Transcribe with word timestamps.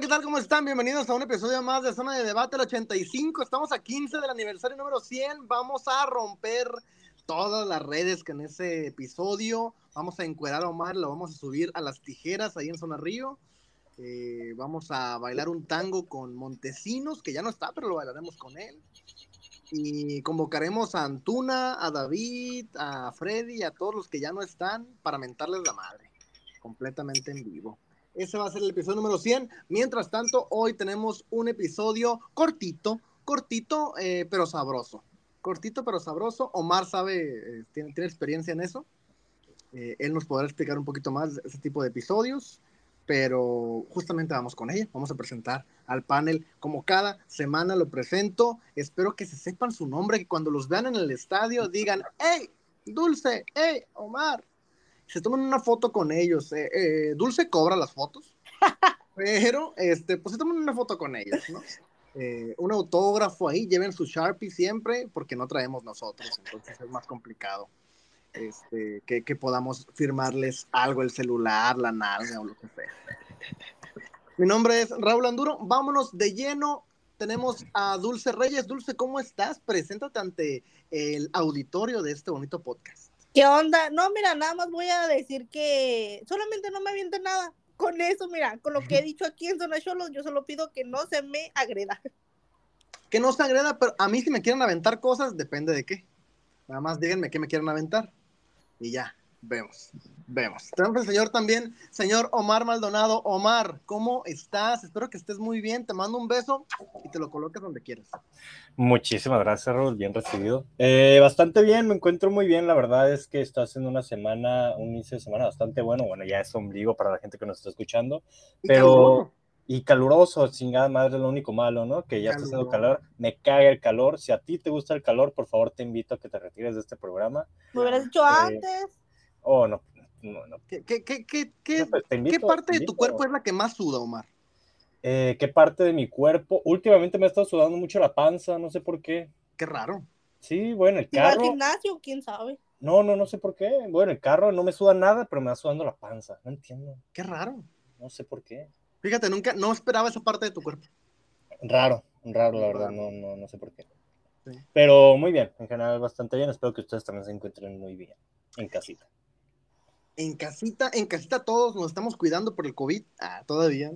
¿qué 0.00 0.06
tal? 0.06 0.22
¿Cómo 0.22 0.38
están? 0.38 0.64
Bienvenidos 0.64 1.10
a 1.10 1.14
un 1.14 1.22
episodio 1.22 1.60
más 1.60 1.82
de 1.82 1.92
Zona 1.92 2.16
de 2.16 2.22
Debate, 2.22 2.54
el 2.54 2.62
85. 2.62 3.42
Estamos 3.42 3.72
a 3.72 3.80
15 3.80 4.20
del 4.20 4.30
aniversario 4.30 4.76
número 4.76 5.00
100. 5.00 5.48
Vamos 5.48 5.88
a 5.88 6.06
romper 6.06 6.68
todas 7.26 7.66
las 7.66 7.82
redes 7.82 8.22
que 8.22 8.30
en 8.30 8.42
ese 8.42 8.86
episodio. 8.86 9.74
Vamos 9.96 10.20
a 10.20 10.24
encuerar 10.24 10.62
a 10.62 10.68
Omar, 10.68 10.94
lo 10.94 11.08
vamos 11.08 11.32
a 11.34 11.36
subir 11.36 11.72
a 11.74 11.80
las 11.80 12.00
tijeras 12.00 12.56
ahí 12.56 12.68
en 12.68 12.78
Zona 12.78 12.96
Río. 12.96 13.40
Eh, 13.96 14.52
vamos 14.56 14.92
a 14.92 15.18
bailar 15.18 15.48
un 15.48 15.66
tango 15.66 16.06
con 16.06 16.36
Montesinos, 16.36 17.20
que 17.20 17.32
ya 17.32 17.42
no 17.42 17.50
está, 17.50 17.72
pero 17.72 17.88
lo 17.88 17.96
bailaremos 17.96 18.36
con 18.36 18.56
él. 18.56 18.80
Y 19.72 20.22
convocaremos 20.22 20.94
a 20.94 21.02
Antuna, 21.02 21.84
a 21.84 21.90
David, 21.90 22.68
a 22.78 23.10
Freddy, 23.10 23.64
a 23.64 23.72
todos 23.72 23.96
los 23.96 24.08
que 24.08 24.20
ya 24.20 24.30
no 24.30 24.42
están 24.42 24.86
para 25.02 25.18
mentarles 25.18 25.62
la 25.66 25.72
madre, 25.72 26.08
completamente 26.60 27.32
en 27.32 27.42
vivo. 27.42 27.78
Ese 28.18 28.36
va 28.36 28.48
a 28.48 28.50
ser 28.50 28.62
el 28.62 28.70
episodio 28.70 28.96
número 28.96 29.16
100. 29.16 29.48
Mientras 29.68 30.10
tanto, 30.10 30.48
hoy 30.50 30.74
tenemos 30.74 31.24
un 31.30 31.46
episodio 31.46 32.18
cortito, 32.34 33.00
cortito, 33.24 33.94
eh, 33.96 34.26
pero 34.28 34.44
sabroso. 34.44 35.04
Cortito, 35.40 35.84
pero 35.84 36.00
sabroso. 36.00 36.50
Omar 36.52 36.84
sabe, 36.84 37.60
eh, 37.60 37.64
tiene, 37.72 37.92
experiencia 37.96 38.52
en 38.52 38.60
eso. 38.60 38.84
Eh, 39.72 39.94
él 40.00 40.12
nos 40.12 40.24
podrá 40.24 40.46
explicar 40.46 40.76
un 40.76 40.84
poquito 40.84 41.12
más 41.12 41.40
ese 41.44 41.58
tipo 41.58 41.82
de 41.82 41.88
episodios 41.88 42.60
pero 43.06 43.86
justamente 43.88 44.34
vamos 44.34 44.54
con 44.54 44.70
ella. 44.70 44.86
Vamos 44.92 45.10
a 45.10 45.14
presentar 45.14 45.64
al 45.86 46.02
panel 46.02 46.46
como 46.60 46.82
cada 46.82 47.18
semana 47.26 47.74
lo 47.74 47.88
presento. 47.88 48.58
Espero 48.76 49.16
que 49.16 49.24
se 49.24 49.34
sepan 49.34 49.72
su 49.72 49.86
nombre, 49.88 50.18
que 50.18 50.26
cuando 50.26 50.50
los 50.50 50.68
vean 50.68 50.88
en 50.88 50.96
el 50.96 51.10
estadio 51.10 51.68
digan, 51.68 52.02
hey, 52.18 52.50
Dulce, 52.84 53.46
hey, 53.54 53.84
Omar. 53.94 54.44
Se 55.08 55.20
tomen 55.20 55.40
una 55.40 55.58
foto 55.58 55.90
con 55.90 56.12
ellos. 56.12 56.52
Eh, 56.52 56.70
eh, 56.72 57.14
Dulce 57.16 57.48
cobra 57.48 57.76
las 57.76 57.92
fotos, 57.92 58.36
pero 59.16 59.74
este, 59.76 60.18
pues 60.18 60.34
se 60.34 60.38
tomen 60.38 60.58
una 60.58 60.74
foto 60.74 60.98
con 60.98 61.16
ellos, 61.16 61.42
¿no? 61.48 61.62
Eh, 62.14 62.54
un 62.58 62.72
autógrafo 62.72 63.48
ahí, 63.48 63.66
lleven 63.66 63.92
su 63.92 64.04
Sharpie 64.04 64.50
siempre, 64.50 65.08
porque 65.12 65.36
no 65.36 65.46
traemos 65.46 65.84
nosotros, 65.84 66.40
entonces 66.44 66.80
es 66.80 66.90
más 66.90 67.06
complicado 67.06 67.68
este, 68.32 69.02
que, 69.06 69.22
que, 69.22 69.36
podamos 69.36 69.86
firmarles 69.94 70.66
algo, 70.72 71.02
el 71.02 71.10
celular, 71.10 71.78
la 71.78 71.92
nalga 71.92 72.40
o 72.40 72.44
lo 72.44 72.54
que 72.54 72.68
sea. 72.68 72.92
Mi 74.36 74.46
nombre 74.46 74.82
es 74.82 74.90
Raúl 74.90 75.26
Anduro, 75.26 75.58
vámonos 75.60 76.16
de 76.16 76.34
lleno. 76.34 76.84
Tenemos 77.16 77.66
a 77.74 77.96
Dulce 77.96 78.30
Reyes. 78.30 78.68
Dulce, 78.68 78.94
¿cómo 78.94 79.18
estás? 79.18 79.58
Preséntate 79.58 80.18
ante 80.20 80.62
el 80.90 81.28
auditorio 81.32 82.02
de 82.02 82.12
este 82.12 82.30
bonito 82.30 82.62
podcast. 82.62 83.07
¿Qué 83.38 83.46
onda? 83.46 83.88
No, 83.90 84.10
mira, 84.10 84.34
nada 84.34 84.52
más 84.56 84.68
voy 84.68 84.88
a 84.88 85.06
decir 85.06 85.46
que 85.48 86.24
solamente 86.26 86.72
no 86.72 86.80
me 86.80 86.90
aviente 86.90 87.20
nada. 87.20 87.54
Con 87.76 88.00
eso, 88.00 88.28
mira, 88.28 88.58
con 88.58 88.72
lo 88.72 88.80
que 88.80 88.98
he 88.98 89.02
dicho 89.04 89.24
aquí 89.24 89.46
en 89.46 89.60
Zona 89.60 89.80
Cholo, 89.80 90.08
yo 90.08 90.24
solo 90.24 90.44
pido 90.44 90.72
que 90.72 90.82
no 90.82 91.06
se 91.06 91.22
me 91.22 91.52
agreda. 91.54 92.02
Que 93.08 93.20
no 93.20 93.32
se 93.32 93.44
agreda, 93.44 93.78
pero 93.78 93.94
a 93.96 94.08
mí 94.08 94.22
si 94.22 94.30
me 94.30 94.42
quieren 94.42 94.60
aventar 94.60 94.98
cosas, 94.98 95.36
depende 95.36 95.72
de 95.72 95.84
qué. 95.84 96.04
Nada 96.66 96.80
más 96.80 96.98
díganme 96.98 97.30
qué 97.30 97.38
me 97.38 97.46
quieren 97.46 97.68
aventar 97.68 98.12
y 98.80 98.90
ya, 98.90 99.14
vemos, 99.40 99.92
vemos. 100.28 100.70
Tenemos 100.76 101.00
el 101.00 101.08
señor 101.08 101.30
también, 101.30 101.74
señor 101.90 102.28
Omar 102.32 102.64
Maldonado. 102.64 103.22
Omar, 103.24 103.80
¿cómo 103.86 104.22
estás? 104.26 104.84
Espero 104.84 105.10
que 105.10 105.16
estés 105.16 105.38
muy 105.38 105.60
bien. 105.60 105.84
Te 105.86 105.94
mando 105.94 106.18
un 106.18 106.28
beso 106.28 106.66
y 107.04 107.10
te 107.10 107.18
lo 107.18 107.30
coloques 107.30 107.60
donde 107.60 107.82
quieras. 107.82 108.08
Muchísimas 108.76 109.40
gracias, 109.40 109.74
Raúl. 109.74 109.96
Bien 109.96 110.14
recibido. 110.14 110.64
Eh, 110.78 111.18
bastante 111.20 111.62
bien, 111.62 111.88
me 111.88 111.94
encuentro 111.94 112.30
muy 112.30 112.46
bien. 112.46 112.66
La 112.66 112.74
verdad 112.74 113.12
es 113.12 113.26
que 113.26 113.40
está 113.40 113.62
haciendo 113.62 113.90
una 113.90 114.02
semana, 114.02 114.76
un 114.76 114.94
inicio 114.94 115.16
de 115.16 115.24
semana 115.24 115.46
bastante 115.46 115.82
bueno. 115.82 116.04
Bueno, 116.04 116.24
ya 116.24 116.40
es 116.40 116.54
ombligo 116.54 116.94
para 116.94 117.10
la 117.10 117.18
gente 117.18 117.38
que 117.38 117.46
nos 117.46 117.58
está 117.58 117.70
escuchando. 117.70 118.22
Pero 118.62 119.32
y 119.70 119.82
caluroso, 119.82 120.48
chingada 120.48 120.88
madre, 120.88 121.16
es 121.16 121.20
lo 121.20 121.28
único 121.28 121.52
malo, 121.52 121.84
¿no? 121.84 122.02
Que 122.04 122.22
ya 122.22 122.30
está 122.30 122.44
haciendo 122.44 122.70
calor, 122.70 123.02
me 123.18 123.36
caga 123.36 123.68
el 123.68 123.80
calor. 123.80 124.18
Si 124.18 124.32
a 124.32 124.38
ti 124.38 124.58
te 124.58 124.70
gusta 124.70 124.94
el 124.94 125.02
calor, 125.02 125.34
por 125.34 125.46
favor 125.46 125.70
te 125.70 125.82
invito 125.82 126.14
a 126.14 126.18
que 126.18 126.30
te 126.30 126.38
retires 126.38 126.74
de 126.74 126.80
este 126.80 126.96
programa. 126.96 127.46
Me 127.74 127.82
hubieras 127.82 128.04
dicho 128.04 128.22
eh, 128.22 128.30
antes. 128.30 128.98
Oh, 129.42 129.68
no, 129.68 129.82
no, 130.22 130.46
no. 130.46 130.56
¿Qué, 130.68 130.82
qué, 130.84 131.04
qué, 131.04 131.24
qué, 131.24 131.86
pues, 131.86 132.02
¿qué 132.08 132.40
parte 132.40 132.78
de 132.78 132.84
tu 132.84 132.94
cuerpo 132.94 133.24
es 133.24 133.30
la 133.30 133.42
que 133.42 133.52
más 133.52 133.74
suda, 133.74 133.98
Omar? 133.98 134.26
Eh, 135.02 135.36
¿Qué 135.38 135.48
parte 135.48 135.84
de 135.84 135.92
mi 135.92 136.08
cuerpo? 136.08 136.60
Últimamente 136.64 137.18
me 137.18 137.26
ha 137.26 137.28
estado 137.28 137.46
sudando 137.46 137.76
mucho 137.76 138.00
la 138.00 138.14
panza, 138.14 138.58
no 138.58 138.70
sé 138.70 138.80
por 138.80 139.00
qué. 139.00 139.30
Qué 139.56 139.66
raro. 139.66 140.02
Sí, 140.40 140.72
bueno, 140.72 140.98
el 140.98 141.08
carro. 141.08 141.40
al 141.40 141.46
gimnasio? 141.46 142.00
¿Quién 142.02 142.22
sabe? 142.22 142.58
No, 142.80 143.02
no, 143.02 143.16
no 143.16 143.26
sé 143.26 143.38
por 143.38 143.54
qué. 143.54 143.70
Bueno, 143.88 144.12
el 144.12 144.20
carro 144.20 144.52
no 144.52 144.62
me 144.62 144.72
suda 144.72 144.94
nada, 144.94 145.26
pero 145.26 145.40
me 145.40 145.48
va 145.48 145.56
sudando 145.56 145.84
la 145.84 145.94
panza. 145.94 146.38
No 146.44 146.50
entiendo. 146.50 146.96
Qué 147.12 147.22
raro. 147.22 147.62
No 147.98 148.08
sé 148.08 148.24
por 148.24 148.42
qué. 148.42 148.68
Fíjate, 149.00 149.30
nunca, 149.30 149.52
no 149.54 149.72
esperaba 149.72 150.08
esa 150.08 150.20
parte 150.20 150.46
de 150.46 150.52
tu 150.52 150.62
cuerpo. 150.62 150.86
Raro, 151.62 152.04
raro, 152.24 152.60
la 152.60 152.66
verdad, 152.68 152.90
no, 152.90 153.10
no, 153.10 153.36
no 153.36 153.48
sé 153.48 153.58
por 153.58 153.72
qué. 153.72 153.84
Pero 154.72 155.16
muy 155.16 155.32
bien, 155.32 155.50
en 155.58 155.68
general 155.68 156.00
bastante 156.00 156.36
bien. 156.36 156.50
Espero 156.50 156.72
que 156.72 156.80
ustedes 156.80 157.04
también 157.04 157.24
se 157.24 157.32
encuentren 157.32 157.78
muy 157.78 157.94
bien 157.96 158.14
en 158.56 158.68
casita. 158.68 159.06
En 160.18 160.34
casita, 160.34 160.90
en 160.92 161.06
casita 161.06 161.44
todos 161.44 161.76
nos 161.76 161.86
estamos 161.86 162.16
cuidando 162.16 162.56
por 162.56 162.66
el 162.66 162.74
COVID. 162.74 163.04
Ah, 163.20 163.44
todavía. 163.46 163.92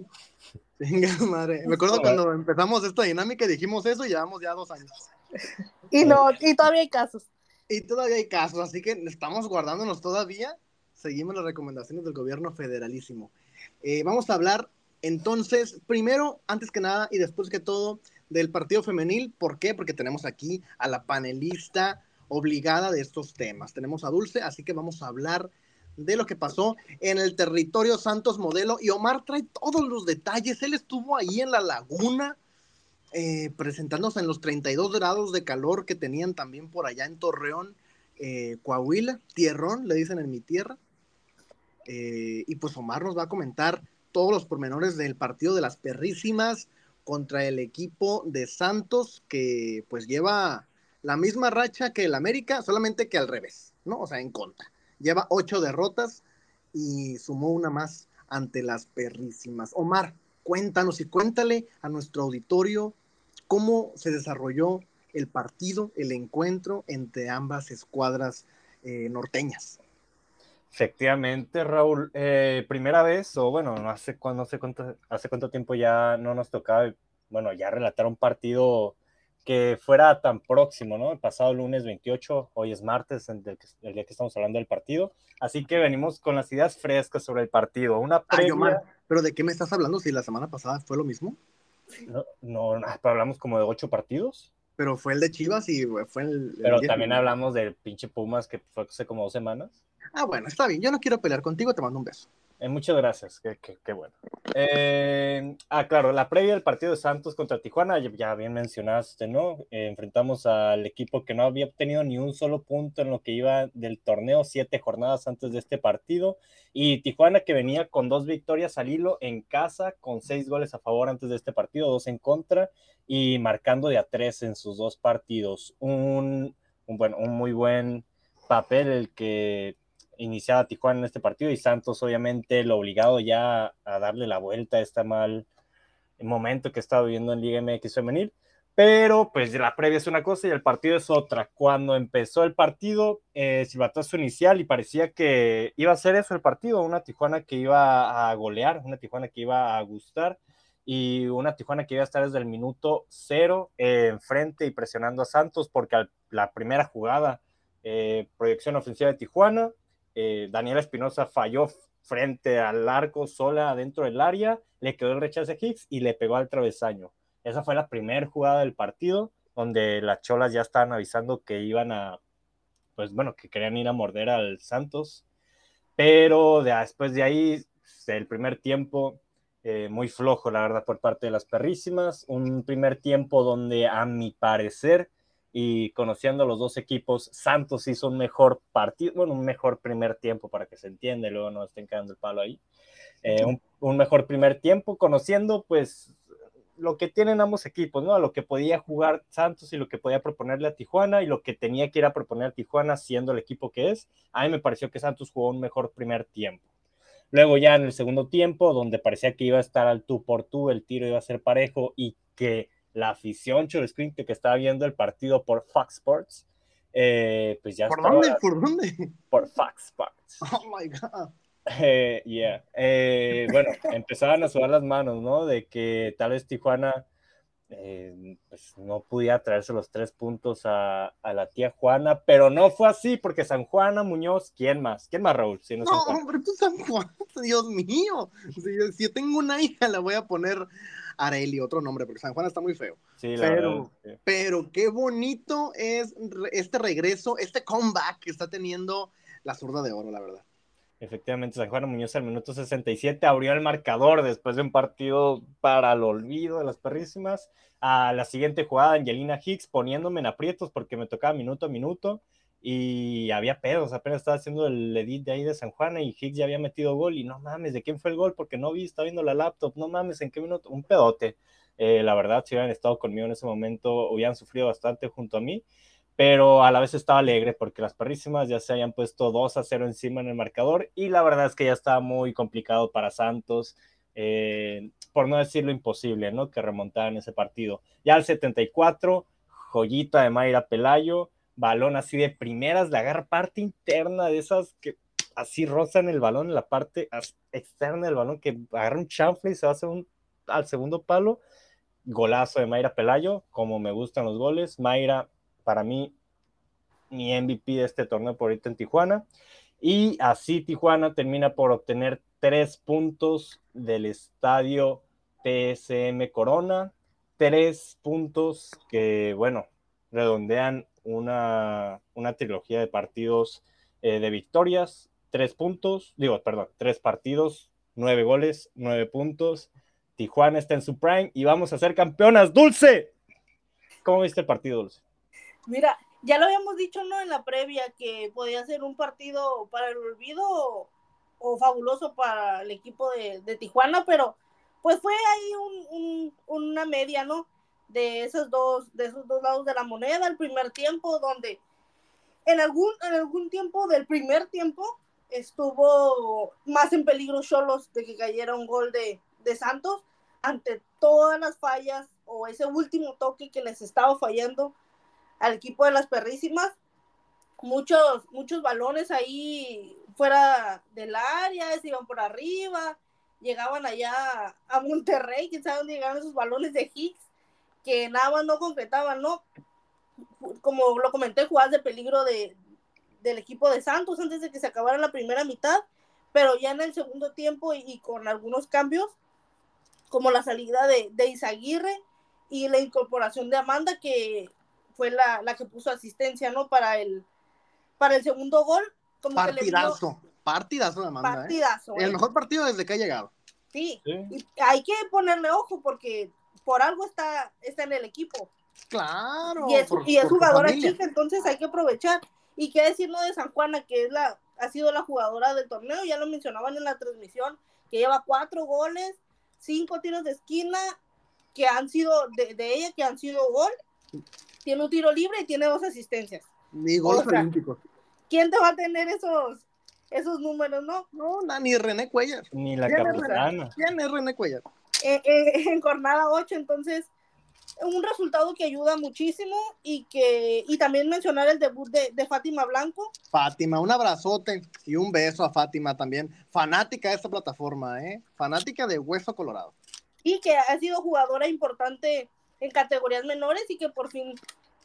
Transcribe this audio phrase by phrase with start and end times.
[0.78, 1.64] Venga, madre.
[1.66, 4.88] Me acuerdo cuando empezamos esta dinámica y dijimos eso y llevamos ya dos años.
[5.90, 7.24] Y no, y todavía hay casos.
[7.68, 10.56] Y todavía hay casos, así que estamos guardándonos todavía.
[10.94, 13.32] Seguimos las recomendaciones del gobierno federalísimo.
[13.82, 14.70] Eh, vamos a hablar
[15.02, 17.98] entonces, primero, antes que nada y después que todo,
[18.30, 19.34] del partido femenil.
[19.36, 19.74] ¿Por qué?
[19.74, 23.74] Porque tenemos aquí a la panelista obligada de estos temas.
[23.74, 25.50] Tenemos a Dulce, así que vamos a hablar
[25.96, 28.78] de lo que pasó en el territorio Santos Modelo.
[28.80, 30.62] Y Omar trae todos los detalles.
[30.62, 32.36] Él estuvo ahí en la laguna,
[33.12, 37.74] eh, presentándose en los 32 grados de calor que tenían también por allá en Torreón,
[38.18, 40.78] eh, Coahuila, Tierrón, le dicen en mi tierra.
[41.86, 43.82] Eh, y pues Omar nos va a comentar
[44.12, 46.68] todos los pormenores del partido de las perrísimas
[47.04, 50.68] contra el equipo de Santos, que pues lleva
[51.02, 53.98] la misma racha que el América, solamente que al revés, ¿no?
[53.98, 54.71] O sea, en contra.
[55.02, 56.22] Lleva ocho derrotas
[56.72, 59.72] y sumó una más ante las perrísimas.
[59.74, 62.94] Omar, cuéntanos y cuéntale a nuestro auditorio
[63.46, 64.80] cómo se desarrolló
[65.12, 68.46] el partido, el encuentro entre ambas escuadras
[68.82, 69.78] eh, norteñas.
[70.72, 72.10] Efectivamente, Raúl.
[72.14, 76.34] Eh, primera vez, o bueno, no hace, no sé cuánto, hace cuánto tiempo ya no
[76.34, 76.94] nos tocaba,
[77.28, 78.94] bueno, ya relatar un partido
[79.44, 81.12] que fuera tan próximo, ¿no?
[81.12, 85.12] El pasado lunes 28, hoy es martes, el, día que estamos hablando del partido.
[85.40, 87.98] Así que venimos con las ideas frescas sobre el partido.
[87.98, 88.82] Una previa...
[89.08, 89.98] ¿Pero de qué me estás hablando?
[89.98, 91.36] Si la semana pasada fue lo mismo.
[92.06, 94.52] No, no, hablamos como de ocho partidos.
[94.76, 96.54] Pero fue el de Chivas y fue el...
[96.62, 99.70] Pero también hablamos del pinche Pumas que fue hace como dos semanas.
[100.14, 100.80] Ah, bueno, está bien.
[100.80, 102.28] Yo no quiero pelear contigo, te mando un beso.
[102.62, 104.14] Eh, muchas gracias, qué, bueno.
[104.54, 109.66] Eh, ah, claro, la previa del partido de Santos contra Tijuana, ya bien mencionaste, ¿no?
[109.72, 113.32] Eh, enfrentamos al equipo que no había obtenido ni un solo punto en lo que
[113.32, 116.38] iba del torneo, siete jornadas antes de este partido,
[116.72, 120.78] y Tijuana que venía con dos victorias al hilo en casa, con seis goles a
[120.78, 122.70] favor antes de este partido, dos en contra,
[123.08, 125.74] y marcando de a tres en sus dos partidos.
[125.80, 126.54] Un,
[126.86, 128.04] un bueno, un muy buen
[128.46, 129.81] papel el que
[130.18, 134.78] iniciaba Tijuana en este partido y Santos obviamente lo obligado ya a darle la vuelta
[134.78, 135.46] a esta mal,
[136.20, 138.32] momento que estaba viviendo en Liga MX femenil.
[138.74, 141.50] Pero pues la previa es una cosa y el partido es otra.
[141.52, 143.66] Cuando empezó el partido, eh,
[144.14, 148.34] inicial y parecía que iba a ser eso el partido, una Tijuana que iba a
[148.34, 150.38] golear, una Tijuana que iba a gustar
[150.86, 155.22] y una Tijuana que iba a estar desde el minuto cero eh, enfrente y presionando
[155.22, 157.42] a Santos porque la primera jugada,
[157.82, 159.70] eh, proyección ofensiva de Tijuana,
[160.14, 161.68] eh, Daniela Espinosa falló
[162.02, 166.14] frente al arco sola dentro del área, le quedó el rechazo a Hicks y le
[166.14, 167.12] pegó al travesaño
[167.44, 171.92] esa fue la primera jugada del partido donde las cholas ya estaban avisando que iban
[171.92, 172.20] a,
[172.94, 175.26] pues bueno, que querían ir a morder al Santos.
[175.94, 177.62] Pero después de ahí,
[178.06, 179.20] el primer tiempo,
[179.62, 182.24] eh, muy flojo, la verdad, por parte de las perrísimas.
[182.28, 185.10] Un primer tiempo donde, a mi parecer,
[185.52, 190.14] y conociendo a los dos equipos, Santos hizo un mejor partido, bueno, un mejor primer
[190.14, 192.58] tiempo para que se entienda, luego no estén cagando el palo ahí.
[193.22, 196.14] Eh, un, un, mejor primer tiempo, conociendo pues
[196.76, 198.14] lo que tienen ambos equipos, ¿no?
[198.14, 201.42] A lo que podía jugar Santos y lo que podía proponerle a Tijuana y lo
[201.42, 204.08] que tenía que ir a proponer a Tijuana siendo el equipo que es.
[204.32, 206.66] A mí me pareció que Santos jugó un mejor primer tiempo.
[207.30, 210.42] Luego ya en el segundo tiempo, donde parecía que iba a estar al tú por
[210.44, 214.84] tú, el tiro iba a ser parejo y que la afición Screen que estaba viendo
[214.84, 216.46] el partido por Fox Sports,
[216.92, 218.36] eh, pues ya ¿Por dónde?
[218.40, 219.12] ¿Por dónde?
[219.30, 220.38] Por Fox Sports.
[220.52, 221.30] Oh my God.
[221.80, 222.64] Eh, yeah.
[222.74, 225.46] Eh, bueno, empezaban a sudar las manos, ¿no?
[225.46, 227.06] De que tal vez Tijuana
[227.74, 232.70] eh, pues no podía traerse los tres puntos a, a, la tía Juana, pero no
[232.70, 235.08] fue así, porque San Juana Muñoz, ¿quién más?
[235.08, 235.60] ¿Quién más, Raúl?
[235.62, 237.10] Si no, no hombre, pues San Juan,
[237.42, 238.30] Dios mío.
[238.54, 240.58] Si, si, yo tengo una hija, la voy a poner
[241.16, 242.96] Areli, otro nombre, porque San Juan está muy feo.
[243.16, 246.14] Sí, pero, verdad, pero qué bonito es
[246.52, 249.12] este regreso, este comeback que está teniendo
[249.44, 250.44] la zurda de oro, la verdad.
[251.00, 255.92] Efectivamente, San Juan Muñoz al minuto 67 abrió el marcador después de un partido para
[255.92, 257.50] el olvido de las perrísimas.
[257.80, 262.22] A la siguiente jugada, Angelina Hicks poniéndome en aprietos porque me tocaba minuto a minuto
[262.62, 263.92] y había pedos.
[263.92, 266.94] Apenas estaba haciendo el edit de ahí de San Juan y Hicks ya había metido
[266.94, 267.16] gol.
[267.18, 268.34] Y no mames, ¿de quién fue el gol?
[268.34, 269.74] Porque no vi, estaba viendo la laptop.
[269.76, 270.70] No mames, ¿en qué minuto?
[270.70, 271.36] Un pedote.
[271.78, 275.40] Eh, la verdad, si hubieran estado conmigo en ese momento, hubieran sufrido bastante junto a
[275.40, 275.64] mí
[276.16, 279.64] pero a la vez estaba alegre porque las perrísimas ya se habían puesto 2 a
[279.64, 283.10] 0 encima en el marcador y la verdad es que ya estaba muy complicado para
[283.10, 283.76] Santos,
[284.14, 286.50] eh, por no decirlo imposible, ¿no?
[286.50, 287.80] Que remontaran ese partido.
[288.04, 294.26] Ya al 74, joyita de Mayra Pelayo, balón así de primeras, le agarra parte interna
[294.26, 294.96] de esas que
[295.34, 297.08] así rozan el balón en la parte
[297.52, 300.06] externa del balón, que agarra un chanfle y se va hacer un,
[300.46, 301.40] al segundo palo.
[302.04, 304.80] Golazo de Mayra Pelayo, como me gustan los goles.
[304.80, 305.28] Mayra
[305.62, 306.14] para mí,
[307.10, 309.24] mi MVP de este torneo por ahorita en Tijuana.
[309.80, 315.02] Y así Tijuana termina por obtener tres puntos del estadio
[315.44, 316.92] TSM Corona.
[317.36, 319.66] Tres puntos que, bueno,
[320.10, 323.62] redondean una, una trilogía de partidos
[324.02, 325.10] eh, de victorias.
[325.30, 329.70] Tres puntos, digo, perdón, tres partidos, nueve goles, nueve puntos.
[330.16, 332.52] Tijuana está en su prime y vamos a ser campeonas.
[332.52, 333.12] Dulce,
[334.02, 335.00] ¿cómo viste el partido, Dulce?
[335.66, 337.20] Mira, ya lo habíamos dicho, ¿no?
[337.20, 340.42] En la previa que podía ser un partido para el olvido
[341.38, 344.36] o, fabuloso para el equipo de, de, Tijuana, pero
[344.82, 347.46] pues fue ahí un, una media, ¿no?
[347.92, 351.60] De esos dos, de esos dos lados de la moneda, el primer tiempo, donde
[352.46, 354.84] en algún, en algún tiempo del primer tiempo
[355.30, 360.02] estuvo más en peligro Cholos de que cayera un gol de, de Santos
[360.42, 364.74] ante todas las fallas o ese último toque que les estaba fallando
[365.38, 366.72] al equipo de las perrísimas.
[367.62, 372.98] Muchos, muchos balones ahí fuera del área, se iban por arriba,
[373.40, 374.12] llegaban allá
[374.68, 377.20] a Monterrey, quién sabe dónde llegaban esos balones de Higgs,
[377.84, 379.42] que nada más no concretaban, ¿no?
[380.60, 382.56] Como lo comenté, jugadas de peligro de,
[383.22, 385.78] del equipo de Santos antes de que se acabara la primera mitad,
[386.32, 389.06] pero ya en el segundo tiempo y, y con algunos cambios,
[390.08, 392.02] como la salida de, de Izaguirre
[392.50, 394.50] y la incorporación de Amanda, que
[394.96, 396.68] fue la, la, que puso asistencia, ¿no?
[396.68, 397.24] Para el,
[397.98, 398.82] para el segundo gol.
[399.22, 401.34] Como partidazo, que partidazo de Amanda.
[401.34, 401.94] Partidazo.
[401.94, 402.04] ¿eh?
[402.04, 403.32] El mejor partido desde que ha llegado.
[403.72, 404.26] Sí, sí.
[404.30, 406.30] Y hay que ponerle ojo porque
[406.64, 408.48] por algo está, está en el equipo.
[408.88, 409.66] Claro.
[409.68, 412.20] Y es, por, y es jugadora chica, entonces hay que aprovechar.
[412.56, 416.04] Y qué decirlo de San Juana, que es la, ha sido la jugadora del torneo,
[416.04, 417.58] ya lo mencionaban en la transmisión,
[417.90, 419.16] que lleva cuatro goles,
[419.58, 420.78] cinco tiros de esquina,
[421.54, 423.72] que han sido de, de ella, que han sido gol
[424.62, 426.44] tiene un tiro libre y tiene dos asistencias.
[426.72, 427.78] Ni goles o sea, olímpicos.
[428.28, 429.60] ¿Quién te va a tener esos,
[430.10, 431.06] esos números, no?
[431.12, 432.44] No, ni René Cuellar.
[432.52, 433.70] Ni la ¿Quién capitana.
[433.74, 434.62] ¿Quién es René Cuellar?
[435.02, 437.06] Eh, eh, en jornada 8, entonces
[437.80, 442.64] un resultado que ayuda muchísimo y que y también mencionar el debut de, de, Fátima
[442.64, 443.10] Blanco.
[443.30, 448.22] Fátima, un abrazote y un beso a Fátima también, fanática de esta plataforma, ¿eh?
[448.36, 449.74] fanática de Hueso Colorado.
[450.22, 452.28] Y que ha sido jugadora importante
[452.60, 454.34] en categorías menores y que por fin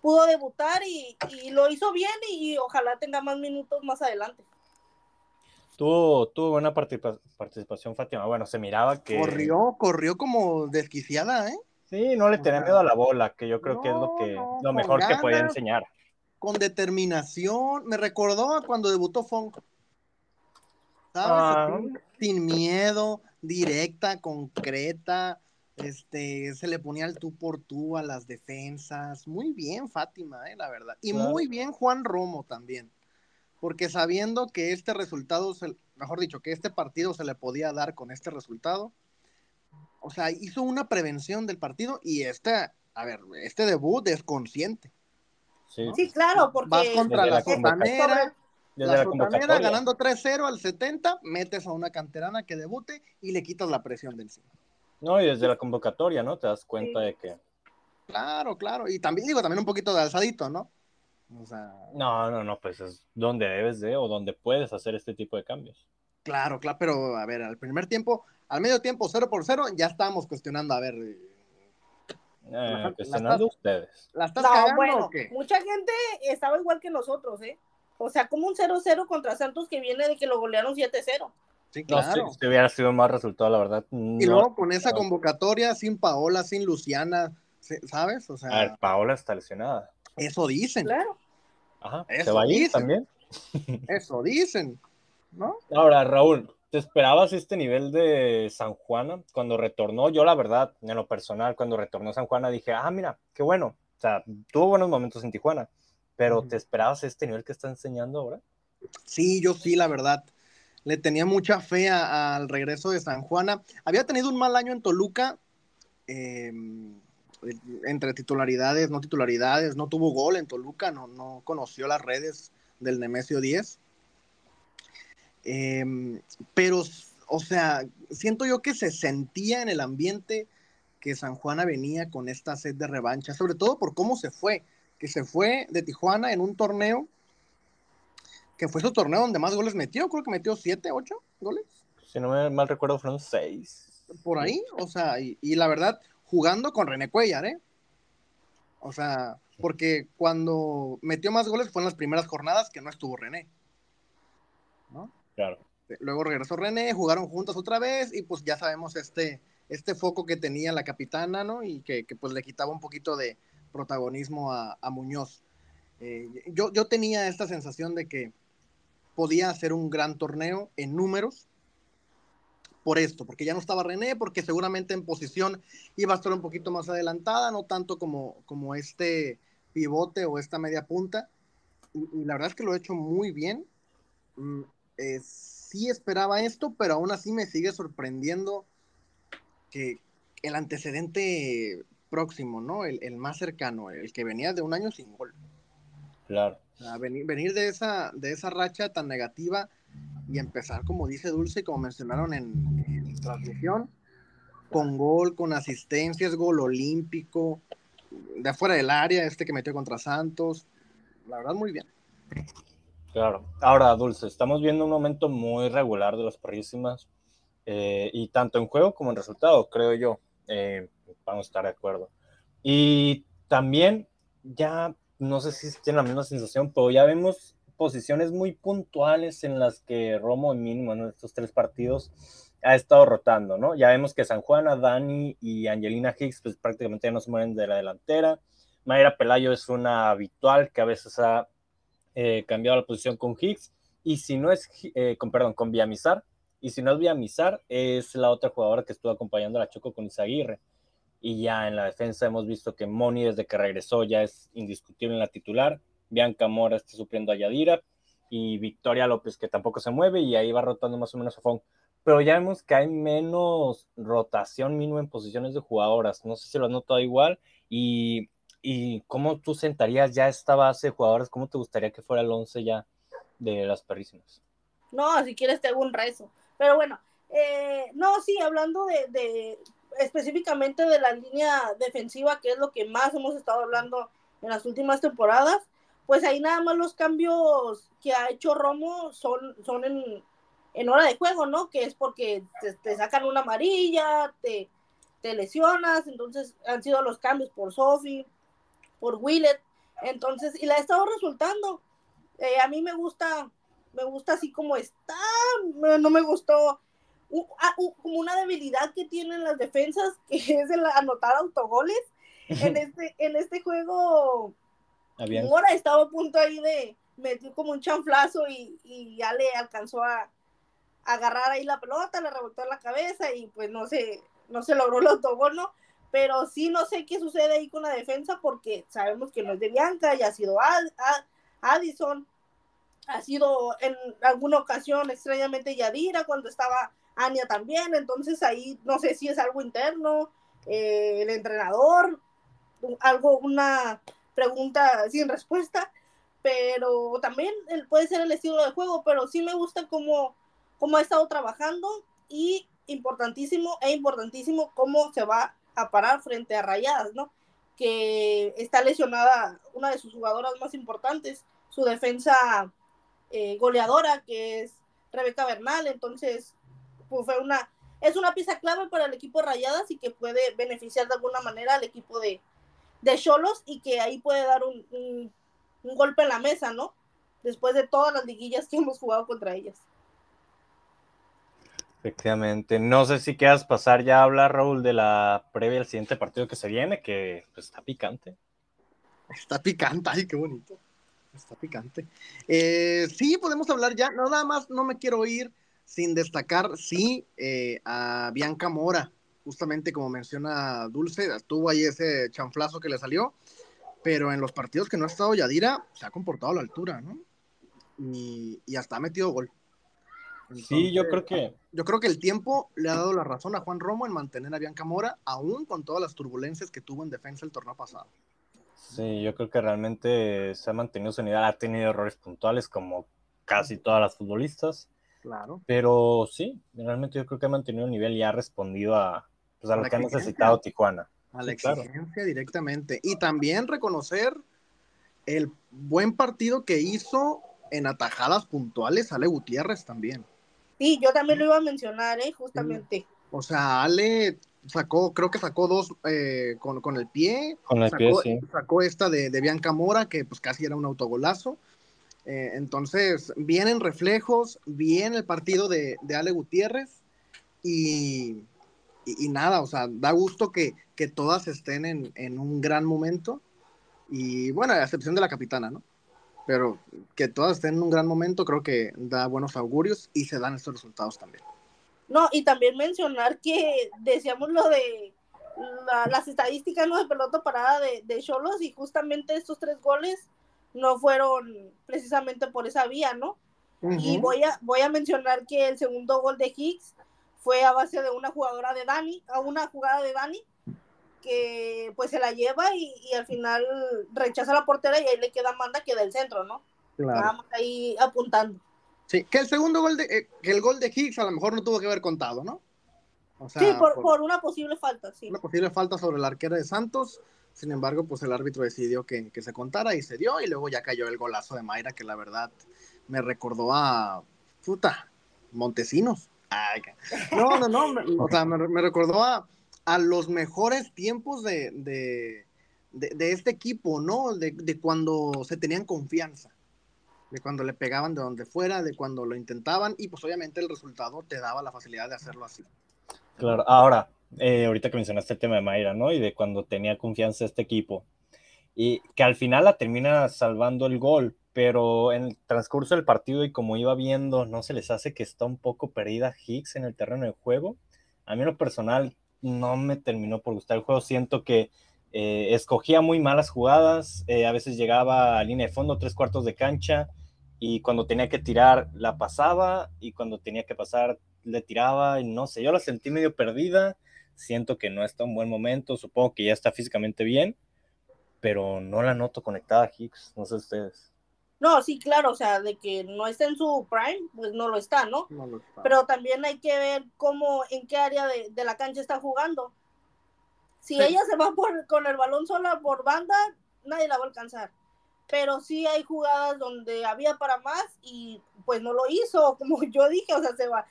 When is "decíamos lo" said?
474.00-474.68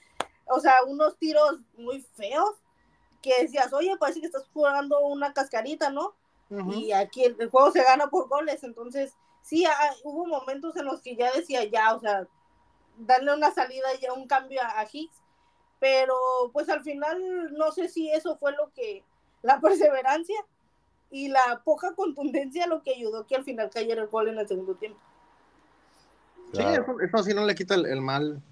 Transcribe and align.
o 0.46 0.58
sea, 0.58 0.82
unos 0.84 1.16
tiros 1.16 1.60
muy 1.76 2.02
feos 2.14 2.54
que 3.22 3.42
decías, 3.42 3.72
oye, 3.72 3.96
parece 3.98 4.20
que 4.20 4.26
estás 4.26 4.48
jugando 4.52 5.00
una 5.00 5.32
cascarita, 5.32 5.90
¿no? 5.90 6.14
Y 6.48 6.92
aquí 6.92 7.24
el, 7.24 7.50
juego 7.50 7.72
se 7.72 7.82
gana 7.82 8.06
por 8.08 8.28
goles, 8.28 8.62
entonces 8.62 9.14
sí, 9.46 9.64
hubo 10.02 10.26
momentos 10.26 10.76
en 10.76 10.84
los 10.84 11.00
que 11.00 11.16
ya 11.16 11.32
decía, 11.32 11.64
ya, 11.64 11.94
o 11.94 12.00
sea, 12.00 12.26
darle 12.98 13.34
una 13.34 13.52
salida, 13.52 13.86
ya 14.00 14.12
un 14.12 14.26
cambio 14.26 14.60
a, 14.60 14.80
a 14.80 14.86
Hicks, 14.90 15.22
pero 15.78 16.16
pues 16.52 16.68
al 16.68 16.82
final 16.82 17.52
no 17.52 17.70
sé 17.70 17.88
si 17.88 18.10
eso 18.10 18.36
fue 18.38 18.52
lo 18.52 18.72
que, 18.74 19.04
la 19.42 19.60
perseverancia 19.62 20.44
y 21.10 21.28
la 21.28 21.62
poca 21.64 21.94
contundencia 21.94 22.66
lo 22.66 22.82
que 22.82 22.94
ayudó 22.94 23.26
que 23.26 23.36
al 23.36 23.44
final 23.44 23.70
cayera 23.70 24.02
el 24.02 24.08
gol 24.08 24.28
en 24.28 24.38
el 24.38 24.48
segundo 24.48 24.74
tiempo. 24.74 24.98
Sí, 26.52 26.62
eso, 26.62 27.22
sí 27.22 27.34
no 27.34 27.44
le 27.44 27.54
quita 27.54 27.74
el, 27.74 28.00
mal 28.00 28.42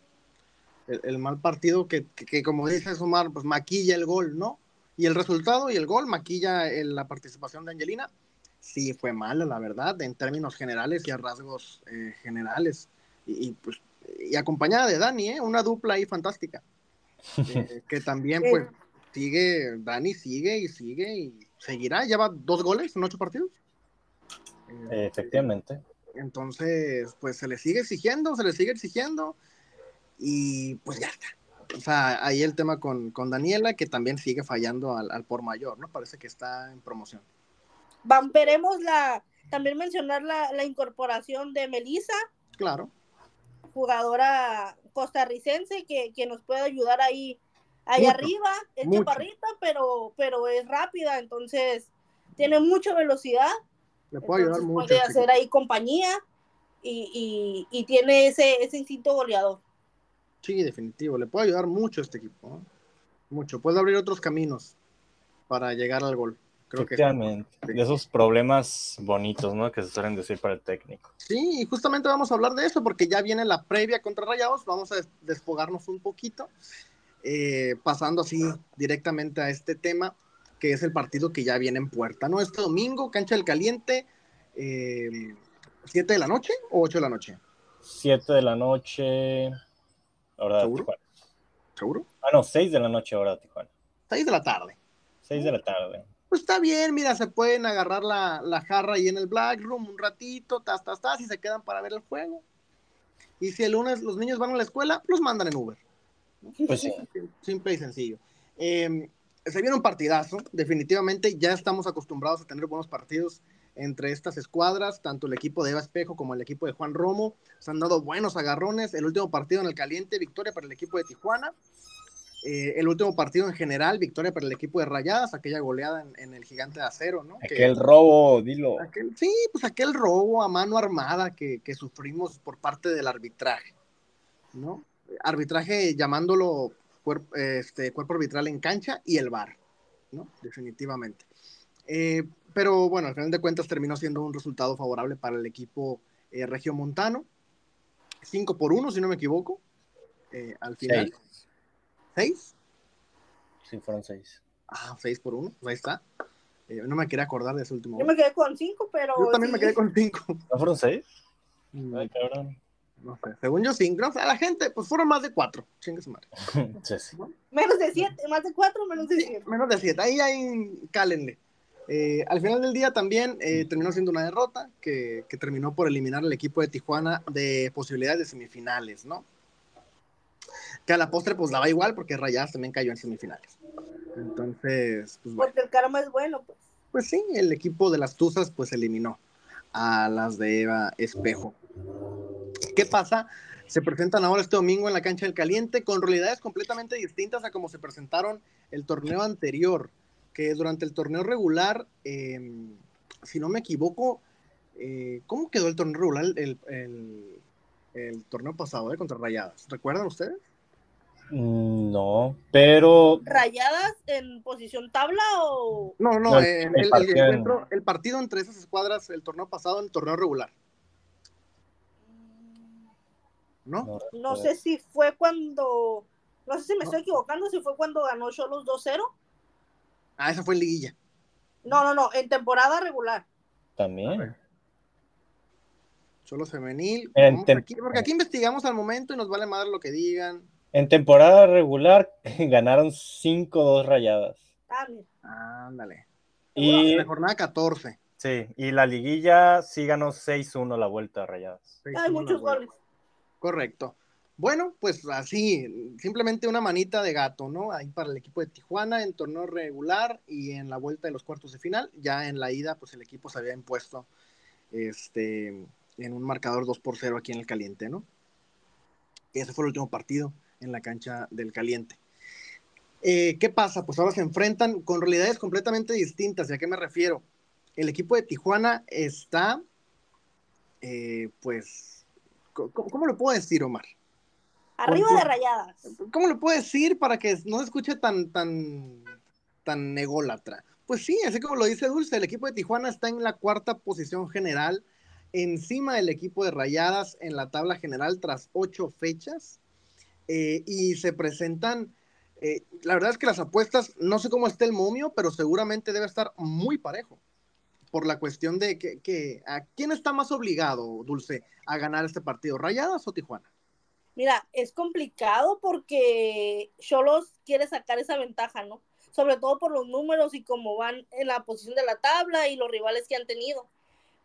el, 0.86 1.18
mal 1.18 1.40
partido 1.40 1.88
que, 1.88 2.06
que, 2.06 2.42
como 2.42 2.68
dice 2.68 2.92
Omar, 3.00 3.30
pues 3.32 3.44
maquilla 3.44 3.94
el 3.94 4.04
gol, 4.04 4.38
¿no? 4.38 4.58
Y 4.96 5.06
el 5.06 5.14
resultado 5.14 5.70
y 5.70 5.76
el 5.76 5.86
gol 5.86 6.06
maquilla 6.06 6.66
la 6.70 7.06
participación 7.08 7.64
de 7.64 7.72
Angelina. 7.72 8.10
Sí, 8.64 8.94
fue 8.94 9.12
mala, 9.12 9.44
la 9.44 9.58
verdad, 9.58 10.00
en 10.00 10.14
términos 10.14 10.56
generales 10.56 11.06
y 11.06 11.10
a 11.10 11.18
rasgos 11.18 11.82
eh, 11.86 12.14
generales. 12.22 12.88
Y, 13.26 13.52
pues, 13.52 13.76
y 14.18 14.36
acompañada 14.36 14.86
de 14.86 14.96
Dani, 14.96 15.28
¿eh? 15.28 15.40
Una 15.42 15.62
dupla 15.62 15.94
ahí 15.94 16.06
fantástica. 16.06 16.62
Eh, 17.36 17.82
que 17.88 18.00
también, 18.00 18.42
pues, 18.48 18.66
sigue, 19.12 19.76
Dani 19.76 20.14
sigue 20.14 20.56
y 20.56 20.68
sigue 20.68 21.14
y 21.14 21.46
seguirá. 21.58 22.06
Lleva 22.06 22.30
dos 22.30 22.62
goles 22.62 22.96
en 22.96 23.04
ocho 23.04 23.18
partidos. 23.18 23.50
Efectivamente. 24.90 25.82
Entonces, 26.14 27.14
pues 27.20 27.36
se 27.36 27.46
le 27.46 27.58
sigue 27.58 27.80
exigiendo, 27.80 28.34
se 28.34 28.44
le 28.44 28.52
sigue 28.52 28.70
exigiendo 28.70 29.36
y 30.18 30.76
pues 30.76 31.00
ya 31.00 31.08
está. 31.08 31.26
O 31.76 31.80
sea, 31.82 32.24
ahí 32.24 32.42
el 32.42 32.54
tema 32.54 32.80
con, 32.80 33.10
con 33.10 33.28
Daniela, 33.28 33.74
que 33.74 33.86
también 33.86 34.16
sigue 34.16 34.42
fallando 34.42 34.96
al, 34.96 35.24
por 35.24 35.42
mayor, 35.42 35.78
¿no? 35.78 35.88
Parece 35.88 36.16
que 36.16 36.26
está 36.26 36.72
en 36.72 36.80
promoción. 36.80 37.20
Van, 38.04 38.30
veremos 38.30 38.80
la, 38.80 39.24
también 39.50 39.76
mencionar 39.76 40.22
la, 40.22 40.52
la 40.52 40.64
incorporación 40.64 41.52
de 41.52 41.68
Melissa. 41.68 42.14
Claro. 42.56 42.90
Jugadora 43.72 44.76
costarricense 44.92 45.84
que, 45.84 46.12
que 46.14 46.26
nos 46.26 46.40
puede 46.42 46.60
ayudar 46.60 47.00
ahí, 47.00 47.38
ahí 47.86 48.06
arriba. 48.06 48.52
Es 48.76 48.88
chaparrita, 48.90 49.46
pero, 49.60 50.12
pero 50.16 50.46
es 50.46 50.66
rápida, 50.68 51.18
entonces 51.18 51.88
tiene 52.36 52.60
mucha 52.60 52.94
velocidad. 52.94 53.50
Le 54.10 54.20
puede 54.20 54.44
ayudar 54.44 54.62
mucho. 54.62 54.86
Puede 54.86 55.00
hacer 55.00 55.30
ahí 55.30 55.48
compañía 55.48 56.10
y, 56.82 57.66
y, 57.70 57.78
y 57.78 57.84
tiene 57.84 58.28
ese, 58.28 58.62
ese 58.62 58.78
instinto 58.78 59.14
goleador. 59.14 59.58
Sí, 60.42 60.62
definitivo. 60.62 61.18
Le 61.18 61.26
puede 61.26 61.46
ayudar 61.46 61.66
mucho 61.66 62.00
este 62.00 62.18
equipo. 62.18 62.60
Mucho. 63.30 63.60
Puede 63.60 63.80
abrir 63.80 63.96
otros 63.96 64.20
caminos 64.20 64.76
para 65.48 65.72
llegar 65.72 66.04
al 66.04 66.14
gol. 66.14 66.38
Creo 66.74 66.84
Efectivamente. 66.84 67.48
De 67.62 67.82
esos 67.82 68.06
problemas 68.06 68.96
bonitos, 69.00 69.54
¿no? 69.54 69.70
Que 69.70 69.82
se 69.82 69.90
suelen 69.90 70.16
decir 70.16 70.38
para 70.38 70.54
el 70.54 70.60
técnico. 70.60 71.12
Sí, 71.16 71.60
y 71.60 71.64
justamente 71.64 72.08
vamos 72.08 72.30
a 72.30 72.34
hablar 72.34 72.52
de 72.52 72.66
eso 72.66 72.82
porque 72.82 73.06
ya 73.06 73.22
viene 73.22 73.44
la 73.44 73.62
previa 73.62 74.02
contra 74.02 74.24
Rayados. 74.24 74.64
Vamos 74.64 74.92
a 74.92 74.96
desfogarnos 75.22 75.88
un 75.88 76.00
poquito. 76.00 76.48
Eh, 77.22 77.76
pasando 77.82 78.22
así 78.22 78.42
directamente 78.76 79.40
a 79.40 79.48
este 79.48 79.74
tema, 79.74 80.14
que 80.58 80.72
es 80.72 80.82
el 80.82 80.92
partido 80.92 81.32
que 81.32 81.44
ya 81.44 81.56
viene 81.56 81.78
en 81.78 81.88
puerta, 81.88 82.28
¿no? 82.28 82.40
Este 82.40 82.60
domingo, 82.60 83.10
cancha 83.10 83.34
del 83.34 83.44
caliente, 83.44 84.06
eh, 84.56 85.34
¿siete 85.84 86.12
de 86.12 86.18
la 86.18 86.26
noche 86.26 86.52
o 86.70 86.82
ocho 86.82 86.98
de 86.98 87.02
la 87.02 87.08
noche? 87.08 87.38
Siete 87.80 88.34
de 88.34 88.42
la 88.42 88.56
noche. 88.56 89.50
¿Seguro? 90.36 90.86
¿Seguro? 91.74 92.06
Ah, 92.22 92.28
no, 92.32 92.42
6 92.42 92.72
de 92.72 92.80
la 92.80 92.88
noche 92.88 93.16
ahora 93.16 93.32
de 93.32 93.42
Tijuana. 93.42 93.68
6 94.08 94.24
de 94.24 94.32
la 94.32 94.42
tarde. 94.42 94.76
6 95.22 95.44
de 95.44 95.52
la 95.52 95.62
tarde. 95.62 96.04
Pues 96.34 96.42
está 96.42 96.58
bien, 96.58 96.92
mira, 96.92 97.14
se 97.14 97.28
pueden 97.28 97.64
agarrar 97.64 98.02
la, 98.02 98.42
la 98.42 98.60
jarra 98.60 98.94
ahí 98.94 99.06
en 99.06 99.16
el 99.18 99.28
Black 99.28 99.60
Room 99.60 99.88
un 99.88 99.96
ratito, 99.96 100.58
tas, 100.58 100.82
tas, 100.82 101.00
tas, 101.00 101.20
y 101.20 101.26
se 101.26 101.38
quedan 101.38 101.62
para 101.62 101.80
ver 101.80 101.92
el 101.92 102.00
juego. 102.00 102.42
Y 103.38 103.52
si 103.52 103.62
el 103.62 103.70
lunes 103.70 104.02
los 104.02 104.16
niños 104.16 104.40
van 104.40 104.50
a 104.50 104.56
la 104.56 104.64
escuela, 104.64 105.00
los 105.06 105.20
mandan 105.20 105.46
en 105.46 105.54
Uber. 105.54 105.78
Pues 106.66 106.80
sí. 106.80 106.92
Simple 107.40 107.74
y 107.74 107.76
sencillo. 107.76 108.18
Eh, 108.56 109.08
se 109.46 109.62
viene 109.62 109.76
un 109.76 109.82
partidazo, 109.82 110.38
definitivamente 110.50 111.38
ya 111.38 111.52
estamos 111.52 111.86
acostumbrados 111.86 112.40
a 112.40 112.46
tener 112.46 112.66
buenos 112.66 112.88
partidos 112.88 113.40
entre 113.76 114.10
estas 114.10 114.36
escuadras, 114.36 115.02
tanto 115.02 115.28
el 115.28 115.34
equipo 115.34 115.62
de 115.62 115.70
Eva 115.70 115.80
Espejo 115.82 116.16
como 116.16 116.34
el 116.34 116.40
equipo 116.40 116.66
de 116.66 116.72
Juan 116.72 116.94
Romo. 116.94 117.36
Se 117.60 117.70
han 117.70 117.78
dado 117.78 118.02
buenos 118.02 118.36
agarrones. 118.36 118.92
El 118.94 119.04
último 119.04 119.30
partido 119.30 119.60
en 119.60 119.68
el 119.68 119.74
caliente, 119.76 120.18
victoria 120.18 120.52
para 120.52 120.66
el 120.66 120.72
equipo 120.72 120.98
de 120.98 121.04
Tijuana. 121.04 121.54
Eh, 122.46 122.74
el 122.76 122.88
último 122.88 123.16
partido 123.16 123.48
en 123.48 123.54
general, 123.54 123.98
victoria 123.98 124.32
para 124.32 124.44
el 124.44 124.52
equipo 124.52 124.78
de 124.78 124.84
Rayadas, 124.84 125.32
aquella 125.32 125.60
goleada 125.60 126.04
en, 126.18 126.34
el 126.34 126.44
gigante 126.44 126.78
de 126.78 126.84
acero, 126.84 127.24
¿no? 127.24 127.38
Aquel 127.42 127.74
robo, 127.74 128.42
dilo. 128.42 128.76
sí, 129.16 129.32
pues 129.50 129.64
aquel 129.64 129.94
robo 129.94 130.42
a 130.42 130.48
mano 130.48 130.76
armada 130.76 131.34
que, 131.34 131.62
sufrimos 131.74 132.38
por 132.38 132.58
parte 132.58 132.90
del 132.90 133.06
arbitraje, 133.06 133.72
¿no? 134.52 134.84
Arbitraje 135.22 135.94
llamándolo 135.96 136.72
este, 137.34 137.92
cuerpo 137.92 138.12
arbitral 138.12 138.46
en 138.48 138.60
cancha 138.60 139.00
y 139.06 139.16
el 139.16 139.30
VAR, 139.30 139.56
¿no? 140.12 140.28
Definitivamente. 140.42 141.24
Eh, 141.86 142.24
pero 142.52 142.90
bueno, 142.90 143.08
al 143.08 143.14
final 143.14 143.30
de 143.30 143.40
cuentas 143.40 143.66
terminó 143.66 143.96
siendo 143.96 144.22
un 144.22 144.34
resultado 144.34 144.76
favorable 144.76 145.16
para 145.16 145.36
el 145.36 145.46
equipo 145.46 145.98
eh, 146.30 146.44
regiomontano. 146.44 147.24
5 148.22 148.58
por 148.58 148.74
1, 148.74 148.90
si 148.90 149.00
no 149.00 149.08
me 149.08 149.14
equivoco. 149.14 149.60
Eh, 150.30 150.54
al 150.60 150.76
final. 150.76 151.12
¿Seis? 152.14 152.54
Sí, 153.68 153.78
fueron 153.80 154.04
6. 154.04 154.42
Ah, 154.68 154.96
6 154.98 155.20
por 155.20 155.34
1, 155.34 155.52
pues 155.60 155.70
ahí 155.70 155.74
está. 155.74 156.02
Eh, 156.68 156.80
no 156.86 156.96
me 156.96 157.06
quería 157.06 157.24
acordar 157.24 157.54
de 157.54 157.62
ese 157.62 157.74
último. 157.74 157.98
Yo 157.98 158.06
me 158.06 158.16
quedé 158.16 158.32
con 158.32 158.56
5, 158.56 158.90
pero. 158.92 159.14
Yo 159.18 159.30
también 159.30 159.52
me 159.52 159.58
quedé 159.58 159.74
con 159.74 159.92
5. 159.92 160.20
¿No 160.28 160.58
fueron 160.58 160.76
6? 160.76 161.04
Mm. 161.72 161.96
Ay, 161.96 162.08
cabrón. 162.08 162.58
No 163.02 163.16
sé, 163.16 163.36
según 163.40 163.62
yo 163.62 163.72
5. 163.74 164.00
No, 164.00 164.08
o 164.08 164.12
sea, 164.12 164.24
la 164.26 164.38
gente, 164.38 164.70
pues 164.70 164.88
fueron 164.88 165.08
más 165.08 165.22
de 165.22 165.32
4. 165.32 165.66
Chingue 165.80 166.00
su 166.00 166.10
madre. 166.10 166.26
sí, 166.82 166.94
sí. 166.98 167.16
Menos 167.50 167.78
de 167.78 167.92
7, 167.92 168.28
más 168.28 168.42
de 168.42 168.54
4, 168.54 168.86
menos 168.86 169.08
de 169.08 169.16
7. 169.16 169.44
menos 169.46 169.68
de 169.68 169.78
7. 169.78 170.00
Ahí, 170.00 170.20
ahí, 170.20 170.88
cálenle. 170.90 171.38
Eh, 171.86 172.24
al 172.28 172.40
final 172.40 172.62
del 172.62 172.72
día 172.72 172.92
también 172.92 173.36
eh, 173.40 173.66
terminó 173.66 173.92
siendo 173.92 174.10
una 174.10 174.24
derrota 174.24 174.70
que, 174.80 175.26
terminó 175.38 175.74
por 175.74 175.86
eliminar 175.86 176.24
al 176.24 176.32
equipo 176.32 176.62
de 176.62 176.68
Tijuana 176.68 177.22
de 177.30 177.70
posibilidades 177.74 178.20
de 178.20 178.24
semifinales, 178.24 179.04
¿no? 179.04 179.24
Que 180.86 180.92
a 180.92 180.96
la 180.98 181.10
postre 181.10 181.34
pues 181.34 181.50
daba 181.50 181.68
igual 181.68 181.94
porque 181.94 182.16
Rayadas 182.16 182.52
también 182.52 182.72
cayó 182.72 182.90
en 182.90 182.96
semifinales. 182.96 183.58
Entonces, 184.16 185.18
pues 185.22 185.34
Porque 185.34 185.60
el 185.60 185.70
karma 185.70 186.00
es 186.00 186.10
bueno, 186.10 186.42
pues. 186.46 186.58
Pues 186.92 187.08
sí, 187.08 187.24
el 187.34 187.52
equipo 187.52 187.90
de 187.90 187.98
las 187.98 188.16
Tuzas 188.16 188.50
pues 188.50 188.72
eliminó 188.72 189.18
a 189.72 190.08
las 190.08 190.38
de 190.38 190.62
Eva 190.62 190.92
Espejo. 190.98 191.54
¿Qué 192.76 192.86
pasa? 192.86 193.26
Se 193.66 193.82
presentan 193.82 194.24
ahora 194.24 194.42
este 194.42 194.56
domingo 194.56 194.86
en 194.88 194.94
la 194.94 195.02
cancha 195.02 195.26
del 195.26 195.34
caliente 195.34 195.82
con 195.82 196.02
realidades 196.02 196.38
completamente 196.38 196.96
distintas 196.96 197.44
a 197.44 197.50
como 197.50 197.68
se 197.68 197.78
presentaron 197.78 198.40
el 198.70 198.84
torneo 198.84 199.22
anterior 199.22 199.90
que 200.32 200.54
durante 200.54 200.84
el 200.84 200.92
torneo 200.92 201.22
regular, 201.22 201.86
em, 202.02 202.68
si 203.22 203.40
no 203.40 203.48
me 203.48 203.60
equivoco, 203.60 204.20
eh, 204.78 205.22
¿cómo 205.26 205.50
quedó 205.50 205.68
el 205.68 205.76
torneo 205.76 206.00
regular 206.00 206.24
el, 206.36 206.58
el, 207.94 208.24
torneo 208.28 208.54
pasado 208.54 208.92
eh, 208.92 208.96
contra 208.96 209.16
Rayadas? 209.16 209.66
¿Recuerdan 209.68 210.06
ustedes? 210.06 210.36
Mm, 211.30 211.92
no, 211.92 212.36
pero... 212.52 213.20
¿Rayadas 213.24 213.94
en 214.06 214.42
posición 214.42 214.90
tabla 214.90 215.22
o...? 215.40 215.94
No, 215.98 216.18
no, 216.20 216.38
el, 216.38 216.88
partido, 216.90 217.66
el, 217.70 217.82
partido 217.82 218.18
entre 218.18 218.40
esas 218.40 218.56
escuadras, 218.56 219.08
el 219.10 219.22
torneo 219.22 219.48
pasado 219.48 219.78
en 219.78 219.86
el 219.86 219.90
torneo 219.90 220.16
regular. 220.16 220.50
¿No? 223.64 223.98
No, 224.12 224.36
sé 224.36 224.54
si 224.54 224.78
fue 224.78 225.16
cuando... 225.16 226.04
No 226.46 226.58
sé 226.58 226.64
si 226.64 226.76
me 226.76 226.84
estoy 226.84 227.00
equivocando, 227.00 227.48
si 227.48 227.60
fue 227.60 227.74
cuando 227.76 228.04
ganó 228.04 228.30
Cholos 228.30 228.66
2-0. 228.66 229.00
Ah, 230.18 230.30
esa 230.30 230.42
fue 230.42 230.54
en 230.54 230.60
liguilla. 230.60 230.96
No, 231.64 231.82
no, 231.82 231.94
no, 231.94 232.10
en 232.12 232.28
temporada 232.28 232.80
regular. 232.80 233.26
También. 233.74 234.36
Solo 236.24 236.44
femenil. 236.44 237.10
Aquí, 237.16 237.74
porque 237.76 237.98
aquí 237.98 238.10
investigamos 238.10 238.64
al 238.66 238.74
momento 238.74 239.14
y 239.14 239.16
nos 239.16 239.28
vale 239.28 239.46
madre 239.46 239.70
lo 239.70 239.80
que 239.80 239.90
digan. 239.90 240.42
En 240.74 240.88
temporada 240.88 241.46
regular 241.46 242.12
ganaron 242.50 242.90
5-2 242.90 243.86
rayadas. 243.86 244.36
Ah, 245.22 245.68
ándale. 245.68 246.08
Y 246.56 246.96
la 246.96 247.04
jornada 247.04 247.36
14. 247.36 248.00
Sí, 248.16 248.48
y 248.56 248.72
la 248.72 248.84
liguilla 248.84 249.62
sí 249.62 249.86
ganó 249.86 250.08
6-1 250.08 250.76
la 250.76 250.88
vuelta 250.88 251.22
a 251.22 251.26
rayadas. 251.26 251.80
Hay 251.96 252.10
muchos 252.10 252.40
goles. 252.40 252.68
Correcto. 253.38 253.94
Bueno, 254.36 254.74
pues 254.80 255.06
así, 255.08 255.94
simplemente 255.96 256.48
una 256.48 256.60
manita 256.60 257.02
de 257.02 257.12
gato, 257.12 257.48
¿no? 257.48 257.70
Ahí 257.70 257.90
para 257.90 258.10
el 258.10 258.16
equipo 258.16 258.40
de 258.40 258.48
Tijuana 258.48 259.04
en 259.04 259.12
torneo 259.12 259.46
regular 259.46 260.18
y 260.26 260.52
en 260.52 260.70
la 260.70 260.78
vuelta 260.78 261.06
de 261.06 261.12
los 261.12 261.22
cuartos 261.22 261.52
de 261.52 261.60
final. 261.60 261.88
Ya 262.00 262.28
en 262.28 262.40
la 262.40 262.50
ida, 262.50 262.74
pues 262.74 262.94
el 262.94 263.02
equipo 263.02 263.28
se 263.28 263.38
había 263.38 263.54
impuesto 263.54 264.06
este, 264.72 265.50
en 265.98 266.12
un 266.12 266.22
marcador 266.24 266.66
2 266.66 266.80
por 266.80 266.96
0 266.96 267.16
aquí 267.16 267.30
en 267.30 267.38
el 267.38 267.46
caliente, 267.46 267.88
¿no? 267.88 268.02
Ese 269.32 269.52
fue 269.52 269.66
el 269.66 269.68
último 269.68 269.88
partido 269.88 270.32
en 270.64 270.72
la 270.72 270.80
cancha 270.80 271.28
del 271.30 271.52
caliente. 271.52 271.96
Eh, 273.02 273.36
¿Qué 273.38 273.50
pasa? 273.50 273.84
Pues 273.84 273.98
ahora 273.98 274.12
se 274.12 274.22
enfrentan 274.22 274.80
con 274.80 275.00
realidades 275.00 275.38
completamente 275.38 275.92
distintas. 275.92 276.48
¿Y 276.48 276.54
a 276.54 276.58
qué 276.58 276.66
me 276.66 276.76
refiero? 276.76 277.22
El 277.76 277.88
equipo 277.88 278.16
de 278.16 278.22
Tijuana 278.22 278.82
está, 278.86 279.62
eh, 280.80 281.28
pues, 281.40 282.06
¿cómo, 282.52 283.06
lo 283.06 283.16
puedo 283.16 283.36
decir, 283.36 283.62
Omar? 283.62 283.84
Arriba 284.76 285.08
de 285.16 285.24
rayadas. 285.24 285.76
¿Cómo 286.10 286.26
lo 286.26 286.40
puedo 286.40 286.56
decir 286.56 286.98
para 286.98 287.18
que 287.18 287.38
no 287.44 287.58
se 287.58 287.64
escuche 287.64 287.94
tan, 287.96 288.30
tan, 288.30 289.04
tan 289.64 289.98
ególatra? 289.98 290.64
Pues 290.86 291.04
sí, 291.04 291.18
así 291.26 291.40
como 291.40 291.56
lo 291.56 291.66
dice 291.66 291.88
Dulce, 291.88 292.16
el 292.16 292.24
equipo 292.24 292.46
de 292.46 292.52
Tijuana 292.52 292.88
está 292.88 293.08
en 293.08 293.22
la 293.22 293.34
cuarta 293.34 293.78
posición 293.78 294.28
general, 294.28 294.84
encima 295.32 295.96
del 295.96 296.08
equipo 296.08 296.44
de 296.44 296.52
Rayadas 296.52 297.16
en 297.20 297.36
la 297.36 297.50
tabla 297.50 297.76
general 297.76 298.20
tras 298.20 298.48
ocho 298.52 298.90
fechas. 298.90 299.60
Eh, 300.28 300.62
y 300.66 300.94
se 300.94 301.12
presentan 301.12 301.94
eh, 302.40 302.62
la 302.82 302.92
verdad 302.92 303.10
es 303.10 303.16
que 303.16 303.24
las 303.24 303.38
apuestas, 303.38 303.94
no 303.96 304.18
sé 304.18 304.28
cómo 304.28 304.46
está 304.46 304.66
el 304.66 304.72
momio, 304.72 305.14
pero 305.14 305.30
seguramente 305.30 305.94
debe 305.94 306.04
estar 306.04 306.32
muy 306.36 306.76
parejo. 306.76 307.18
Por 307.90 308.06
la 308.06 308.18
cuestión 308.18 308.58
de 308.58 308.78
que, 308.78 309.42
¿a 309.46 309.64
quién 309.76 309.92
está 309.92 310.12
más 310.12 310.30
obligado, 310.30 311.04
Dulce, 311.04 311.42
a 311.64 311.78
ganar 311.78 312.04
este 312.04 312.20
partido? 312.20 312.58
¿Rayadas 312.58 313.08
o 313.08 313.12
Tijuana? 313.12 313.50
Mira, 314.14 314.46
es 314.52 314.72
complicado 314.72 315.58
porque 315.62 316.70
Cholos 316.80 317.32
quiere 317.46 317.66
sacar 317.66 317.98
esa 317.98 318.18
ventaja, 318.18 318.64
¿no? 318.64 318.82
Sobre 319.10 319.38
todo 319.38 319.58
por 319.58 319.72
los 319.72 319.86
números 319.86 320.34
y 320.34 320.42
cómo 320.42 320.76
van 320.76 321.06
en 321.12 321.28
la 321.28 321.44
posición 321.44 321.76
de 321.76 321.84
la 321.84 321.96
tabla 321.96 322.48
y 322.48 322.56
los 322.56 322.70
rivales 322.70 323.08
que 323.08 323.16
han 323.16 323.26
tenido. 323.26 323.68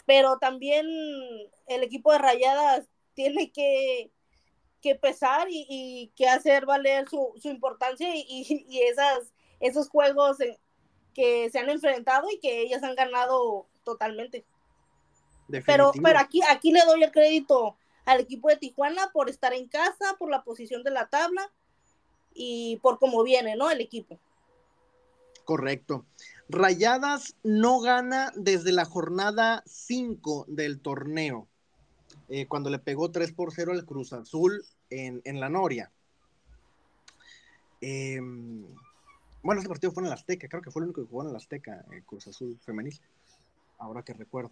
Pero 0.06 0.40
también 0.40 0.88
el 1.68 1.84
equipo 1.84 2.12
de 2.12 2.18
Rayadas 2.18 2.90
tiene 3.14 3.52
que 3.52 4.12
que 4.82 4.96
pesar 4.96 5.48
y, 5.50 6.12
que 6.16 6.28
hacer 6.28 6.66
valer 6.66 7.08
su, 7.10 7.34
importancia 7.44 8.10
y, 8.14 8.82
esas, 8.84 9.34
esos 9.60 9.90
juegos 9.90 10.38
que 11.14 11.50
se 11.50 11.60
han 11.60 11.70
enfrentado 11.70 12.28
y 12.32 12.40
que 12.40 12.62
ellas 12.62 12.84
han 12.84 12.96
ganado 12.96 13.68
totalmente. 13.84 14.46
Pero, 15.66 15.92
pero 16.04 16.20
aquí, 16.20 16.42
aquí 16.50 16.72
le 16.72 16.86
doy 16.86 17.04
el 17.04 17.12
crédito 17.12 17.76
al 18.06 18.22
equipo 18.22 18.50
de 18.50 18.58
Tijuana 18.58 19.12
por 19.12 19.30
estar 19.30 19.54
en 19.54 19.68
casa, 19.68 20.16
por 20.18 20.30
la 20.30 20.44
posición 20.44 20.84
de 20.84 20.92
la 20.92 21.10
tabla 21.10 21.52
y 22.34 22.78
por 22.78 23.00
cómo 23.00 23.24
viene, 23.24 23.56
¿no? 23.56 23.70
El 23.70 23.82
equipo. 23.82 24.20
Correcto. 25.44 26.06
Rayadas 26.48 27.36
no 27.44 27.80
gana 27.80 28.32
desde 28.36 28.72
la 28.72 28.86
jornada 28.86 29.64
5 29.66 30.46
del 30.48 30.80
torneo. 30.80 31.49
Eh, 32.30 32.46
cuando 32.46 32.70
le 32.70 32.78
pegó 32.78 33.10
3 33.10 33.32
por 33.34 33.52
0 33.52 33.72
al 33.72 33.86
Cruz 33.86 34.14
Azul 34.14 34.64
en, 34.92 35.40
la 35.40 35.50
Noria. 35.50 35.92
Em, 37.82 38.66
bueno, 39.42 39.62
ese 39.62 39.70
partido 39.70 39.92
fue 39.92 40.04
en 40.04 40.08
el 40.08 40.14
Azteca, 40.14 40.48
creo 40.48 40.62
que 40.62 40.70
fue 40.70 40.82
el 40.82 40.90
único 40.90 41.02
que 41.02 41.08
jugó 41.10 41.24
en 41.24 41.30
el 41.30 41.36
Azteca, 41.36 41.84
el 41.92 42.04
Cruz 42.04 42.28
Azul 42.28 42.60
femenil, 42.64 43.00
ahora 43.80 44.04
que 44.04 44.14
recuerdo. 44.14 44.52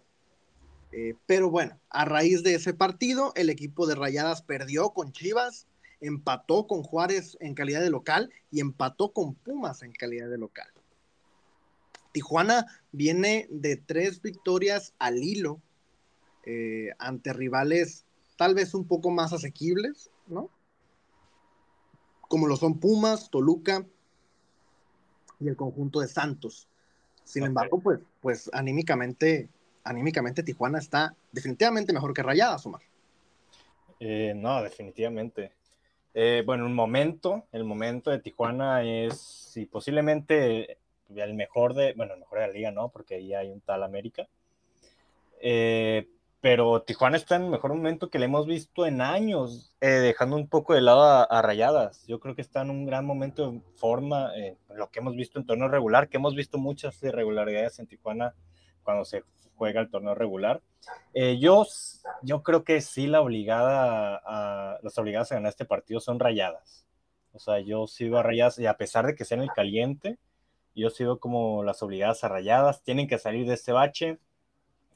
Eh, 0.90 1.14
pero 1.26 1.50
bueno, 1.50 1.78
a 1.90 2.04
raíz 2.04 2.42
de 2.42 2.54
ese 2.54 2.74
partido, 2.74 3.32
el 3.36 3.48
equipo 3.48 3.86
de 3.86 3.94
Rayadas 3.94 4.42
perdió 4.42 4.90
con 4.90 5.12
Chivas, 5.12 5.68
empató 6.00 6.66
con 6.66 6.82
Juárez 6.82 7.36
en 7.40 7.54
calidad 7.54 7.80
de 7.80 7.90
local 7.90 8.32
y 8.50 8.60
empató 8.60 9.12
con 9.12 9.34
Pumas 9.34 9.82
en 9.82 9.92
calidad 9.92 10.28
de 10.28 10.38
local. 10.38 10.68
Tijuana 12.10 12.66
viene 12.90 13.46
de 13.50 13.76
tres 13.76 14.20
victorias 14.22 14.94
al 14.98 15.18
hilo 15.22 15.60
eh, 16.44 16.90
ante 16.98 17.32
rivales 17.32 18.04
tal 18.36 18.54
vez 18.54 18.72
un 18.72 18.86
poco 18.86 19.10
más 19.10 19.32
asequibles, 19.32 20.10
¿no? 20.28 20.48
Como 22.22 22.46
lo 22.46 22.56
son 22.56 22.78
Pumas, 22.78 23.30
Toluca 23.30 23.84
y 25.40 25.48
el 25.48 25.56
conjunto 25.56 26.00
de 26.00 26.08
Santos. 26.08 26.68
Sin 27.24 27.44
embargo, 27.44 27.80
pues, 27.80 28.00
pues 28.20 28.48
anímicamente, 28.52 29.48
anímicamente 29.84 30.42
Tijuana 30.42 30.78
está 30.78 31.14
definitivamente 31.32 31.92
mejor 31.92 32.14
que 32.14 32.22
Rayadas, 32.22 32.64
Omar. 32.64 32.82
Eh, 34.00 34.32
no, 34.36 34.62
definitivamente. 34.62 35.52
Eh, 36.14 36.42
bueno, 36.46 36.64
un 36.64 36.74
momento, 36.74 37.44
el 37.52 37.64
momento 37.64 38.10
de 38.10 38.20
Tijuana 38.20 38.82
es, 38.82 39.18
si 39.18 39.66
posiblemente 39.66 40.78
el 41.14 41.34
mejor 41.34 41.74
de, 41.74 41.94
bueno, 41.94 42.14
el 42.14 42.20
mejor 42.20 42.38
de 42.38 42.46
la 42.46 42.52
liga, 42.52 42.70
¿no? 42.70 42.88
Porque 42.88 43.16
ahí 43.16 43.34
hay 43.34 43.50
un 43.50 43.60
tal 43.60 43.82
América. 43.82 44.28
Eh, 45.40 46.08
pero 46.40 46.82
Tijuana 46.82 47.16
está 47.16 47.36
en 47.36 47.44
el 47.44 47.50
mejor 47.50 47.74
momento 47.74 48.10
que 48.10 48.18
le 48.18 48.26
hemos 48.26 48.46
visto 48.46 48.86
en 48.86 49.00
años, 49.00 49.74
eh, 49.80 49.88
dejando 49.88 50.36
un 50.36 50.48
poco 50.48 50.72
de 50.72 50.80
lado 50.80 51.02
a, 51.02 51.42
Rayadas. 51.42 52.06
Yo 52.06 52.20
creo 52.20 52.36
que 52.36 52.42
está 52.42 52.62
en 52.62 52.70
un 52.70 52.86
gran 52.86 53.04
momento 53.04 53.50
de 53.50 53.60
forma, 53.74 54.30
eh, 54.36 54.56
lo 54.74 54.88
que 54.90 55.00
hemos 55.00 55.16
visto 55.16 55.38
en 55.38 55.46
torneo 55.46 55.68
regular, 55.68 56.08
que 56.08 56.16
hemos 56.18 56.36
visto 56.36 56.58
muchas 56.58 57.02
irregularidades 57.02 57.80
en 57.80 57.88
Tijuana 57.88 58.34
cuando 58.84 59.04
se 59.04 59.24
juega 59.56 59.80
el 59.80 59.90
torneo 59.90 60.14
regular. 60.14 60.62
Eh, 61.12 61.38
yo, 61.40 61.66
yo 62.22 62.42
creo 62.44 62.62
que 62.62 62.80
sí 62.82 63.08
la 63.08 63.20
obligada 63.20 64.22
a, 64.24 64.78
las 64.82 64.96
obligadas 64.96 65.32
a 65.32 65.36
ganar 65.36 65.50
este 65.50 65.64
partido 65.64 65.98
son 65.98 66.20
Rayadas. 66.20 66.86
O 67.32 67.40
sea, 67.40 67.58
yo 67.58 67.88
sigo 67.88 68.16
a 68.16 68.22
Rayadas 68.22 68.60
y 68.60 68.66
a 68.66 68.76
pesar 68.76 69.06
de 69.06 69.16
que 69.16 69.24
sea 69.24 69.36
en 69.36 69.42
el 69.42 69.50
caliente, 69.50 70.18
yo 70.76 70.90
sigo 70.90 71.18
como 71.18 71.64
las 71.64 71.82
obligadas 71.82 72.22
a 72.22 72.28
Rayadas. 72.28 72.84
Tienen 72.84 73.08
que 73.08 73.18
salir 73.18 73.46
de 73.48 73.54
este 73.54 73.72
bache. 73.72 74.18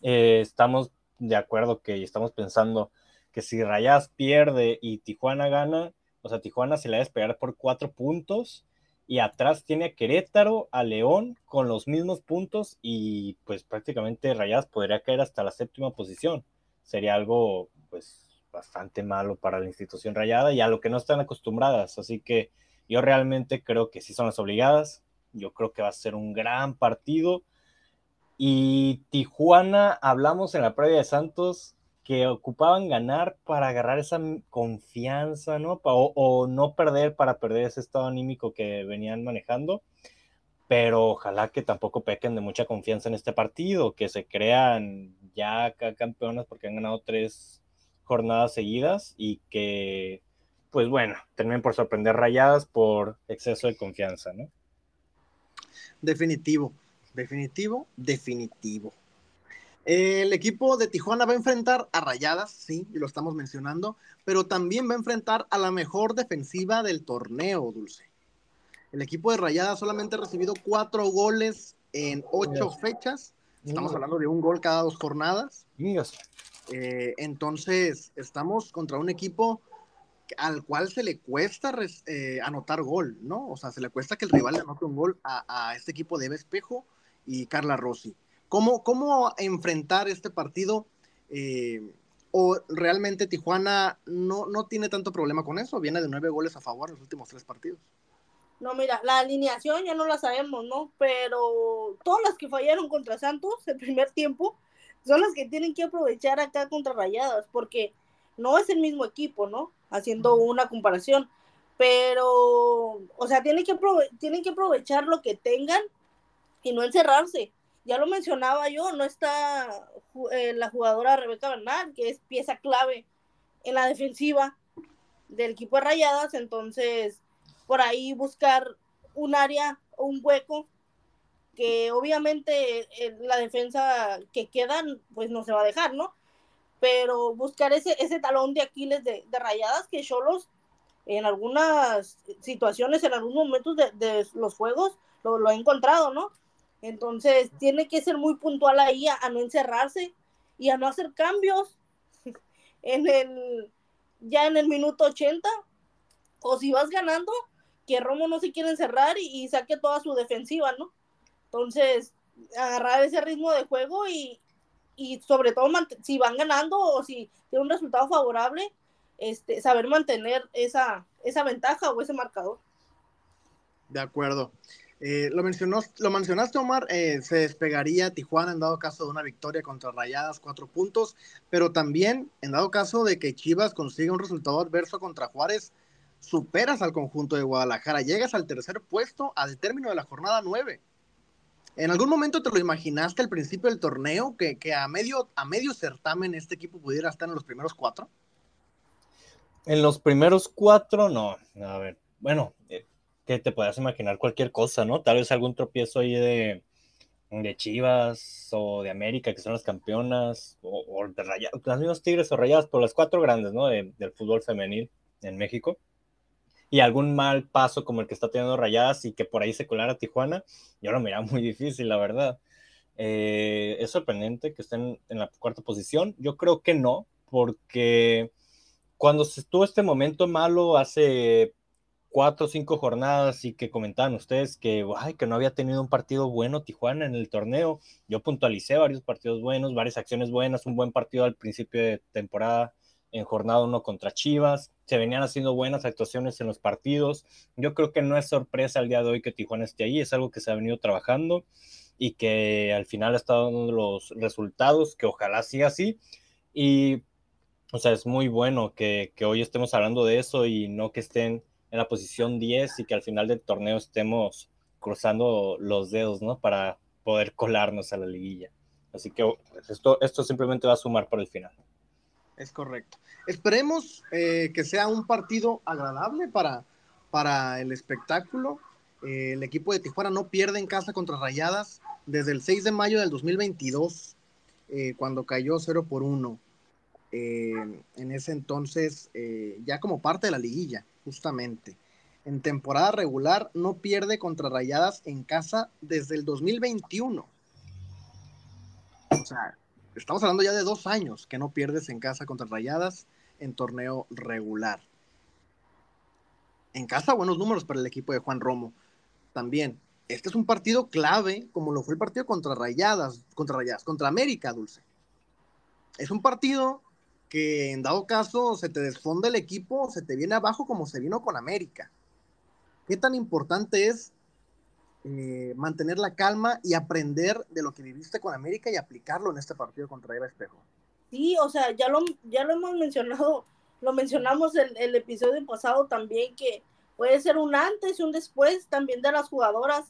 estamos 0.03 0.93
de 1.29 1.37
acuerdo 1.37 1.83
que 1.83 2.03
estamos 2.03 2.33
pensando 2.33 2.91
que 3.31 3.43
si 3.43 3.63
Rayas 3.63 4.09
pierde 4.09 4.81
y 4.83 4.99
Tijuana 4.99 5.49
gana, 5.49 5.93
o 6.21 6.29
sea, 6.29 6.41
Tijuana 6.41 6.77
se 6.77 6.89
le 6.89 6.97
va 6.97 7.03
a 7.03 7.05
despegar 7.05 7.39
por 7.39 7.57
cuatro 7.57 7.93
puntos 7.93 8.67
y 9.07 9.21
atrás 9.21 9.65
tiene 9.65 9.85
a 9.85 9.95
Querétaro, 9.95 10.69
a 10.73 10.83
León 10.83 11.39
con 11.45 11.69
los 11.69 11.87
mismos 11.87 12.21
puntos 12.21 12.79
y 12.83 13.35
pues 13.45 13.63
prácticamente 13.63 14.35
Rayas 14.35 14.67
podría 14.67 15.01
caer 15.01 15.21
hasta 15.21 15.45
la 15.45 15.53
séptima 15.53 15.93
posición. 15.93 16.45
Sería 16.83 17.15
algo 17.15 17.69
pues 17.89 18.43
bastante 18.51 19.05
malo 19.05 19.37
para 19.37 19.61
la 19.61 19.67
institución 19.67 20.17
rayada 20.17 20.53
y 20.53 20.61
a 20.61 20.67
lo 20.67 20.81
que 20.81 20.91
no 20.91 20.97
están 20.97 21.21
acostumbradas. 21.21 21.99
Así 21.99 22.19
que 22.19 22.51
yo 22.89 23.01
realmente 23.01 23.63
creo 23.63 23.91
que 23.91 24.01
sí 24.01 24.13
son 24.13 24.27
las 24.27 24.41
obligadas. 24.41 25.05
Yo 25.33 25.53
creo 25.53 25.73
que 25.73 25.83
va 25.83 25.89
a 25.89 25.93
ser 25.93 26.17
un 26.17 26.33
gran 26.33 26.75
partido 26.75 27.45
y 28.45 29.05
Tijuana, 29.11 29.93
hablamos 30.03 30.57
en 30.57 30.63
la 30.63 30.75
previa 30.75 30.97
de 30.97 31.05
Santos 31.05 31.77
que 32.03 32.27
ocupaban 32.27 32.89
ganar 32.89 33.37
para 33.45 33.69
agarrar 33.69 34.01
esa 34.01 34.21
confianza, 34.51 35.61
¿no? 35.61 35.81
O, 35.85 36.49
no 36.49 36.75
perder 36.75 37.15
para 37.15 37.39
perder 37.39 37.67
ese 37.67 37.79
estado 37.79 38.07
anímico 38.07 38.53
que 38.53 38.83
venían 38.83 39.23
manejando. 39.23 39.85
Pero 40.67 41.11
ojalá 41.11 41.51
que 41.51 41.63
tampoco 41.63 42.03
pequen 42.03 42.35
de 42.35 42.41
mucha 42.41 42.65
confianza 42.65 43.09
en 43.09 43.15
este 43.15 43.33
partido, 43.33 43.93
que 43.95 44.09
se 44.09 44.27
crean 44.27 45.15
ya 45.37 45.77
campeonas 45.97 46.45
porque 46.47 46.67
han 46.67 46.75
ganado 46.75 47.01
tres 47.01 47.63
jornadas 48.03 48.55
seguidas 48.55 49.15
y 49.17 49.37
que, 49.51 50.21
pues 50.73 50.89
bueno, 50.89 51.15
terminen 51.37 51.63
por 51.63 51.77
sorprender 51.77 52.17
rayadas 52.17 52.67
por 52.67 53.19
exceso 53.29 53.69
de 53.69 53.77
confianza, 53.77 54.33
¿no? 54.33 54.51
Definitivo. 56.01 56.73
Definitivo, 57.15 57.87
definitivo. 57.97 58.93
El 59.85 60.33
equipo 60.33 60.77
de 60.77 60.87
Tijuana 60.87 61.25
va 61.25 61.33
a 61.33 61.37
enfrentar 61.37 61.89
a 61.91 62.01
Rayadas, 62.01 62.53
sí, 62.53 62.87
y 62.95 62.99
lo 62.99 63.07
estamos 63.07 63.35
mencionando, 63.35 63.97
pero 64.25 64.47
también 64.47 64.89
va 64.89 64.95
a 64.95 64.99
enfrentar 64.99 65.47
a 65.51 65.59
la 65.59 65.73
mejor 65.73 66.15
defensiva 66.15 66.85
del 66.85 67.03
torneo, 67.03 67.73
Dulce. 67.73 68.05
El 68.93 69.03
equipo 69.03 69.33
de 69.33 69.39
Rayadas 69.39 69.81
solamente 69.81 70.15
ha 70.15 70.21
recibido 70.21 70.55
cuatro 70.63 71.07
goles 71.07 71.75
en 71.93 72.25
ocho 72.31 72.71
fechas. 72.71 73.33
Estamos 73.65 73.93
hablando 73.93 74.19
de 74.19 74.27
un 74.27 74.41
gol 74.41 74.61
cada 74.61 74.83
dos 74.83 74.97
jornadas. 74.97 75.67
Eh, 76.71 77.15
entonces, 77.17 78.13
estamos 78.15 78.71
contra 78.71 78.99
un 78.99 79.09
equipo 79.09 79.61
al 80.39 80.63
cual 80.65 80.91
se 80.91 81.03
le 81.03 81.19
cuesta 81.19 81.75
eh, 82.07 82.39
anotar 82.43 82.83
gol, 82.83 83.19
¿no? 83.23 83.51
O 83.51 83.57
sea, 83.57 83.73
se 83.73 83.81
le 83.81 83.89
cuesta 83.89 84.17
que 84.17 84.27
el 84.27 84.31
rival 84.31 84.55
le 84.55 84.61
anote 84.61 84.85
un 84.85 84.95
gol 84.95 85.19
a, 85.25 85.45
a 85.49 85.75
este 85.75 85.91
equipo 85.91 86.19
de 86.19 86.27
Espejo 86.27 86.87
y 87.27 87.47
Carla 87.47 87.77
Rossi. 87.77 88.15
¿Cómo, 88.49 88.83
cómo 88.83 89.33
enfrentar 89.39 90.09
este 90.09 90.31
partido? 90.31 90.87
Eh, 91.31 91.83
¿O 92.31 92.59
realmente 92.69 93.27
Tijuana 93.27 93.99
no, 94.07 94.47
no 94.47 94.67
tiene 94.67 94.89
tanto 94.89 95.13
problema 95.13 95.45
con 95.45 95.59
eso? 95.59 95.81
Viene 95.81 96.01
de 96.01 96.09
nueve 96.09 96.29
goles 96.29 96.57
a 96.57 96.61
favor 96.61 96.89
en 96.89 96.95
los 96.95 97.03
últimos 97.03 97.29
tres 97.29 97.45
partidos. 97.45 97.79
No, 98.61 98.75
mira, 98.75 99.01
la 99.03 99.19
alineación 99.19 99.85
ya 99.85 99.95
no 99.95 100.07
la 100.07 100.19
sabemos, 100.19 100.65
¿no? 100.65 100.93
Pero 100.97 101.97
todas 102.05 102.23
las 102.25 102.39
que 102.39 102.49
fallaron 102.49 102.89
contra 102.89 103.19
Santos 103.19 103.55
el 103.67 103.77
primer 103.77 104.11
tiempo 104.13 104.57
son 105.05 105.21
las 105.21 105.33
que 105.35 105.49
tienen 105.49 105.75
que 105.75 105.83
aprovechar 105.83 106.39
acá 106.39 106.69
contra 106.69 106.93
Rayadas, 106.93 107.47
porque 107.51 107.93
no 108.37 108.59
es 108.59 108.69
el 108.71 108.79
mismo 108.79 109.05
equipo, 109.05 109.49
¿no? 109.49 109.73
Haciendo 109.91 110.37
una 110.37 110.69
comparación, 110.69 111.29
pero, 111.77 113.01
o 113.17 113.27
sea, 113.27 113.43
tienen 113.43 113.65
que, 113.65 113.77
tienen 114.19 114.43
que 114.43 114.51
aprovechar 114.51 115.05
lo 115.05 115.21
que 115.23 115.35
tengan 115.35 115.83
y 116.63 116.73
no 116.73 116.83
encerrarse. 116.83 117.53
Ya 117.85 117.99
lo 117.99 118.07
mencionaba 118.07 118.69
yo, 118.69 118.93
no 118.93 119.05
está 119.05 119.89
eh, 120.31 120.53
la 120.55 120.71
jugadora 120.71 121.17
Rebeca 121.17 121.49
Bernal, 121.49 121.93
que 121.95 122.09
es 122.09 122.21
pieza 122.29 122.57
clave 122.59 123.05
en 123.65 123.75
la 123.75 123.87
defensiva 123.87 124.57
del 125.29 125.53
equipo 125.53 125.77
de 125.77 125.83
Rayadas, 125.83 126.35
entonces 126.35 127.21
por 127.67 127.81
ahí 127.81 128.13
buscar 128.13 128.77
un 129.15 129.35
área 129.35 129.81
o 129.97 130.05
un 130.05 130.21
hueco 130.23 130.67
que 131.55 131.93
obviamente 131.93 132.89
la 133.21 133.37
defensa 133.37 134.21
que 134.33 134.47
quedan 134.47 135.01
pues 135.15 135.31
no 135.31 135.45
se 135.45 135.53
va 135.53 135.63
a 135.63 135.65
dejar, 135.65 135.95
¿no? 135.95 136.15
Pero 136.81 137.35
buscar 137.35 137.73
ese, 137.73 137.97
ese 137.99 138.21
talón 138.21 138.55
de 138.55 138.63
Aquiles 138.63 139.05
de, 139.05 139.25
Rayadas 139.31 139.87
que 139.89 140.03
Cholos 140.03 140.49
en 141.07 141.27
algunas 141.27 142.17
situaciones, 142.41 143.05
en 143.05 143.13
algunos 143.13 143.47
momentos 143.47 143.77
de, 143.77 144.27
los 144.35 144.55
juegos 144.55 144.97
lo, 145.25 145.39
lo, 145.39 145.49
ha 145.49 145.55
encontrado, 145.55 146.13
¿no? 146.13 146.31
Entonces 146.83 147.51
tiene 147.59 147.89
que 147.89 148.03
ser 148.03 148.19
muy 148.19 148.37
puntual 148.37 148.81
ahí 148.81 149.07
a, 149.09 149.29
no 149.31 149.41
encerrarse 149.41 150.15
y 150.59 150.71
a 150.71 150.77
no 150.77 150.89
hacer 150.89 151.13
cambios 151.15 151.79
en 152.83 153.09
el 153.09 153.73
ya 154.21 154.47
en 154.47 154.57
el 154.57 154.69
minuto 154.69 155.05
80 155.05 155.49
o 156.41 156.59
si 156.59 156.73
vas 156.73 156.91
ganando 156.91 157.33
que 157.87 158.01
Romo 158.01 158.29
no 158.29 158.41
se 158.41 158.53
quiere 158.53 158.71
encerrar 158.71 159.17
y, 159.19 159.49
saque 159.49 159.77
toda 159.77 160.01
su 160.01 160.15
defensiva, 160.15 160.73
¿no? 160.79 160.93
Entonces, 161.47 162.13
agarrar 162.57 163.03
ese 163.03 163.21
ritmo 163.21 163.51
de 163.51 163.65
juego 163.65 164.07
y, 164.07 164.41
sobre 165.27 165.53
todo 165.53 165.69
si 166.03 166.19
van 166.19 166.37
ganando 166.37 166.79
o 166.79 167.03
si 167.03 167.29
tiene 167.51 167.65
un 167.65 167.71
resultado 167.71 168.09
favorable, 168.09 168.73
este, 169.19 169.61
saber 169.61 169.89
mantener 169.89 170.49
esa, 170.53 171.05
esa 171.25 171.43
ventaja 171.43 171.91
o 171.91 172.01
ese 172.01 172.13
marcador. 172.13 172.61
De 173.89 174.01
acuerdo. 174.01 174.53
Eh, 175.05 175.31
lo, 175.33 175.43
mencionó, 175.43 175.81
lo 175.99 176.11
mencionaste, 176.13 176.59
Omar, 176.59 176.87
eh, 176.89 177.21
se 177.23 177.35
despegaría 177.35 178.15
Tijuana 178.15 178.53
en 178.53 178.61
dado 178.61 178.79
caso 178.79 179.03
de 179.05 179.11
una 179.11 179.23
victoria 179.23 179.61
contra 179.61 179.91
Rayadas, 179.91 180.39
cuatro 180.39 180.69
puntos, 180.69 181.17
pero 181.51 181.73
también 181.73 182.31
en 182.41 182.53
dado 182.53 182.71
caso 182.71 183.03
de 183.03 183.19
que 183.19 183.35
Chivas 183.35 183.75
consiga 183.75 184.13
un 184.13 184.21
resultado 184.21 184.61
adverso 184.61 185.01
contra 185.01 185.27
Juárez, 185.27 185.73
superas 186.21 186.83
al 186.83 186.93
conjunto 186.93 187.35
de 187.35 187.43
Guadalajara, 187.43 188.03
llegas 188.03 188.33
al 188.33 188.47
tercer 188.47 188.81
puesto 188.81 189.33
al 189.35 189.59
término 189.59 189.89
de 189.89 189.97
la 189.97 190.05
jornada 190.05 190.41
nueve. 190.41 190.81
¿En 191.75 191.91
algún 191.91 192.09
momento 192.09 192.41
te 192.41 192.51
lo 192.51 192.59
imaginaste 192.59 193.23
al 193.23 193.29
principio 193.29 193.71
del 193.71 193.81
torneo 193.81 194.37
que, 194.37 194.57
a, 194.73 194.87
medio, 194.87 195.31
a 195.35 195.45
medio 195.45 195.75
certamen 195.75 196.37
este 196.37 196.55
equipo 196.55 196.79
pudiera 196.79 197.11
estar 197.11 197.29
en 197.29 197.35
los 197.35 197.43
primeros 197.43 197.75
cuatro? 197.75 198.09
En 199.67 199.83
los 199.83 199.99
primeros 199.99 200.49
cuatro, 200.49 201.09
no. 201.09 201.39
A 201.65 201.79
ver, 201.79 201.99
bueno, 202.21 202.55
eh, 202.69 202.87
que 203.27 203.39
te 203.39 203.53
puedas 203.53 203.79
imaginar 203.79 204.19
cualquier 204.19 204.53
cosa, 204.53 204.85
¿no? 204.85 205.03
Tal 205.03 205.17
vez 205.17 205.31
algún 205.33 205.55
tropiezo 205.55 206.01
ahí 206.01 206.15
de, 206.15 206.63
de 207.31 207.57
Chivas 207.57 208.49
o 208.53 208.83
de 208.83 208.91
América, 208.91 209.35
que 209.35 209.41
son 209.41 209.53
las 209.53 209.63
campeonas, 209.63 210.59
o, 210.63 211.07
de 211.09 211.23
Rayadas, 211.23 211.61
las 211.65 211.79
mismas 211.79 212.03
Tigres 212.03 212.33
o 212.33 212.37
Rayadas, 212.37 212.67
pero 212.67 212.81
las 212.81 212.95
cuatro 212.95 213.21
grandes, 213.21 213.53
¿no? 213.53 213.67
del 213.67 214.13
fútbol 214.17 214.43
femenil 214.43 214.91
en 215.23 215.39
México. 215.39 215.79
Y 216.71 216.81
algún 216.81 217.15
mal 217.15 217.49
paso 217.49 217.85
como 217.85 218.01
el 218.01 218.07
que 218.07 218.15
está 218.15 218.31
teniendo 218.31 218.57
Rayadas 218.57 219.05
y 219.05 219.13
que 219.13 219.25
por 219.25 219.43
ahí 219.43 219.53
se 219.53 219.67
colara 219.67 219.99
Tijuana, 219.99 220.45
yo 220.81 220.91
lo 220.93 221.01
mira 221.01 221.21
muy 221.23 221.43
difícil, 221.43 221.89
la 221.89 221.97
verdad. 221.99 222.39
Eh, 222.97 223.77
es 223.81 223.91
sorprendente 223.91 224.55
que 224.55 224.63
estén 224.63 224.99
en 225.09 225.19
la 225.19 225.31
cuarta 225.39 225.63
posición. 225.63 226.15
Yo 226.19 226.37
creo 226.37 226.63
que 226.63 226.75
no, 226.75 227.07
porque 227.31 228.31
cuando 228.97 229.25
se 229.25 229.41
estuvo 229.41 229.65
este 229.65 229.83
momento 229.83 230.29
malo 230.29 230.77
hace 230.77 231.55
cuatro 232.13 232.47
o 232.47 232.49
cinco 232.49 232.77
jornadas 232.77 233.45
y 233.45 233.55
que 233.55 233.71
comentaban 233.71 234.15
ustedes 234.15 234.59
que, 234.59 234.87
ay, 234.99 235.15
que 235.15 235.27
no 235.27 235.35
había 235.35 235.55
tenido 235.55 235.81
un 235.81 235.89
partido 235.89 236.29
bueno 236.31 236.63
Tijuana 236.63 237.07
en 237.07 237.15
el 237.15 237.31
torneo. 237.31 237.81
Yo 238.07 238.21
puntualicé 238.21 238.77
varios 238.77 239.01
partidos 239.01 239.41
buenos, 239.41 239.75
varias 239.75 239.97
acciones 239.97 240.31
buenas, 240.31 240.67
un 240.67 240.77
buen 240.77 240.93
partido 240.93 241.25
al 241.25 241.35
principio 241.35 241.81
de 241.81 242.03
temporada 242.13 242.75
en 243.13 243.25
jornada 243.25 243.65
uno 243.65 243.83
contra 243.83 244.13
Chivas. 244.13 244.73
Se 244.85 244.99
venían 244.99 245.23
haciendo 245.23 245.55
buenas 245.55 245.87
actuaciones 245.87 246.41
en 246.41 246.47
los 246.49 246.59
partidos. 246.59 247.25
Yo 247.57 247.73
creo 247.75 247.93
que 247.93 248.03
no 248.03 248.19
es 248.19 248.29
sorpresa 248.29 248.81
el 248.81 248.89
día 248.89 249.03
de 249.03 249.09
hoy 249.09 249.23
que 249.23 249.33
Tijuana 249.33 249.65
esté 249.65 249.85
ahí, 249.85 250.01
es 250.01 250.13
algo 250.13 250.31
que 250.31 250.41
se 250.41 250.51
ha 250.51 250.55
venido 250.55 250.79
trabajando 250.79 251.45
y 251.99 252.13
que 252.13 252.75
al 252.75 252.85
final 252.85 253.15
ha 253.15 253.17
estado 253.17 253.47
dando 253.47 253.73
los 253.73 254.11
resultados, 254.17 254.97
que 254.97 255.07
ojalá 255.07 255.43
siga 255.43 255.69
así. 255.69 255.99
Y, 256.53 257.03
o 257.73 257.79
sea, 257.79 257.93
es 257.93 258.05
muy 258.05 258.29
bueno 258.29 258.75
que, 258.75 259.13
que 259.17 259.25
hoy 259.25 259.41
estemos 259.41 259.73
hablando 259.73 260.05
de 260.05 260.19
eso 260.19 260.45
y 260.45 260.69
no 260.69 260.93
que 260.93 261.01
estén 261.01 261.43
en 261.73 261.79
la 261.79 261.89
posición 261.89 262.39
10 262.39 262.81
y 262.81 262.85
que 262.85 262.95
al 262.95 263.03
final 263.03 263.27
del 263.27 263.41
torneo 263.41 263.79
estemos 263.79 264.51
cruzando 264.79 265.57
los 265.59 265.91
dedos, 265.91 266.21
¿no? 266.21 266.39
Para 266.39 266.79
poder 267.03 267.33
colarnos 267.33 267.93
a 267.93 267.97
la 267.97 268.07
liguilla. 268.07 268.51
Así 268.93 269.11
que 269.11 269.25
pues, 269.25 269.71
esto, 269.71 269.99
esto 270.03 270.23
simplemente 270.23 270.67
va 270.67 270.75
a 270.75 270.77
sumar 270.77 271.09
por 271.09 271.19
el 271.19 271.27
final. 271.27 271.53
Es 272.37 272.53
correcto. 272.53 272.99
Esperemos 273.27 274.05
eh, 274.13 274.53
que 274.55 274.65
sea 274.65 274.87
un 274.87 275.07
partido 275.07 275.63
agradable 275.65 276.29
para, 276.29 276.65
para 277.11 277.59
el 277.63 277.73
espectáculo. 277.73 278.59
Eh, 279.03 279.33
el 279.33 279.43
equipo 279.43 279.73
de 279.73 279.81
Tijuana 279.81 280.11
no 280.11 280.29
pierde 280.29 280.59
en 280.59 280.67
casa 280.67 280.93
contra 280.93 281.19
Rayadas 281.19 281.81
desde 282.05 282.33
el 282.33 282.43
6 282.43 282.65
de 282.65 282.73
mayo 282.73 283.01
del 283.01 283.09
2022, 283.09 284.15
eh, 284.69 284.95
cuando 284.99 285.25
cayó 285.25 285.59
0 285.59 285.87
por 285.89 286.03
1. 286.03 286.39
en 287.13 288.13
ese 288.13 288.33
entonces, 288.33 289.11
ya 289.65 289.81
como 289.81 290.01
parte 290.01 290.27
de 290.27 290.31
la 290.31 290.39
liguilla 290.39 290.87
justamente. 291.05 291.77
En 292.25 292.41
temporada 292.41 292.93
regular 292.93 293.51
no 293.55 293.79
pierde 293.79 294.19
contra 294.19 294.49
Rayadas 294.49 295.03
en 295.05 295.25
casa 295.25 295.71
desde 295.81 296.15
el 296.15 296.25
2021. 296.25 297.27
O 299.11 299.25
sea, 299.25 299.59
estamos 299.97 300.23
hablando 300.23 300.43
ya 300.43 300.53
de 300.53 300.63
dos 300.63 300.87
años 300.87 301.27
que 301.27 301.39
no 301.39 301.51
pierdes 301.51 301.89
en 301.89 301.99
casa 301.99 302.27
contra 302.27 302.47
Rayadas 302.47 303.07
en 303.41 303.55
torneo 303.55 304.07
regular. 304.11 304.81
En 306.75 306.87
casa, 306.87 307.13
buenos 307.13 307.39
números 307.39 307.65
para 307.65 307.81
el 307.81 307.87
equipo 307.87 308.13
de 308.13 308.21
Juan 308.21 308.41
Romo. 308.41 308.73
También, 309.33 309.81
este 310.09 310.29
es 310.29 310.35
un 310.35 310.47
partido 310.47 310.89
clave, 310.89 311.49
como 311.53 311.73
lo 311.73 311.83
fue 311.83 311.95
el 311.95 311.99
partido 311.99 312.25
contra 312.25 312.55
Rayadas, 312.55 313.25
contra 313.35 313.57
Rayadas, 313.57 313.85
contra 313.85 314.09
América, 314.09 314.53
Dulce. 314.53 314.83
Es 315.99 316.11
un 316.11 316.23
partido 316.23 316.83
que 317.33 317.73
en 317.73 317.81
dado 317.81 318.07
caso 318.07 318.57
se 318.57 318.69
te 318.69 318.81
desfonda 318.81 319.27
el 319.27 319.37
equipo, 319.37 319.91
se 319.91 320.03
te 320.03 320.17
viene 320.17 320.35
abajo 320.35 320.67
como 320.67 320.85
se 320.85 321.01
vino 321.01 321.23
con 321.23 321.35
América. 321.35 321.91
¿Qué 322.87 322.99
tan 322.99 323.15
importante 323.15 323.87
es 323.87 324.13
eh, 325.05 325.55
mantener 325.57 325.99
la 325.99 326.15
calma 326.15 326.61
y 326.63 326.75
aprender 326.75 327.43
de 327.49 327.63
lo 327.63 327.73
que 327.73 327.83
viviste 327.83 328.21
con 328.21 328.35
América 328.35 328.71
y 328.71 328.77
aplicarlo 328.77 329.31
en 329.31 329.39
este 329.39 329.55
partido 329.55 329.89
contra 329.89 330.15
Eva 330.15 330.27
Espejo? 330.27 330.59
Sí, 331.11 331.35
o 331.41 331.49
sea, 331.49 331.71
ya 331.71 331.89
lo, 331.89 332.01
ya 332.25 332.45
lo 332.45 332.53
hemos 332.53 332.75
mencionado, 332.75 333.47
lo 333.81 333.95
mencionamos 333.95 334.55
el, 334.55 334.77
el 334.77 334.95
episodio 334.95 335.43
pasado 335.47 335.87
también, 335.87 336.37
que 336.37 336.63
puede 336.99 337.19
ser 337.19 337.39
un 337.39 337.55
antes 337.55 337.99
y 337.99 338.03
un 338.03 338.13
después 338.13 338.67
también 338.67 339.01
de 339.01 339.11
las 339.11 339.31
jugadoras, 339.31 339.87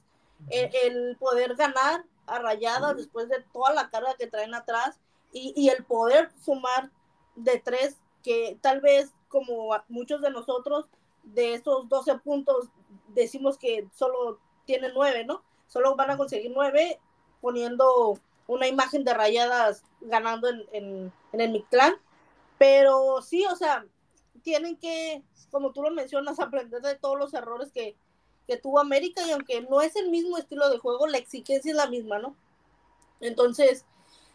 el, 0.49 1.17
poder 1.17 1.57
ganar 1.57 2.05
a 2.25 2.39
rayadas 2.39 2.97
después 2.99 3.29
de 3.29 3.45
toda 3.53 3.75
la 3.75 3.91
carga 3.91 4.15
que 4.17 4.29
traen 4.29 4.55
atrás 4.55 5.01
y, 5.33 5.53
y 5.57 5.71
el 5.71 5.83
poder 5.83 6.31
sumar 6.41 6.89
de 7.35 7.59
tres 7.59 7.97
que 8.23 8.59
tal 8.61 8.81
vez 8.81 9.13
como 9.29 9.71
muchos 9.89 10.21
de 10.21 10.31
nosotros 10.31 10.87
de 11.23 11.55
esos 11.55 11.89
12 11.89 12.19
puntos 12.19 12.69
decimos 13.09 13.59
que 13.59 13.89
solo 13.95 14.39
tienen 14.65 14.93
nueve, 14.95 15.25
¿no? 15.25 15.43
Solo 15.67 15.97
van 15.97 16.11
a 16.11 16.17
conseguir 16.17 16.53
nueve 16.55 17.01
poniendo 17.41 18.19
una 18.47 18.69
imagen 18.69 19.05
de 19.05 19.15
rayadas 19.15 19.83
ganando 20.01 20.49
en, 20.49 20.65
en, 20.73 21.13
el 21.41 21.51
Mictlán. 21.51 21.95
Pero 22.59 23.23
sí, 23.23 23.45
o 23.47 23.57
sea, 23.57 23.85
tienen 24.43 24.77
que, 24.77 25.23
como 25.51 25.73
tú 25.73 25.83
lo 25.83 25.91
mencionas, 25.91 26.39
aprender 26.39 26.83
de 26.83 26.95
todos 26.97 27.19
los 27.19 27.35
errores 27.35 27.73
que, 27.73 27.97
que 28.47 28.57
tuvo 28.57 28.79
América 28.79 29.27
y 29.27 29.33
aunque 29.33 29.63
no 29.63 29.81
es 29.81 29.97
el 29.97 30.11
mismo 30.11 30.39
estilo 30.39 30.69
de 30.69 30.79
juego, 30.79 31.07
la 31.07 31.19
exigencia 31.19 31.71
es 31.71 31.77
la 31.77 31.89
misma, 31.89 32.19
¿no? 32.19 32.37
Entonces, 33.21 33.85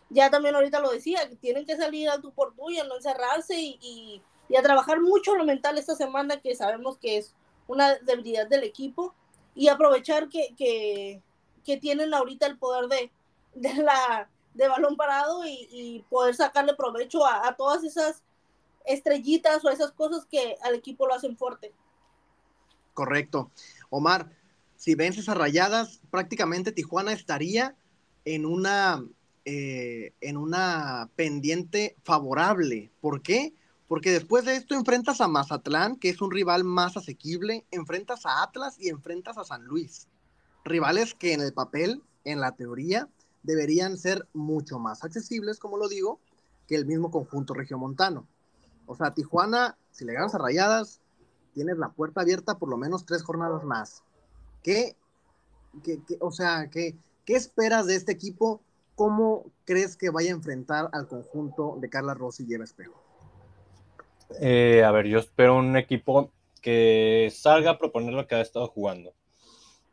ya 0.10 0.30
también 0.30 0.55
ahorita 0.55 0.80
lo 0.80 0.91
decía, 0.91 1.28
que 1.28 1.36
tienen 1.36 1.66
que 1.66 1.78
salir 1.78 2.10
a 2.10 2.22
tu 2.22 2.32
por 2.32 2.55
tuya, 2.55 2.84
no 2.86 2.95
encerrarse 2.95 3.55
y, 3.60 4.22
a 4.58 4.62
trabajar 4.62 5.01
mucho 5.01 5.36
lo 5.36 5.43
mental 5.43 5.78
esta 5.78 5.95
semana, 5.95 6.39
que 6.39 6.55
sabemos 6.55 6.97
que 6.97 7.18
es 7.18 7.34
una 7.68 7.95
debilidad 7.95 8.47
del 8.47 8.64
equipo, 8.64 9.14
y 9.53 9.68
aprovechar 9.68 10.30
que, 10.30 10.53
que, 10.55 11.22
tienen 11.82 12.14
ahorita 12.14 12.45
el 12.45 12.58
poder 12.58 12.88
de, 12.88 13.12
de, 13.55 13.74
la, 13.84 14.30
de 14.53 14.68
balón 14.70 14.95
parado 14.95 15.41
y, 15.45 16.05
poder 16.10 16.36
sacarle 16.36 16.74
provecho 16.76 17.26
a, 17.26 17.53
todas 17.58 17.84
esas 17.84 18.24
estrellitas 18.86 19.66
o 19.66 19.70
esas 19.70 19.91
cosas 19.91 20.26
que 20.26 20.55
al 20.62 20.76
equipo 20.76 21.05
lo 21.08 21.14
hacen 21.14 21.36
fuerte. 21.36 21.74
Correcto. 22.93 23.51
Omar, 23.89 24.32
si 24.78 24.95
vences 24.95 25.28
a 25.28 25.34
rayadas, 25.34 25.99
prácticamente 26.10 26.72
Tijuana 26.72 27.12
estaría 27.12 27.76
en 28.24 28.45
una 28.45 29.03
eh, 29.50 30.14
en 30.20 30.36
una 30.36 31.10
pendiente 31.16 31.95
favorable. 32.04 32.91
¿Por 33.00 33.22
qué? 33.22 33.54
Porque 33.88 34.12
después 34.12 34.43
de 34.43 34.58
esto 34.58 34.76
enfrentas 34.76 35.22
a 35.22 35.30
Mazatlán, 35.30 35.95
que 35.95 36.10
es 36.10 36.20
un 36.22 36.32
rival 36.32 36.66
más 36.66 36.98
asequible, 36.98 37.66
enfrentas 37.72 38.26
a 38.26 38.43
Atlas 38.43 38.76
y 38.78 38.89
enfrentas 38.89 39.38
a 39.38 39.45
San 39.45 39.64
Luis. 39.64 40.10
Rivales 40.66 41.14
que 41.14 41.32
en 41.32 41.39
el 41.39 41.54
papel, 41.54 42.04
en 42.26 42.41
la 42.41 42.58
teoría, 42.58 43.08
deberían 43.43 43.98
ser 43.98 44.28
mucho 44.34 44.80
más 44.80 45.06
accesibles, 45.06 45.60
como 45.60 45.78
lo 45.78 45.88
digo, 45.88 46.20
que 46.68 46.76
el 46.76 46.86
mismo 46.86 47.10
conjunto 47.10 47.54
regiomontano. 47.54 48.28
O 48.86 48.98
sea, 48.98 49.14
Tijuana, 49.14 49.78
si 49.91 50.04
le 50.04 50.12
ganas 50.12 50.36
a 50.36 50.39
Rayadas, 50.39 51.00
tienes 51.54 51.78
la 51.78 51.93
puerta 51.93 52.20
abierta 52.20 52.58
por 52.58 52.68
lo 52.68 52.76
menos 52.76 53.06
tres 53.06 53.24
jornadas 53.24 53.64
más. 53.64 54.04
¿Qué, 54.62 54.98
qué, 55.86 56.02
o 56.20 56.34
sea, 56.34 56.70
qué, 56.70 56.98
qué 57.24 57.38
esperas 57.38 57.86
de 57.86 57.95
este 57.95 58.12
equipo? 58.12 58.62
¿Cómo 58.98 59.52
crees 59.64 59.95
que 59.95 60.10
vaya 60.10 60.32
a 60.32 60.36
enfrentar 60.36 60.89
al 60.91 61.08
conjunto 61.08 61.78
de 61.80 61.88
Carla 61.88 62.16
Rossi 62.16 62.48
y 62.50 62.56
Eva 62.56 62.64
Espejo? 62.64 63.00
Eh, 64.41 64.84
a 64.84 64.89
ver, 64.89 65.06
yo 65.06 65.20
espero 65.20 65.56
un 65.56 65.78
equipo 65.78 66.32
que 66.64 67.32
salga 67.32 67.70
a 67.70 67.78
proponer 67.78 68.16
lo 68.16 68.26
que 68.26 68.34
ha 68.34 68.41
estado 68.41 68.66
jugando. 68.66 69.14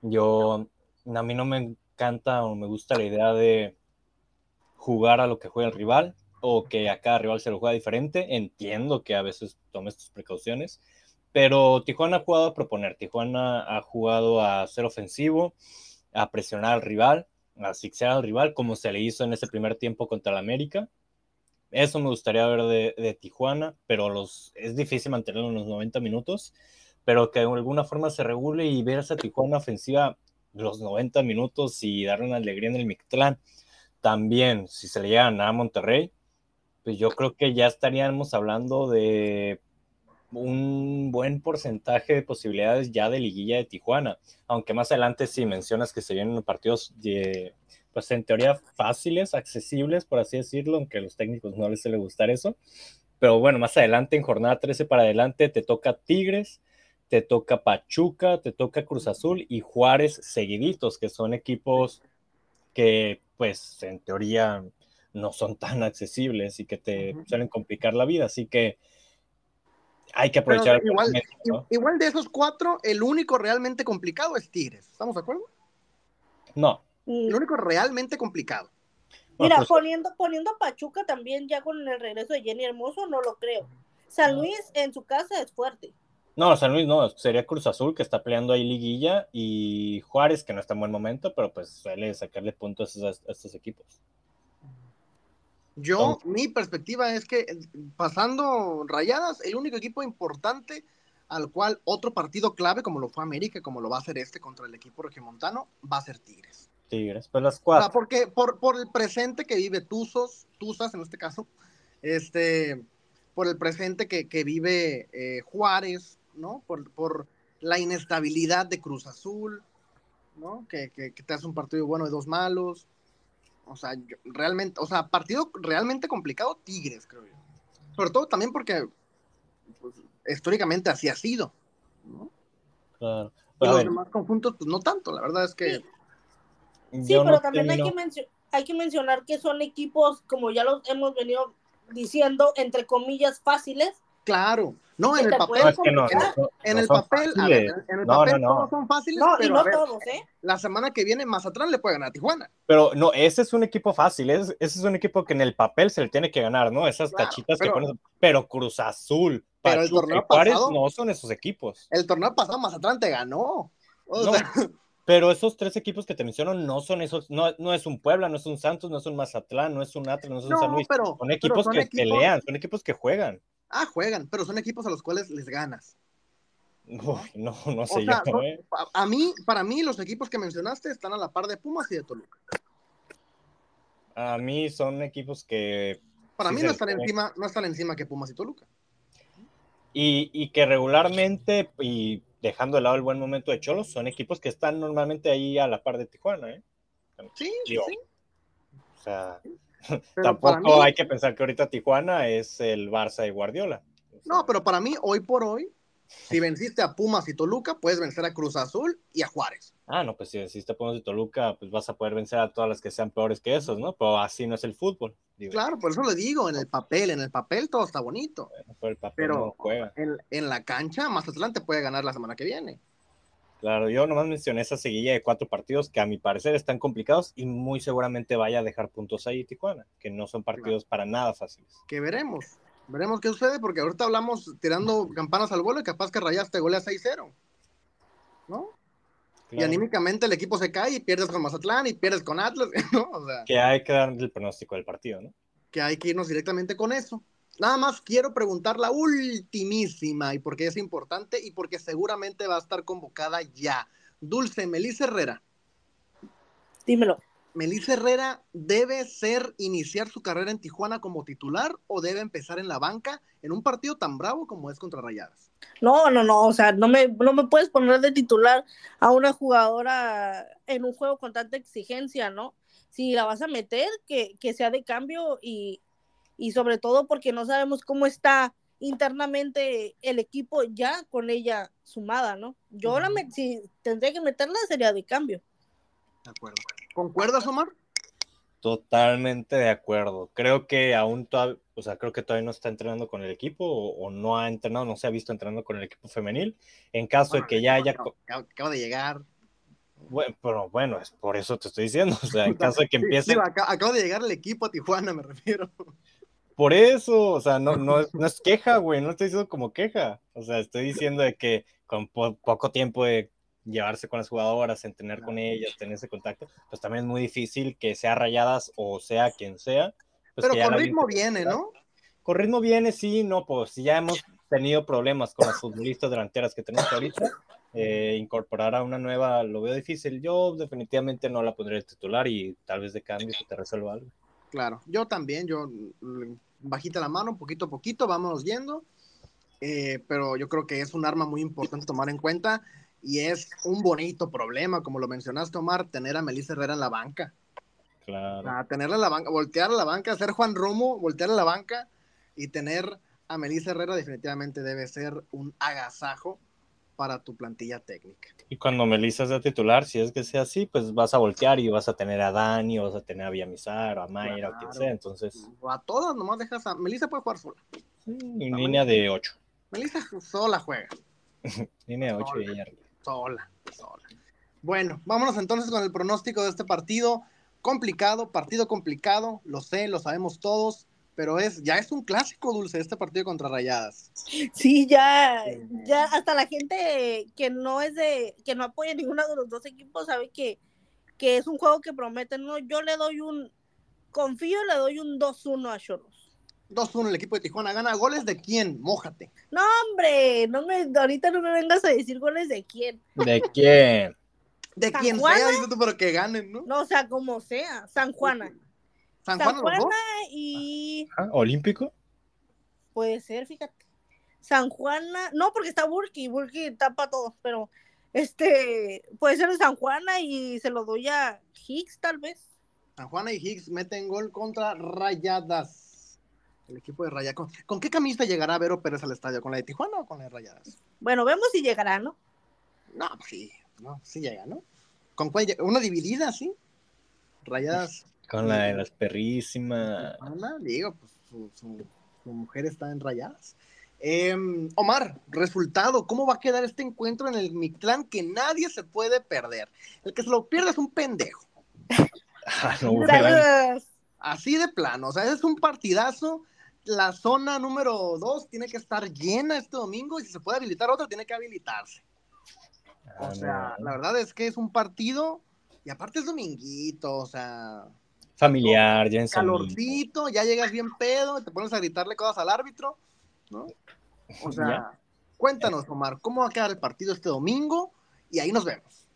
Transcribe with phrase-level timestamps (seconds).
[0.00, 0.66] Yo,
[1.14, 3.76] a mí no me encanta o me gusta la idea de
[4.76, 7.74] jugar a lo que juega el rival o que a cada rival se lo juega
[7.74, 8.36] diferente.
[8.36, 10.80] Entiendo que a veces tomes tus precauciones,
[11.30, 12.96] pero Tijuana ha jugado a proponer.
[12.96, 15.52] Tijuana ha jugado a ser ofensivo,
[16.14, 17.26] a presionar al rival,
[17.56, 20.88] asfixiar al rival, como se le hizo en ese primer tiempo contra el América.
[21.70, 26.54] Eso me gustaría ver de, Tijuana, pero los, es difícil mantenerlo en los 90 minutos,
[27.04, 30.16] pero que de alguna forma se regule y ver esa Tijuana ofensiva
[30.52, 33.40] los 90 minutos y darle una alegría en el Mictlán.
[34.00, 36.12] También, si se le llega a Monterrey,
[36.84, 39.60] pues yo creo que ya estaríamos hablando de
[40.34, 45.92] un buen porcentaje de posibilidades ya de liguilla de Tijuana, aunque más adelante sí mencionas
[45.92, 47.54] que se vienen partidos de,
[47.92, 51.96] pues en teoría fáciles, accesibles, por así decirlo, aunque a los técnicos no les suele
[51.96, 52.56] gustar eso.
[53.18, 56.60] Pero bueno, más adelante, en jornada 13 para adelante, te toca Tigres,
[57.08, 62.02] te toca Pachuca, te toca Cruz Azul y Juárez seguiditos, que son equipos
[62.74, 64.64] que, pues, en teoría
[65.12, 68.24] no son tan accesibles y que te suelen complicar la vida.
[68.26, 68.78] Así que
[70.14, 70.80] hay que aprovechar.
[70.84, 71.12] igual,
[71.70, 74.88] igual de esos cuatro, el único realmente complicado es Tigres.
[74.90, 75.42] ¿Estamos de acuerdo?
[76.54, 78.70] No, el único realmente complicado.
[79.38, 83.20] Mira, pues, poniendo, poniendo a Pachuca también ya con el regreso de Jenny Hermoso, no
[83.20, 83.68] lo creo.
[84.08, 85.92] San Luis en su casa es fuerte.
[86.36, 90.52] No, San Luis no, sería Cruz Azul que está peleando ahí liguilla y Juárez que
[90.52, 93.86] no está en buen momento, pero pues suele sacarle puntos a, estos equipos.
[95.76, 97.46] Yo, mi perspectiva es que
[97.96, 100.84] pasando rayadas, el único equipo importante
[101.28, 104.40] al cual otro partido clave, como lo fue América, como lo va a hacer este
[104.40, 106.70] contra el equipo regiomontano, va a ser Tigres.
[106.88, 107.90] Tigres, pues las cuatro.
[107.92, 111.46] porque por, por el presente que vive Tuzos, Tuzas en este caso,
[112.02, 112.84] este,
[113.34, 116.62] por el presente que, vive eh, Juárez, ¿no?
[116.66, 117.26] Por, por,
[117.60, 119.62] la inestabilidad de Cruz Azul,
[120.36, 120.66] ¿no?
[120.68, 122.86] Que, te hace un partido bueno de dos malos.
[123.66, 123.92] O sea,
[124.24, 127.34] realmente, o sea, partido realmente complicado Tigres, creo yo.
[127.96, 128.86] Sobre todo también porque
[129.80, 129.94] pues,
[130.26, 131.52] históricamente así ha sido,
[132.04, 132.30] ¿no?
[132.98, 133.32] Claro.
[133.60, 135.84] los demás conjuntos, pues no tanto, la verdad es que
[137.02, 141.14] Sí, pero también hay, que hay que mencionar que son equipos, como ya los hemos
[141.14, 141.52] venido
[141.90, 144.00] diciendo, entre comillas, fáciles.
[144.22, 145.62] Claro, no, en el papel.
[146.64, 149.18] en el papel, en el papel todos son fáciles.
[149.18, 150.22] No, pero no todos, ¿eh?
[150.42, 152.50] La semana que viene Mazatlán le puede ganar a Tijuana.
[152.66, 155.90] Pero no, ese es un equipo fácil, ese es un equipo que en el papel
[155.90, 156.86] se le tiene que ganar, ¿no?
[156.86, 157.90] Esas tachitas que pones.
[158.20, 161.88] Pero Cruz Azul, pero el torneo pasado, no son esos equipos.
[161.90, 163.72] El torneo pasado Mazatlán te ganó.
[164.06, 164.32] O sea,
[165.06, 168.28] pero esos tres equipos que te menciono no son esos, no, no es un Puebla,
[168.28, 170.58] no es un Santos, no es un Mazatlán, no es un Atlas, no es un
[170.58, 170.86] San Luis.
[171.18, 173.40] son equipos que pelean, son equipos que juegan.
[173.76, 175.96] Ah, juegan, pero son equipos a los cuales les ganas.
[176.84, 178.42] no, no sé yo.
[178.42, 178.64] ¿eh?
[178.92, 181.96] a mí, para mí, los equipos que mencionaste están a la par de Pumas y
[181.96, 182.38] de Toluca.
[184.14, 186.00] A mí son equipos que.
[186.36, 188.64] Para mí no están encima, no están encima que Pumas y Toluca.
[189.92, 194.38] Y, y que regularmente, y dejando de lado el buen momento de Cholos, son equipos
[194.38, 196.62] que están normalmente ahí a la par de Tijuana, ¿eh?
[197.34, 197.76] Sí, sí.
[197.76, 199.40] O sea,
[200.22, 203.82] tampoco hay que pensar que ahorita Tijuana es el Barça de Guardiola.
[204.24, 205.70] no, pero para mí, hoy por hoy,
[206.28, 209.74] si venciste a Pumas y Toluca, puedes vencer a Cruz Azul y a Juárez.
[209.86, 212.52] Ah, no, pues si venciste a Pumas y Toluca, pues vas a poder vencer a
[212.52, 213.92] todas las que sean peores que esos, ¿no?
[213.92, 215.14] Pero así no es el fútbol.
[215.50, 218.50] Claro, por eso le digo, en el papel, en el papel todo está bonito.
[219.16, 219.54] pero
[220.30, 222.78] En, la cancha, más adelante puede ganar la semana que viene.
[223.64, 227.32] Claro, yo nomás mencioné esa seguilla de cuatro partidos que a mi parecer están complicados
[227.34, 231.32] y muy seguramente vaya a dejar puntos ahí Tijuana, que no son partidos para nada
[231.32, 231.74] fáciles.
[231.88, 232.44] Que veremos,
[232.88, 236.80] veremos qué sucede, porque ahorita hablamos tirando campanas al vuelo y capaz que rayaste golea
[236.80, 237.32] 6-0,
[238.48, 238.68] ¿no?
[239.50, 243.08] Y anímicamente el equipo se cae y pierdes con Mazatlán y pierdes con Atlas, ¿no?
[243.12, 245.32] O sea, que hay que dar el pronóstico del partido, ¿no?
[245.70, 247.24] Que hay que irnos directamente con eso.
[247.58, 252.60] Nada más quiero preguntar la ultimísima y porque es importante y porque seguramente va a
[252.60, 253.88] estar convocada ya.
[254.20, 255.42] Dulce Melissa Herrera.
[256.86, 257.18] Dímelo.
[257.54, 262.66] ¿Melissa Herrera debe ser iniciar su carrera en Tijuana como titular o debe empezar en
[262.66, 265.52] la banca en un partido tan bravo como es contra Rayadas?
[265.80, 268.64] No, no, no, o sea, no me, no me puedes poner de titular
[268.98, 272.54] a una jugadora en un juego con tanta exigencia, ¿no?
[272.90, 275.80] Si la vas a meter, que, que sea de cambio y,
[276.36, 282.36] y sobre todo porque no sabemos cómo está internamente el equipo ya con ella sumada,
[282.36, 282.56] ¿no?
[282.70, 285.40] Yo la met, si tendría que meterla sería de cambio.
[286.24, 286.56] De acuerdo.
[286.94, 287.68] ¿Concuerdas, Omar?
[288.60, 290.30] Totalmente de acuerdo.
[290.32, 293.66] Creo que aún todavía, o sea, creo que todavía no está entrenando con el equipo
[293.66, 296.56] o, o, no ha entrenado, no se ha visto entrenando con el equipo femenil.
[296.92, 297.92] En caso bueno, de que ya haya...
[297.92, 299.22] Acabo, acabo de llegar.
[300.08, 302.16] Bueno, pero bueno, es por eso te estoy diciendo.
[302.22, 303.32] O sea, en caso de que empiece.
[303.32, 305.70] Sí, acabo de llegar el equipo a Tijuana, me refiero.
[306.56, 310.20] Por eso, o sea, no, no, no es queja, güey, no estoy diciendo como queja.
[310.34, 313.30] O sea, estoy diciendo de que con po poco tiempo de
[313.64, 317.22] llevarse con las jugadoras, en tener con ellas, tener ese contacto, pues también es muy
[317.22, 319.94] difícil que sea rayadas o sea quien sea.
[320.34, 321.70] Pues Pero con ritmo viene, ¿no?
[322.22, 326.62] Con ritmo viene, sí, no, pues ya hemos tenido problemas con las futbolistas delanteras que
[326.62, 327.30] tenemos ahorita.
[327.76, 330.20] Eh, incorporar a una nueva lo veo difícil.
[330.22, 333.94] Yo definitivamente no la pondré de titular y tal vez de cambio que te resuelva
[333.94, 334.06] algo.
[334.54, 335.68] Claro, yo también, yo
[336.60, 338.84] bajita la mano, poquito a poquito, vámonos yendo.
[339.60, 342.62] Eh, pero yo creo que es un arma muy importante tomar en cuenta
[343.02, 346.88] y es un bonito problema, como lo mencionaste, Omar, tener a Melissa Herrera en la
[346.88, 347.32] banca.
[348.06, 348.48] Claro.
[348.48, 351.42] A tenerla en la banca, voltear a la banca, hacer Juan Romo, voltear a la
[351.42, 351.88] banca
[352.36, 356.38] y tener a Melissa Herrera definitivamente debe ser un agasajo
[356.96, 358.28] para tu plantilla técnica.
[358.48, 361.68] Y cuando Melissa sea titular, si es que sea así, pues vas a voltear y
[361.68, 364.56] vas a tener a Dani, o vas a tener a Villamizar, o a Mayra, claro.
[364.56, 365.48] o quien sea, entonces...
[365.60, 366.74] O a todas, nomás dejas a...
[366.74, 367.62] Melissa puede jugar sola.
[368.04, 369.32] Sí, en línea de 8.
[369.70, 370.88] Melissa sola juega.
[371.86, 372.82] línea de 8 y ella arriba.
[373.02, 374.02] Sola, sola.
[374.62, 377.22] Bueno, vámonos entonces con el pronóstico de este partido.
[377.60, 382.78] Complicado, partido complicado, lo sé, lo sabemos todos, pero es ya es un clásico dulce
[382.78, 384.10] este partido contra Rayadas.
[384.52, 385.44] Sí, ya,
[385.84, 389.64] ya hasta la gente que no es de, que no apoya ninguno de los dos
[389.66, 390.58] equipos sabe que,
[391.16, 393.50] que es un juego que prometen, no, yo le doy un,
[394.10, 396.36] confío, le doy un 2-1 a Choros.
[396.70, 398.80] 2-1 el equipo de Tijuana gana, ¿goles de quién?
[398.80, 399.30] Mójate.
[399.50, 403.00] No, hombre, no me, ahorita no me vengas a decir goles de quién.
[403.14, 404.16] ¿De quién?
[404.74, 405.38] De San quien Juana.
[405.38, 406.62] sea, pero que ganen, ¿no?
[406.66, 408.52] No, o sea, como sea, San Juana.
[409.24, 409.94] San San Juan, los Juana dos.
[410.30, 411.92] y ¿Ah, ¿Olímpico?
[412.92, 413.74] puede ser, fíjate.
[414.40, 417.70] San Juana, no, porque está Burki, Burki tapa todo, pero
[418.12, 422.38] este puede ser de San Juana y se lo doy a Hicks, tal vez.
[422.96, 426.18] San Juana y Higgs meten gol contra Rayadas.
[426.68, 427.34] El equipo de Rayadas.
[427.34, 429.40] ¿Con, con qué camisa llegará Vero Pérez al estadio?
[429.42, 430.78] ¿Con la de Tijuana o con la de Rayadas?
[431.00, 432.16] Bueno, vemos si llegará, ¿no?
[432.94, 434.62] No, pues sí, no, sí llega, ¿no?
[435.14, 435.64] ¿Con cuál llega?
[435.64, 436.54] Una dividida, sí.
[437.44, 438.06] Rayadas.
[438.28, 440.14] Con la de las perrísimas.
[440.18, 441.86] Tijuana, digo, pues su, su,
[442.22, 443.56] su mujer está en Rayadas.
[444.00, 444.36] Eh,
[444.74, 449.20] Omar, resultado, ¿cómo va a quedar este encuentro en el Mictlán que nadie se puede
[449.20, 449.70] perder?
[450.02, 451.46] El que se lo pierde es un pendejo.
[452.46, 453.00] Ah, no.
[454.18, 456.42] Así de plano, o sea, es un partidazo.
[456.84, 460.90] La zona número 2 tiene que estar llena este domingo y si se puede habilitar
[460.90, 462.02] otra, tiene que habilitarse.
[463.18, 463.84] Ah, O sea, no.
[463.86, 465.40] la verdad es que es un partido
[465.84, 467.86] y aparte es dominguito, o sea,
[468.36, 472.98] Familiar, ya en calorcito, ya llegas bien pedo, te pones a gritarle cosas al árbitro,
[473.50, 473.66] ¿no?
[474.42, 475.00] O sea, Ya.
[475.36, 477.92] cuéntanos, Omar, ¿cómo va a quedar el partido este domingo?
[478.30, 479.06] Y ahí nos vemos.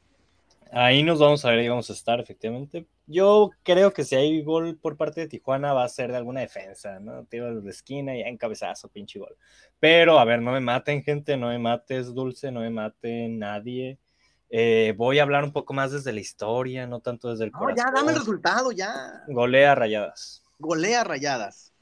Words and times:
Ahí 0.70 1.02
nos 1.02 1.18
vamos 1.18 1.44
a 1.44 1.50
ver, 1.50 1.60
ahí 1.60 1.68
vamos 1.68 1.88
a 1.88 1.94
estar, 1.94 2.20
efectivamente. 2.20 2.86
Yo 3.06 3.50
creo 3.62 3.92
que 3.92 4.04
si 4.04 4.14
hay 4.14 4.42
gol 4.42 4.76
por 4.76 4.98
parte 4.98 5.22
de 5.22 5.28
Tijuana 5.28 5.72
va 5.72 5.82
a 5.84 5.88
ser 5.88 6.10
de 6.10 6.18
alguna 6.18 6.42
defensa, 6.42 7.00
¿no? 7.00 7.24
Tiro 7.24 7.60
de 7.60 7.70
esquina 7.70 8.14
y 8.14 8.20
ya 8.20 8.26
en 8.26 8.36
cabezazo, 8.36 8.88
pinche 8.88 9.18
gol. 9.18 9.34
Pero, 9.80 10.18
a 10.18 10.24
ver, 10.26 10.42
no 10.42 10.52
me 10.52 10.60
maten, 10.60 11.02
gente, 11.02 11.38
no 11.38 11.48
me 11.48 11.58
mates, 11.58 12.12
Dulce, 12.12 12.52
no 12.52 12.60
me 12.60 12.68
mate 12.68 13.28
nadie. 13.28 13.98
Eh, 14.50 14.94
voy 14.96 15.18
a 15.18 15.22
hablar 15.22 15.44
un 15.44 15.52
poco 15.52 15.74
más 15.74 15.92
desde 15.92 16.12
la 16.12 16.20
historia, 16.20 16.86
no 16.86 17.00
tanto 17.00 17.28
desde 17.30 17.44
el 17.44 17.52
No, 17.52 17.58
corazón. 17.58 17.84
ya 17.84 17.92
dame 17.92 18.12
el 18.12 18.18
resultado, 18.18 18.72
ya. 18.72 19.22
Golea 19.28 19.74
rayadas, 19.74 20.42
Golea 20.58 21.04
rayadas. 21.04 21.72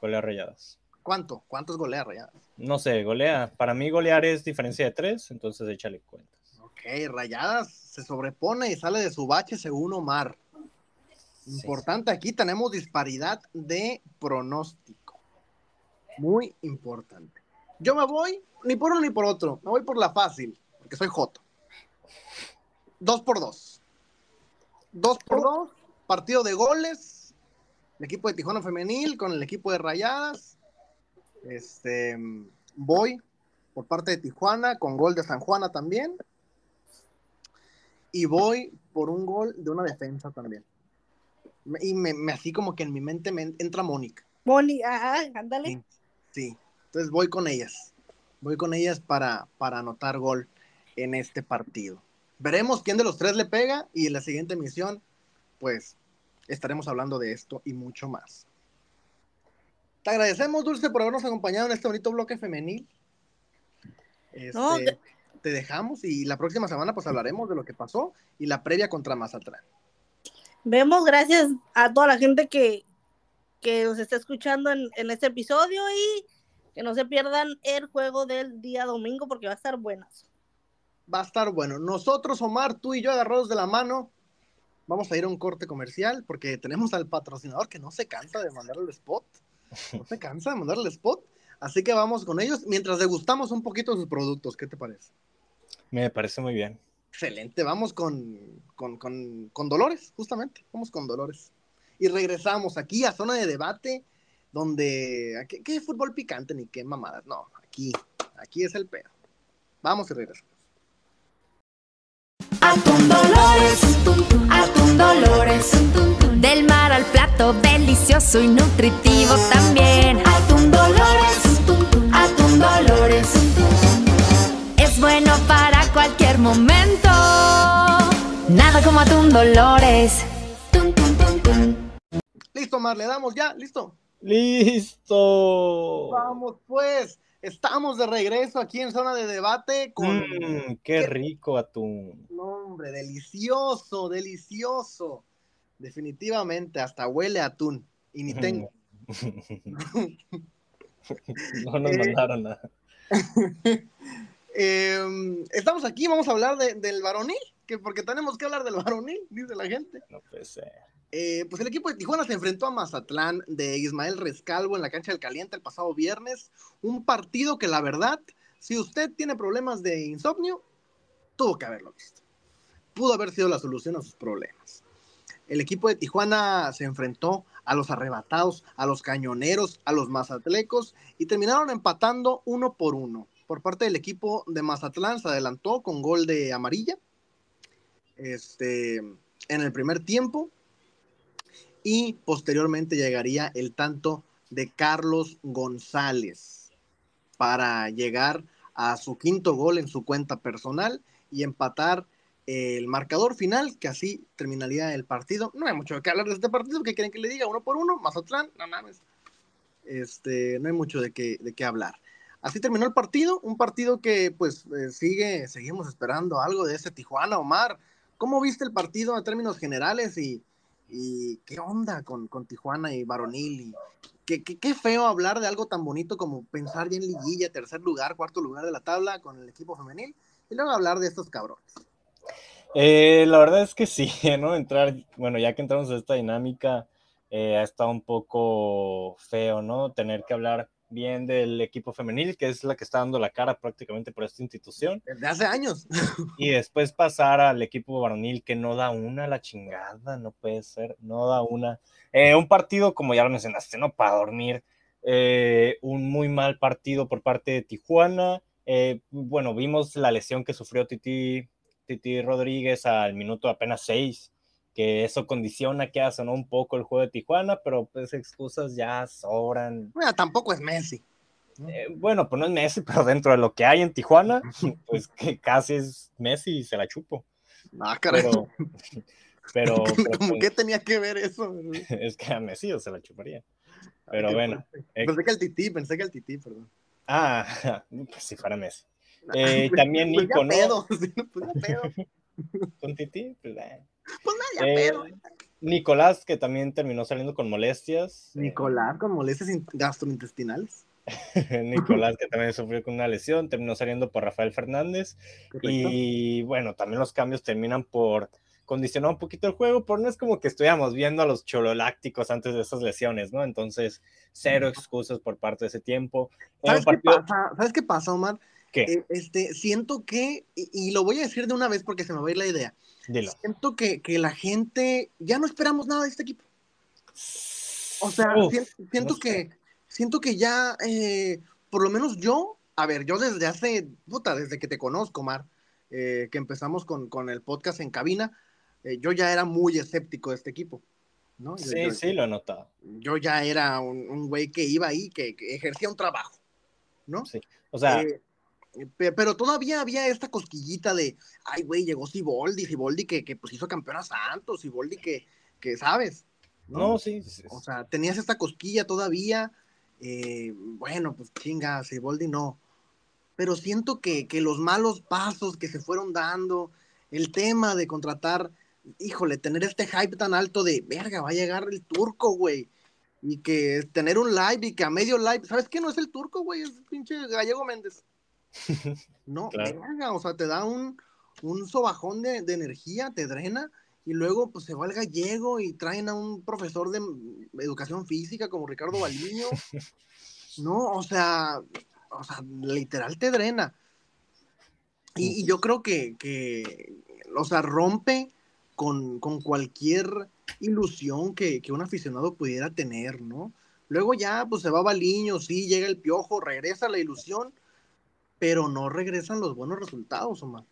golea 0.00 0.20
rayadas. 0.20 0.78
¿Cuánto? 1.02 1.42
¿Cuántos 1.48 1.76
golea 1.76 2.04
rayadas? 2.04 2.32
No 2.56 2.78
sé, 2.78 3.02
golea. 3.02 3.52
Para 3.56 3.74
mí 3.74 3.90
golear 3.90 4.24
es 4.24 4.44
diferencia 4.44 4.84
de 4.86 4.92
tres, 4.92 5.30
entonces 5.30 5.68
échale 5.68 6.00
cuentas. 6.00 6.30
Ok, 6.62 6.80
rayadas 7.10 7.70
se 7.72 8.02
sobrepone 8.04 8.70
y 8.70 8.76
sale 8.76 9.00
de 9.00 9.10
su 9.10 9.26
bache 9.26 9.58
según 9.58 9.92
Omar. 9.92 10.36
Sí. 11.44 11.50
Importante, 11.56 12.10
aquí 12.10 12.32
tenemos 12.32 12.70
disparidad 12.70 13.40
de 13.52 14.00
pronóstico. 14.18 15.20
Muy 16.16 16.54
importante. 16.62 17.42
Yo 17.80 17.94
me 17.94 18.06
voy 18.06 18.40
ni 18.64 18.76
por 18.76 18.92
uno 18.92 19.00
ni 19.02 19.10
por 19.10 19.24
otro. 19.26 19.60
Me 19.62 19.70
voy 19.70 19.82
por 19.82 19.98
la 19.98 20.10
fácil, 20.10 20.56
porque 20.78 20.96
soy 20.96 21.08
Joto. 21.08 21.42
Dos 23.00 23.22
por 23.22 23.40
dos. 23.40 23.80
Dos 24.92 25.18
por 25.26 25.40
dos. 25.42 25.70
Partido 26.06 26.42
de 26.42 26.54
goles. 26.54 27.34
El 27.98 28.04
equipo 28.06 28.28
de 28.28 28.34
Tijuana 28.34 28.60
Femenil 28.62 29.16
con 29.16 29.32
el 29.32 29.42
equipo 29.42 29.70
de 29.72 29.78
Rayadas. 29.78 30.58
Este, 31.44 32.16
voy 32.76 33.18
por 33.74 33.86
parte 33.86 34.12
de 34.12 34.16
Tijuana 34.18 34.78
con 34.78 34.96
gol 34.96 35.14
de 35.14 35.22
San 35.22 35.40
Juana 35.40 35.70
también. 35.70 36.16
Y 38.12 38.26
voy 38.26 38.72
por 38.92 39.10
un 39.10 39.26
gol 39.26 39.54
de 39.56 39.70
una 39.70 39.82
defensa 39.82 40.30
también. 40.30 40.64
Y 41.80 41.94
me, 41.94 42.14
me- 42.14 42.32
así 42.32 42.52
como 42.52 42.74
que 42.76 42.82
en 42.84 42.92
mi 42.92 43.00
mente 43.00 43.32
me 43.32 43.42
en- 43.42 43.56
entra 43.58 43.82
Mónica. 43.82 44.24
Moni, 44.44 44.82
ah, 44.82 45.22
ándale. 45.34 45.68
Sí, 45.68 45.82
sí. 46.32 46.58
Entonces 46.86 47.10
voy 47.10 47.28
con 47.28 47.48
ellas. 47.48 47.92
Voy 48.40 48.56
con 48.56 48.74
ellas 48.74 49.00
para, 49.00 49.48
para 49.58 49.78
anotar 49.78 50.18
gol 50.18 50.48
en 50.96 51.14
este 51.14 51.42
partido. 51.42 52.00
Veremos 52.44 52.82
quién 52.82 52.98
de 52.98 53.04
los 53.04 53.16
tres 53.16 53.36
le 53.36 53.46
pega 53.46 53.88
y 53.94 54.06
en 54.06 54.12
la 54.12 54.20
siguiente 54.20 54.52
emisión, 54.52 55.02
pues 55.58 55.96
estaremos 56.46 56.86
hablando 56.88 57.18
de 57.18 57.32
esto 57.32 57.62
y 57.64 57.72
mucho 57.72 58.06
más. 58.06 58.46
Te 60.02 60.10
agradecemos, 60.10 60.62
Dulce, 60.62 60.90
por 60.90 61.00
habernos 61.00 61.24
acompañado 61.24 61.64
en 61.64 61.72
este 61.72 61.88
bonito 61.88 62.12
bloque 62.12 62.36
femenil. 62.36 62.86
Este, 64.34 64.98
te 65.40 65.48
dejamos 65.52 66.04
y 66.04 66.26
la 66.26 66.36
próxima 66.36 66.68
semana 66.68 66.92
pues 66.92 67.06
hablaremos 67.06 67.48
de 67.48 67.54
lo 67.54 67.64
que 67.64 67.72
pasó 67.72 68.12
y 68.38 68.44
la 68.44 68.62
previa 68.62 68.90
contra 68.90 69.16
Mazatlán. 69.16 69.62
Vemos, 70.64 71.02
gracias 71.06 71.48
a 71.72 71.94
toda 71.94 72.08
la 72.08 72.18
gente 72.18 72.48
que, 72.48 72.84
que 73.62 73.84
nos 73.84 73.98
está 73.98 74.16
escuchando 74.16 74.70
en, 74.70 74.90
en 74.96 75.10
este 75.10 75.28
episodio 75.28 75.80
y 75.90 76.26
que 76.74 76.82
no 76.82 76.94
se 76.94 77.06
pierdan 77.06 77.58
el 77.62 77.86
juego 77.86 78.26
del 78.26 78.60
día 78.60 78.84
domingo 78.84 79.28
porque 79.28 79.46
va 79.46 79.54
a 79.54 79.56
estar 79.56 79.78
buenas. 79.78 80.26
Va 81.12 81.20
a 81.20 81.24
estar 81.24 81.50
bueno. 81.50 81.78
Nosotros, 81.78 82.40
Omar, 82.42 82.74
tú 82.74 82.94
y 82.94 83.02
yo 83.02 83.12
agarrados 83.12 83.48
de 83.48 83.54
la 83.54 83.66
mano, 83.66 84.10
vamos 84.86 85.10
a 85.10 85.16
ir 85.16 85.24
a 85.24 85.28
un 85.28 85.38
corte 85.38 85.66
comercial 85.66 86.24
porque 86.26 86.58
tenemos 86.58 86.94
al 86.94 87.06
patrocinador 87.06 87.68
que 87.68 87.78
no 87.78 87.90
se 87.90 88.06
cansa 88.06 88.42
de 88.42 88.50
mandar 88.50 88.76
el 88.78 88.88
spot. 88.88 89.24
No 89.92 90.04
se 90.04 90.18
cansa 90.18 90.50
de 90.50 90.56
mandar 90.56 90.78
el 90.78 90.86
spot. 90.86 91.24
Así 91.60 91.82
que 91.82 91.92
vamos 91.92 92.24
con 92.24 92.40
ellos 92.40 92.64
mientras 92.66 92.98
degustamos 92.98 93.50
un 93.50 93.62
poquito 93.62 93.92
de 93.92 94.00
sus 94.00 94.08
productos. 94.08 94.56
¿Qué 94.56 94.66
te 94.66 94.76
parece? 94.76 95.12
Me 95.90 96.10
parece 96.10 96.40
muy 96.40 96.54
bien. 96.54 96.78
Excelente. 97.08 97.62
Vamos 97.62 97.92
con, 97.92 98.62
con, 98.74 98.98
con, 98.98 99.48
con 99.52 99.68
Dolores, 99.68 100.12
justamente. 100.16 100.64
Vamos 100.72 100.90
con 100.90 101.06
Dolores. 101.06 101.52
Y 101.98 102.08
regresamos 102.08 102.76
aquí 102.76 103.04
a 103.04 103.12
zona 103.12 103.34
de 103.34 103.46
debate 103.46 104.04
donde, 104.52 105.46
¿qué, 105.48 105.62
qué 105.62 105.80
fútbol 105.80 106.14
picante 106.14 106.54
ni 106.54 106.66
qué 106.66 106.84
mamadas? 106.84 107.24
No, 107.26 107.46
aquí, 107.62 107.92
aquí 108.36 108.64
es 108.64 108.74
el 108.74 108.86
pedo. 108.86 109.10
Vamos 109.82 110.10
y 110.10 110.14
regresamos. 110.14 110.53
Atún 112.74 113.08
Dolores, 113.08 113.80
atún 114.50 114.98
Dolores, 114.98 115.70
del 116.40 116.64
mar 116.64 116.90
al 116.90 117.04
plato, 117.04 117.52
delicioso 117.52 118.40
y 118.40 118.48
nutritivo 118.48 119.36
también. 119.52 120.20
Atún 120.26 120.72
Dolores, 120.72 121.60
atún 122.12 122.58
Dolores, 122.58 123.28
es 124.76 125.00
bueno 125.00 125.32
para 125.46 125.86
cualquier 125.92 126.38
momento. 126.38 127.08
Nada 128.48 128.82
como 128.82 128.98
atún 128.98 129.30
Dolores. 129.30 130.24
Listo, 132.54 132.80
Mar, 132.80 132.96
le 132.96 133.06
damos 133.06 133.36
ya, 133.36 133.54
listo. 133.54 133.94
¡Listo! 134.20 136.10
Vamos 136.10 136.56
pues, 136.66 137.20
estamos 137.46 137.98
de 137.98 138.06
regreso 138.06 138.58
aquí 138.58 138.80
en 138.80 138.92
zona 138.92 139.14
de 139.14 139.26
debate 139.26 139.92
con... 139.92 140.18
Mm, 140.20 140.78
qué 140.82 141.06
rico 141.06 141.56
atún. 141.56 142.26
No, 142.30 142.42
hombre, 142.44 142.90
delicioso, 142.90 144.08
delicioso. 144.08 145.24
Definitivamente, 145.78 146.80
hasta 146.80 147.06
huele 147.08 147.40
a 147.40 147.46
atún. 147.46 147.86
Y 148.12 148.24
ni 148.24 148.34
tengo. 148.34 148.70
no 151.64 151.78
nos 151.78 151.92
Eh, 151.92 151.98
mandaron 151.98 152.42
nada. 152.42 152.70
Eh, 154.56 155.44
estamos 155.50 155.84
aquí, 155.84 156.06
vamos 156.06 156.28
a 156.28 156.30
hablar 156.30 156.56
de- 156.56 156.74
del 156.74 157.02
varonil, 157.02 157.34
que 157.66 157.76
porque 157.76 158.04
tenemos 158.04 158.38
que 158.38 158.44
hablar 158.44 158.62
del 158.62 158.76
varonil, 158.76 159.18
dice 159.28 159.56
la 159.56 159.66
gente. 159.66 159.98
No 160.10 160.20
puede 160.20 160.44
ser. 160.44 160.70
Eh, 161.16 161.46
pues 161.48 161.60
el 161.60 161.68
equipo 161.68 161.88
de 161.88 161.94
Tijuana 161.94 162.24
se 162.24 162.32
enfrentó 162.32 162.66
a 162.66 162.72
Mazatlán 162.72 163.38
de 163.46 163.78
Ismael 163.78 164.18
Rescalvo 164.18 164.74
en 164.74 164.82
la 164.82 164.90
cancha 164.90 165.12
del 165.12 165.20
Caliente 165.20 165.54
el 165.54 165.62
pasado 165.62 165.94
viernes. 165.94 166.50
Un 166.82 167.04
partido 167.04 167.56
que 167.56 167.68
la 167.68 167.80
verdad, 167.80 168.18
si 168.58 168.76
usted 168.76 169.12
tiene 169.16 169.36
problemas 169.36 169.80
de 169.84 170.06
insomnio, 170.06 170.64
tuvo 171.36 171.56
que 171.56 171.66
haberlo 171.66 171.92
visto. 171.92 172.20
Pudo 172.94 173.14
haber 173.14 173.30
sido 173.30 173.48
la 173.48 173.60
solución 173.60 173.94
a 173.94 174.02
sus 174.02 174.16
problemas. 174.16 174.82
El 175.46 175.60
equipo 175.60 175.86
de 175.86 175.94
Tijuana 175.94 176.72
se 176.72 176.82
enfrentó 176.82 177.44
a 177.64 177.76
los 177.76 177.92
arrebatados, 177.92 178.64
a 178.74 178.84
los 178.84 179.00
cañoneros, 179.00 179.78
a 179.84 179.92
los 179.92 180.08
mazatlecos 180.08 180.96
y 181.16 181.26
terminaron 181.26 181.70
empatando 181.70 182.42
uno 182.44 182.74
por 182.74 182.96
uno. 182.96 183.28
Por 183.46 183.62
parte 183.62 183.84
del 183.84 183.94
equipo 183.94 184.42
de 184.48 184.62
Mazatlán 184.62 185.20
se 185.20 185.28
adelantó 185.28 185.80
con 185.80 186.02
gol 186.02 186.26
de 186.26 186.52
amarilla 186.52 186.98
este, 188.16 188.96
en 188.96 189.60
el 189.60 189.72
primer 189.72 190.04
tiempo 190.04 190.50
y 191.84 192.14
posteriormente 192.24 192.96
llegaría 192.96 193.52
el 193.54 193.72
tanto 193.74 194.24
de 194.50 194.72
Carlos 194.72 195.38
González 195.42 196.72
para 197.36 197.90
llegar 197.90 198.42
a 198.74 198.96
su 198.96 199.18
quinto 199.18 199.54
gol 199.54 199.78
en 199.78 199.86
su 199.86 200.04
cuenta 200.04 200.40
personal 200.40 201.02
y 201.30 201.44
empatar 201.44 202.06
el 202.46 202.86
marcador 202.88 203.34
final, 203.34 203.78
que 203.78 203.88
así 203.88 204.26
terminaría 204.36 204.94
el 204.94 205.04
partido. 205.04 205.52
No 205.54 205.66
hay 205.66 205.74
mucho 205.74 206.00
que 206.02 206.10
hablar 206.10 206.26
de 206.26 206.34
este 206.34 206.48
partido, 206.48 206.82
¿qué 206.82 206.94
quieren 206.94 207.12
que 207.12 207.18
le 207.18 207.28
diga? 207.28 207.46
Uno 207.46 207.62
por 207.62 207.76
uno, 207.76 207.98
Mazatlán, 207.98 208.50
no 208.58 208.66
mames. 208.66 209.02
Este, 209.84 210.58
no 210.60 210.68
hay 210.68 210.74
mucho 210.74 211.00
de 211.00 211.12
qué, 211.12 211.36
de 211.40 211.52
qué 211.52 211.64
hablar. 211.64 211.94
Así 212.40 212.60
terminó 212.60 212.86
el 212.86 212.92
partido, 212.92 213.40
un 213.40 213.56
partido 213.56 214.00
que 214.00 214.30
pues 214.30 214.66
eh, 214.66 214.90
sigue, 214.90 215.48
seguimos 215.48 215.88
esperando 215.88 216.40
algo 216.40 216.64
de 216.64 216.76
ese 216.76 216.90
Tijuana, 216.90 217.38
Omar. 217.38 217.78
¿Cómo 218.16 218.40
viste 218.40 218.64
el 218.64 218.72
partido 218.72 219.16
en 219.16 219.24
términos 219.24 219.58
generales 219.58 220.16
y, 220.18 220.42
y 220.88 221.38
qué 221.38 221.58
onda 221.58 222.02
con, 222.02 222.28
con 222.28 222.46
Tijuana 222.46 222.94
y 222.94 223.04
Varonil? 223.04 223.60
Y 223.60 223.74
qué, 224.24 224.42
qué, 224.42 224.58
qué 224.58 224.74
feo 224.74 225.06
hablar 225.06 225.40
de 225.40 225.46
algo 225.46 225.66
tan 225.66 225.84
bonito 225.84 226.16
como 226.16 226.44
pensar 226.44 226.88
ya 226.88 226.96
en 226.96 227.06
liguilla, 227.06 227.50
tercer 227.50 227.80
lugar, 227.80 228.16
cuarto 228.16 228.40
lugar 228.40 228.64
de 228.64 228.72
la 228.72 228.80
tabla 228.80 229.20
con 229.20 229.38
el 229.38 229.48
equipo 229.48 229.76
femenil 229.76 230.14
y 230.50 230.54
luego 230.54 230.70
hablar 230.70 230.98
de 230.98 231.08
estos 231.08 231.30
cabrones. 231.30 231.64
Eh, 232.74 233.24
la 233.28 233.38
verdad 233.38 233.62
es 233.62 233.74
que 233.74 233.86
sí, 233.86 234.10
¿no? 234.38 234.56
Entrar, 234.56 234.96
bueno, 235.16 235.38
ya 235.38 235.54
que 235.54 235.62
entramos 235.62 235.88
en 235.90 235.96
esta 235.96 236.14
dinámica, 236.14 236.86
eh, 237.30 237.56
ha 237.56 237.62
estado 237.62 237.90
un 237.90 238.00
poco 238.00 239.16
feo, 239.18 239.62
¿no? 239.62 239.92
Tener 239.92 240.24
que 240.26 240.34
hablar 240.34 240.68
bien 240.94 241.26
del 241.26 241.60
equipo 241.60 241.92
femenil, 241.92 242.36
que 242.36 242.48
es 242.48 242.64
la 242.64 242.76
que 242.76 242.84
está 242.84 242.98
dando 242.98 243.18
la 243.18 243.30
cara 243.30 243.58
prácticamente 243.58 244.12
por 244.12 244.24
esta 244.24 244.42
institución, 244.42 245.02
Desde 245.04 245.26
hace 245.26 245.44
años. 245.44 245.86
y 246.38 246.50
después 246.50 246.92
pasar 246.92 247.40
al 247.40 247.60
equipo 247.62 248.00
varonil 248.00 248.42
que 248.42 248.54
no 248.54 248.76
da 248.76 248.90
una 248.90 249.26
la 249.26 249.40
chingada, 249.40 250.16
no 250.16 250.30
puede 250.32 250.62
ser, 250.62 250.96
no 251.00 251.26
da 251.26 251.42
una. 251.42 251.80
Eh, 252.12 252.34
un 252.34 252.48
partido, 252.48 252.94
como 252.94 253.14
ya 253.14 253.24
lo 253.24 253.30
mencionaste, 253.30 253.76
¿no? 253.76 253.92
Para 253.92 254.12
dormir, 254.12 254.62
eh, 255.02 255.78
un 255.82 256.10
muy 256.10 256.28
mal 256.28 256.58
partido 256.58 257.08
por 257.08 257.22
parte 257.22 257.50
de 257.50 257.62
Tijuana. 257.62 258.42
Eh, 258.66 259.00
bueno, 259.10 259.54
vimos 259.54 259.94
la 259.96 260.10
lesión 260.10 260.44
que 260.44 260.54
sufrió 260.54 260.86
Titi, 260.86 261.48
Titi 261.86 262.22
Rodríguez 262.22 262.86
al 262.86 263.14
minuto 263.14 263.48
apenas 263.48 263.82
seis, 263.82 264.32
que 264.74 265.04
eso 265.04 265.26
condiciona 265.26 265.90
que 265.90 266.02
¿no? 266.24 266.34
un 266.34 266.48
poco 266.48 266.76
el 266.76 266.82
juego 266.82 267.02
de 267.02 267.10
Tijuana, 267.10 267.60
pero 267.62 267.86
pues 267.86 268.12
excusas 268.12 268.74
ya 268.74 269.06
sobran. 269.06 269.92
Mira, 269.94 270.12
tampoco 270.12 270.52
es 270.52 270.60
Messi. 270.60 271.02
Eh, 271.68 271.86
bueno, 271.94 272.28
pues 272.28 272.40
no 272.40 272.46
es 272.46 272.52
Messi, 272.52 272.80
pero 272.86 273.04
dentro 273.04 273.32
de 273.32 273.38
lo 273.38 273.54
que 273.54 273.64
hay 273.64 273.82
en 273.82 273.92
Tijuana, 273.94 274.42
pues 274.86 275.06
que 275.08 275.38
casi 275.38 275.74
es 275.74 276.12
Messi 276.18 276.58
y 276.58 276.64
se 276.64 276.76
la 276.76 276.88
chupo. 276.88 277.24
Ah, 277.80 277.96
caray. 278.00 278.22
Pero, 278.22 278.48
pero, 279.54 279.84
pero, 279.84 280.18
¿Cómo 280.18 280.30
pues, 280.30 280.40
que 280.40 280.50
tenía 280.50 280.80
que 280.80 280.98
ver 280.98 281.16
eso? 281.18 281.54
es 281.88 282.16
que 282.16 282.32
a 282.32 282.40
Messi 282.40 282.68
yo 282.68 282.80
se 282.80 282.90
la 282.90 283.00
chuparía. 283.00 283.44
Pero 284.10 284.32
bueno. 284.32 284.66
eh, 284.94 285.06
Pensé 285.06 285.24
que 285.24 285.30
el 285.30 285.38
tití, 285.38 285.70
pensé 285.70 285.96
que 285.96 286.02
el 286.02 286.10
tití, 286.10 286.38
perdón. 286.38 286.68
ah, 287.06 287.84
pues 287.88 288.22
si 288.24 288.36
fuera 288.36 288.56
Messi. 288.56 288.84
Eh, 289.34 289.70
también 289.74 290.12
Pues 290.12 290.28
ya 290.28 290.34
Nico, 290.34 290.44
¿no? 290.44 290.48
pedo, 290.50 290.86
sí, 291.00 291.12
pues 291.32 291.46
ya 291.46 291.60
pedo. 291.60 291.82
Con 292.80 292.94
Titi, 292.94 293.36
pues, 293.40 293.56
eh. 293.56 293.80
Pues 294.22 294.36
Eh. 294.62 294.92
Nicolás, 295.60 296.24
que 296.24 296.36
también 296.36 296.72
terminó 296.74 297.04
saliendo 297.04 297.34
con 297.34 297.48
molestias. 297.48 298.30
Eh, 298.34 298.40
Nicolás 298.40 298.98
con 298.98 299.12
molestias 299.12 299.48
in- 299.48 299.66
gastrointestinales. 299.72 300.84
Nicolás, 301.64 302.16
que 302.18 302.26
también 302.26 302.52
sufrió 302.52 302.82
con 302.82 302.94
una 302.94 303.08
lesión, 303.08 303.48
terminó 303.48 303.74
saliendo 303.74 304.10
por 304.10 304.24
Rafael 304.24 304.52
Fernández. 304.52 305.16
Y 305.62 306.42
bueno, 306.42 306.74
también 306.74 307.00
los 307.00 307.12
cambios 307.12 307.42
terminan 307.42 307.84
por 307.84 308.30
condicionar 308.64 309.10
un 309.10 309.18
poquito 309.18 309.46
el 309.46 309.52
juego, 309.54 309.84
pero 309.84 309.98
no 309.98 310.08
es 310.08 310.16
como 310.16 310.40
que 310.40 310.48
estuviéramos 310.48 310.94
viendo 310.94 311.22
a 311.22 311.26
los 311.26 311.44
chololácticos 311.44 312.30
antes 312.30 312.54
de 312.54 312.62
esas 312.62 312.80
lesiones, 312.80 313.32
¿no? 313.32 313.44
Entonces, 313.44 314.00
cero 314.32 314.68
excusas 314.68 315.18
por 315.18 315.36
parte 315.36 315.64
de 315.64 315.68
ese 315.68 315.80
tiempo. 315.80 316.30
¿Sabes 316.64 316.84
qué 316.86 316.98
pasa? 316.98 317.52
¿Sabes 317.56 317.72
qué 317.74 317.82
pasa, 317.82 318.12
Omar? 318.12 318.38
¿Qué? 318.74 318.82
Eh, 318.82 319.04
este, 319.08 319.54
siento 319.54 320.04
que, 320.04 320.44
y, 320.54 320.68
y 320.72 320.90
lo 320.90 321.04
voy 321.04 321.18
a 321.20 321.22
decir 321.22 321.46
de 321.46 321.54
una 321.54 321.68
vez 321.68 321.82
porque 321.84 322.04
se 322.04 322.12
me 322.12 322.20
va 322.20 322.28
a 322.28 322.30
ir 322.32 322.36
la 322.36 322.46
idea, 322.46 322.74
Dilo. 323.08 323.30
siento 323.40 323.76
que, 323.76 324.02
que 324.02 324.18
la 324.18 324.30
gente, 324.32 325.10
ya 325.18 325.38
no 325.38 325.46
esperamos 325.46 325.86
nada 325.86 326.02
de 326.02 326.08
este 326.08 326.24
equipo. 326.24 326.44
O 328.00 328.10
sea, 328.10 328.34
Uf, 328.36 328.50
siento, 328.52 328.70
siento 328.90 329.14
no 329.14 329.14
sé. 329.16 329.20
que, 329.20 329.50
siento 329.88 330.20
que 330.20 330.36
ya, 330.36 330.76
eh, 330.86 331.40
por 331.70 331.82
lo 331.82 331.90
menos 331.90 332.16
yo, 332.18 332.58
a 332.76 332.86
ver, 332.86 333.04
yo 333.06 333.18
desde 333.18 333.46
hace, 333.46 333.86
puta, 334.08 334.34
desde 334.34 334.58
que 334.58 334.68
te 334.68 334.78
conozco, 334.78 335.20
Omar, 335.20 335.44
eh, 335.90 336.28
que 336.30 336.38
empezamos 336.38 336.84
con, 336.84 337.08
con 337.08 337.30
el 337.30 337.40
podcast 337.42 337.80
en 337.80 337.90
cabina, 337.90 338.36
eh, 338.82 338.98
yo 339.00 339.12
ya 339.12 339.32
era 339.32 339.44
muy 339.44 339.78
escéptico 339.78 340.30
de 340.30 340.36
este 340.36 340.50
equipo. 340.50 340.82
¿no? 341.38 341.56
Sí, 341.58 341.82
yo- 341.82 341.90
sí, 341.90 342.12
lo 342.12 342.24
he 342.24 342.28
notado. 342.28 342.70
yo 342.82 343.16
ya 343.16 343.42
era 343.44 343.80
un, 343.80 344.08
un 344.08 344.28
güey 344.28 344.50
que 344.52 344.62
iba 344.64 344.86
ahí, 344.86 345.08
que, 345.10 345.34
que 345.34 345.54
ejercía 345.56 345.88
un 345.88 345.96
trabajo, 345.96 346.36
¿no? 347.06 347.24
Sí. 347.26 347.40
O 347.70 347.78
sea, 347.78 348.02
Eh, 348.02 348.20
pero 348.96 349.36
todavía 349.36 349.80
había 349.80 350.08
esta 350.08 350.28
cosquillita 350.28 350.94
de, 350.94 351.16
ay, 351.44 351.62
güey, 351.62 351.84
llegó 351.84 352.06
Siboldi, 352.06 352.66
Siboldi 352.66 353.04
que, 353.04 353.24
que 353.24 353.36
pues 353.36 353.52
hizo 353.52 353.68
campeón 353.68 353.98
a 353.98 354.02
Santos, 354.02 354.60
Siboldi 354.60 354.96
que, 354.96 355.26
que 355.60 355.76
sabes. 355.76 356.24
No, 356.68 356.98
sí, 356.98 357.22
sí, 357.22 357.30
sí. 357.30 357.42
O 357.50 357.60
sea, 357.60 357.84
tenías 357.84 358.18
esta 358.18 358.38
cosquilla 358.38 358.86
todavía. 358.86 359.52
eh, 360.00 360.52
bueno, 360.54 361.14
pues 361.14 361.32
chinga, 361.34 361.84
Siboldi 361.84 362.28
no. 362.28 362.58
Pero 363.36 363.56
siento 363.56 364.00
que, 364.00 364.26
que 364.26 364.40
los 364.40 364.58
malos 364.58 365.00
pasos 365.00 365.56
que 365.56 365.68
se 365.68 365.80
fueron 365.80 366.12
dando, 366.12 366.70
el 367.10 367.32
tema 367.32 367.74
de 367.74 367.86
contratar, 367.86 368.50
híjole, 368.98 369.38
tener 369.38 369.64
este 369.64 369.86
hype 369.86 370.16
tan 370.16 370.34
alto 370.34 370.62
de, 370.62 370.84
verga, 370.86 371.22
va 371.22 371.30
a 371.30 371.34
llegar 371.34 371.66
el 371.70 371.82
turco, 371.82 372.36
güey. 372.36 372.68
Y 373.22 373.38
que 373.38 373.88
tener 373.92 374.18
un 374.18 374.34
live 374.34 374.66
y 374.66 374.74
que 374.74 374.84
a 374.84 374.90
medio 374.90 375.16
live, 375.16 375.46
¿sabes 375.46 375.68
qué? 375.68 375.80
No 375.80 375.90
es 375.90 375.98
el 375.98 376.10
turco, 376.10 376.42
güey, 376.42 376.62
es 376.62 376.76
el 376.76 376.84
pinche 376.84 377.26
Gallego 377.28 377.64
Méndez. 377.64 378.04
No, 379.26 379.48
Claro. 379.48 379.80
verga, 379.80 380.12
o 380.12 380.20
sea, 380.20 380.36
te 380.36 380.46
da 380.46 380.64
un, 380.64 380.98
un 381.42 381.66
sobajón 381.66 382.20
de, 382.20 382.42
de 382.42 382.52
energía, 382.52 383.10
te 383.14 383.26
drena, 383.26 383.70
y 384.04 384.12
luego 384.12 384.50
pues 384.50 384.66
se 384.66 384.74
va 384.74 384.86
el 384.86 384.92
gallego 384.92 385.60
y 385.60 385.72
traen 385.72 386.10
a 386.10 386.14
un 386.14 386.42
profesor 386.42 386.90
de 386.90 387.00
educación 387.62 388.06
física 388.06 388.48
como 388.48 388.66
Ricardo 388.66 389.00
Baliño. 389.00 389.46
No, 390.56 390.92
o 390.92 391.02
sea, 391.02 391.60
o 392.10 392.22
sea, 392.22 392.40
literal 392.62 393.18
te 393.18 393.32
drena. 393.32 393.74
Y, 395.16 395.40
y 395.40 395.44
yo 395.44 395.60
creo 395.60 395.82
que, 395.82 396.14
que, 396.16 397.02
o 397.36 397.44
sea, 397.44 397.60
rompe 397.60 398.30
con, 398.76 399.18
con 399.18 399.40
cualquier 399.40 400.28
ilusión 400.60 401.34
que, 401.34 401.60
que 401.60 401.72
un 401.72 401.82
aficionado 401.82 402.34
pudiera 402.34 402.70
tener, 402.70 403.20
¿no? 403.20 403.52
Luego 403.88 404.14
ya, 404.14 404.46
pues 404.48 404.62
se 404.62 404.70
va 404.70 404.82
Baliño, 404.82 405.40
sí, 405.40 405.66
llega 405.66 405.88
el 405.88 405.98
piojo, 405.98 406.40
regresa 406.40 406.88
la 406.88 406.98
ilusión, 406.98 407.52
pero 408.44 408.68
no 408.68 408.90
regresan 408.90 409.40
los 409.40 409.54
buenos 409.54 409.78
resultados, 409.78 410.42
Omar. 410.42 410.64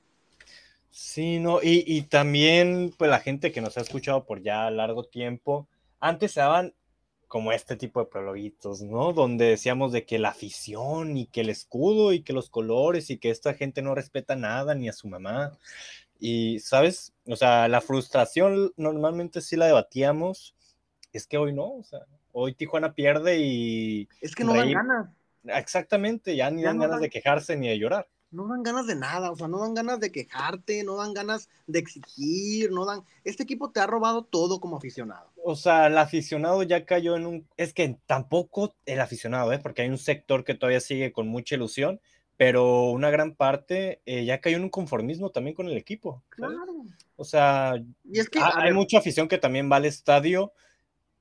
Sí, 0.91 1.39
no, 1.39 1.63
y, 1.63 1.83
y 1.87 2.03
también, 2.03 2.95
pues 2.99 3.11
la 3.11 3.19
gente 3.19 3.51
que 3.51 3.63
nos 3.63 3.79
ha 3.79 3.81
escuchado 3.81 4.27
por 4.27 4.43
ya 4.43 4.71
largo 4.71 5.05
tiempo, 5.05 5.67
antes 5.99 6.33
se 6.33 6.41
daban 6.41 6.75
como 7.29 7.51
este 7.51 7.77
tipo 7.77 8.01
de 8.01 8.11
prologuitos, 8.11 8.83
¿no? 8.83 9.15
Donde 9.15 9.47
decíamos 9.47 9.91
de 9.91 10.05
que 10.05 10.19
la 10.19 10.29
afición 10.29 11.17
y 11.17 11.25
que 11.25 11.41
el 11.41 11.49
escudo 11.49 12.13
y 12.13 12.21
que 12.21 12.35
los 12.35 12.51
colores 12.51 13.09
y 13.09 13.17
que 13.17 13.31
esta 13.31 13.55
gente 13.55 13.81
no 13.81 13.95
respeta 13.95 14.37
nada 14.37 14.75
ni 14.75 14.91
a 14.91 14.93
su 14.93 15.09
mamá. 15.09 15.57
Y, 16.21 16.61
¿sabes? 16.61 17.15
O 17.25 17.37
sea, 17.37 17.69
la 17.69 17.81
frustración 17.81 18.75
normalmente 18.77 19.41
sí 19.41 19.57
la 19.57 19.65
debatíamos, 19.65 20.55
es 21.11 21.27
que 21.27 21.39
hoy 21.39 21.55
no, 21.55 21.77
o 21.77 21.85
sea, 21.85 22.01
hoy 22.33 22.53
Tijuana 22.53 22.93
pierde 22.93 23.39
y 23.39 24.11
Es 24.21 24.35
que 24.35 24.45
no 24.45 24.53
dan 24.53 24.73
ganas, 24.73 25.09
exactamente, 25.45 26.37
ya 26.37 26.51
ni 26.51 26.63
Ya 26.63 26.69
dan 26.69 26.77
no 26.77 26.83
ganas 26.83 26.97
dan- 26.97 27.03
de 27.03 27.11
quejarse 27.11 27.57
ni 27.57 27.69
de 27.69 27.79
llorar. 27.79 28.09
no 28.31 28.49
dan 28.49 28.63
ganas 28.63 28.87
de 28.87 28.95
nada, 28.97 29.31
o 29.31 29.37
sea, 29.37 29.47
no 29.49 29.59
dan 29.61 29.75
ganas 29.75 30.01
de 30.01 30.11
quejarte, 30.11 30.85
no 30.85 30.97
dan 30.97 31.13
ganas 31.13 31.51
de 31.67 31.81
exigir, 31.81 32.71
no 32.73 32.87
dan... 32.87 33.03
Este 33.25 33.43
equipo 33.43 33.71
te 33.71 33.81
ha 33.81 33.87
robado 33.87 34.25
todo 34.25 34.59
como 34.59 34.77
aficionado. 34.79 35.31
O 35.45 35.55
sea, 35.55 35.89
el 35.89 35.99
aficionado 35.99 36.63
ya 36.63 36.87
cayó 36.87 37.15
en 37.17 37.27
un... 37.27 37.47
Es 37.59 37.75
que 37.75 37.99
tampoco 38.07 38.75
el 38.87 39.01
aficionado, 39.01 39.53
¿eh? 39.53 39.59
porque 39.59 39.83
hay 39.83 39.89
un 39.91 39.99
sector 39.99 40.45
que 40.45 40.55
todavía 40.55 40.81
sigue 40.81 41.13
con 41.13 41.29
mucha 41.29 41.57
ilusión, 41.57 42.01
pero 42.39 42.91
una 42.91 43.11
gran 43.11 43.35
parte 43.35 44.01
eh, 44.07 44.25
ya 44.25 44.41
cayó 44.41 44.57
en 44.57 44.63
un 44.65 44.71
conformismo 44.71 45.29
también 45.31 45.55
con 45.55 45.67
el 45.69 45.77
equipo. 45.77 46.23
¿sabes? 46.39 46.57
Claro. 46.57 46.73
O 47.17 47.25
sea, 47.25 47.75
Y 48.11 48.19
es 48.19 48.31
que, 48.31 48.39
hay 48.41 48.65
ver, 48.65 48.75
mucha 48.75 48.97
afición 48.99 49.29
que 49.29 49.37
también 49.37 49.71
va 49.71 49.77
al 49.77 49.85
estadio 49.85 50.53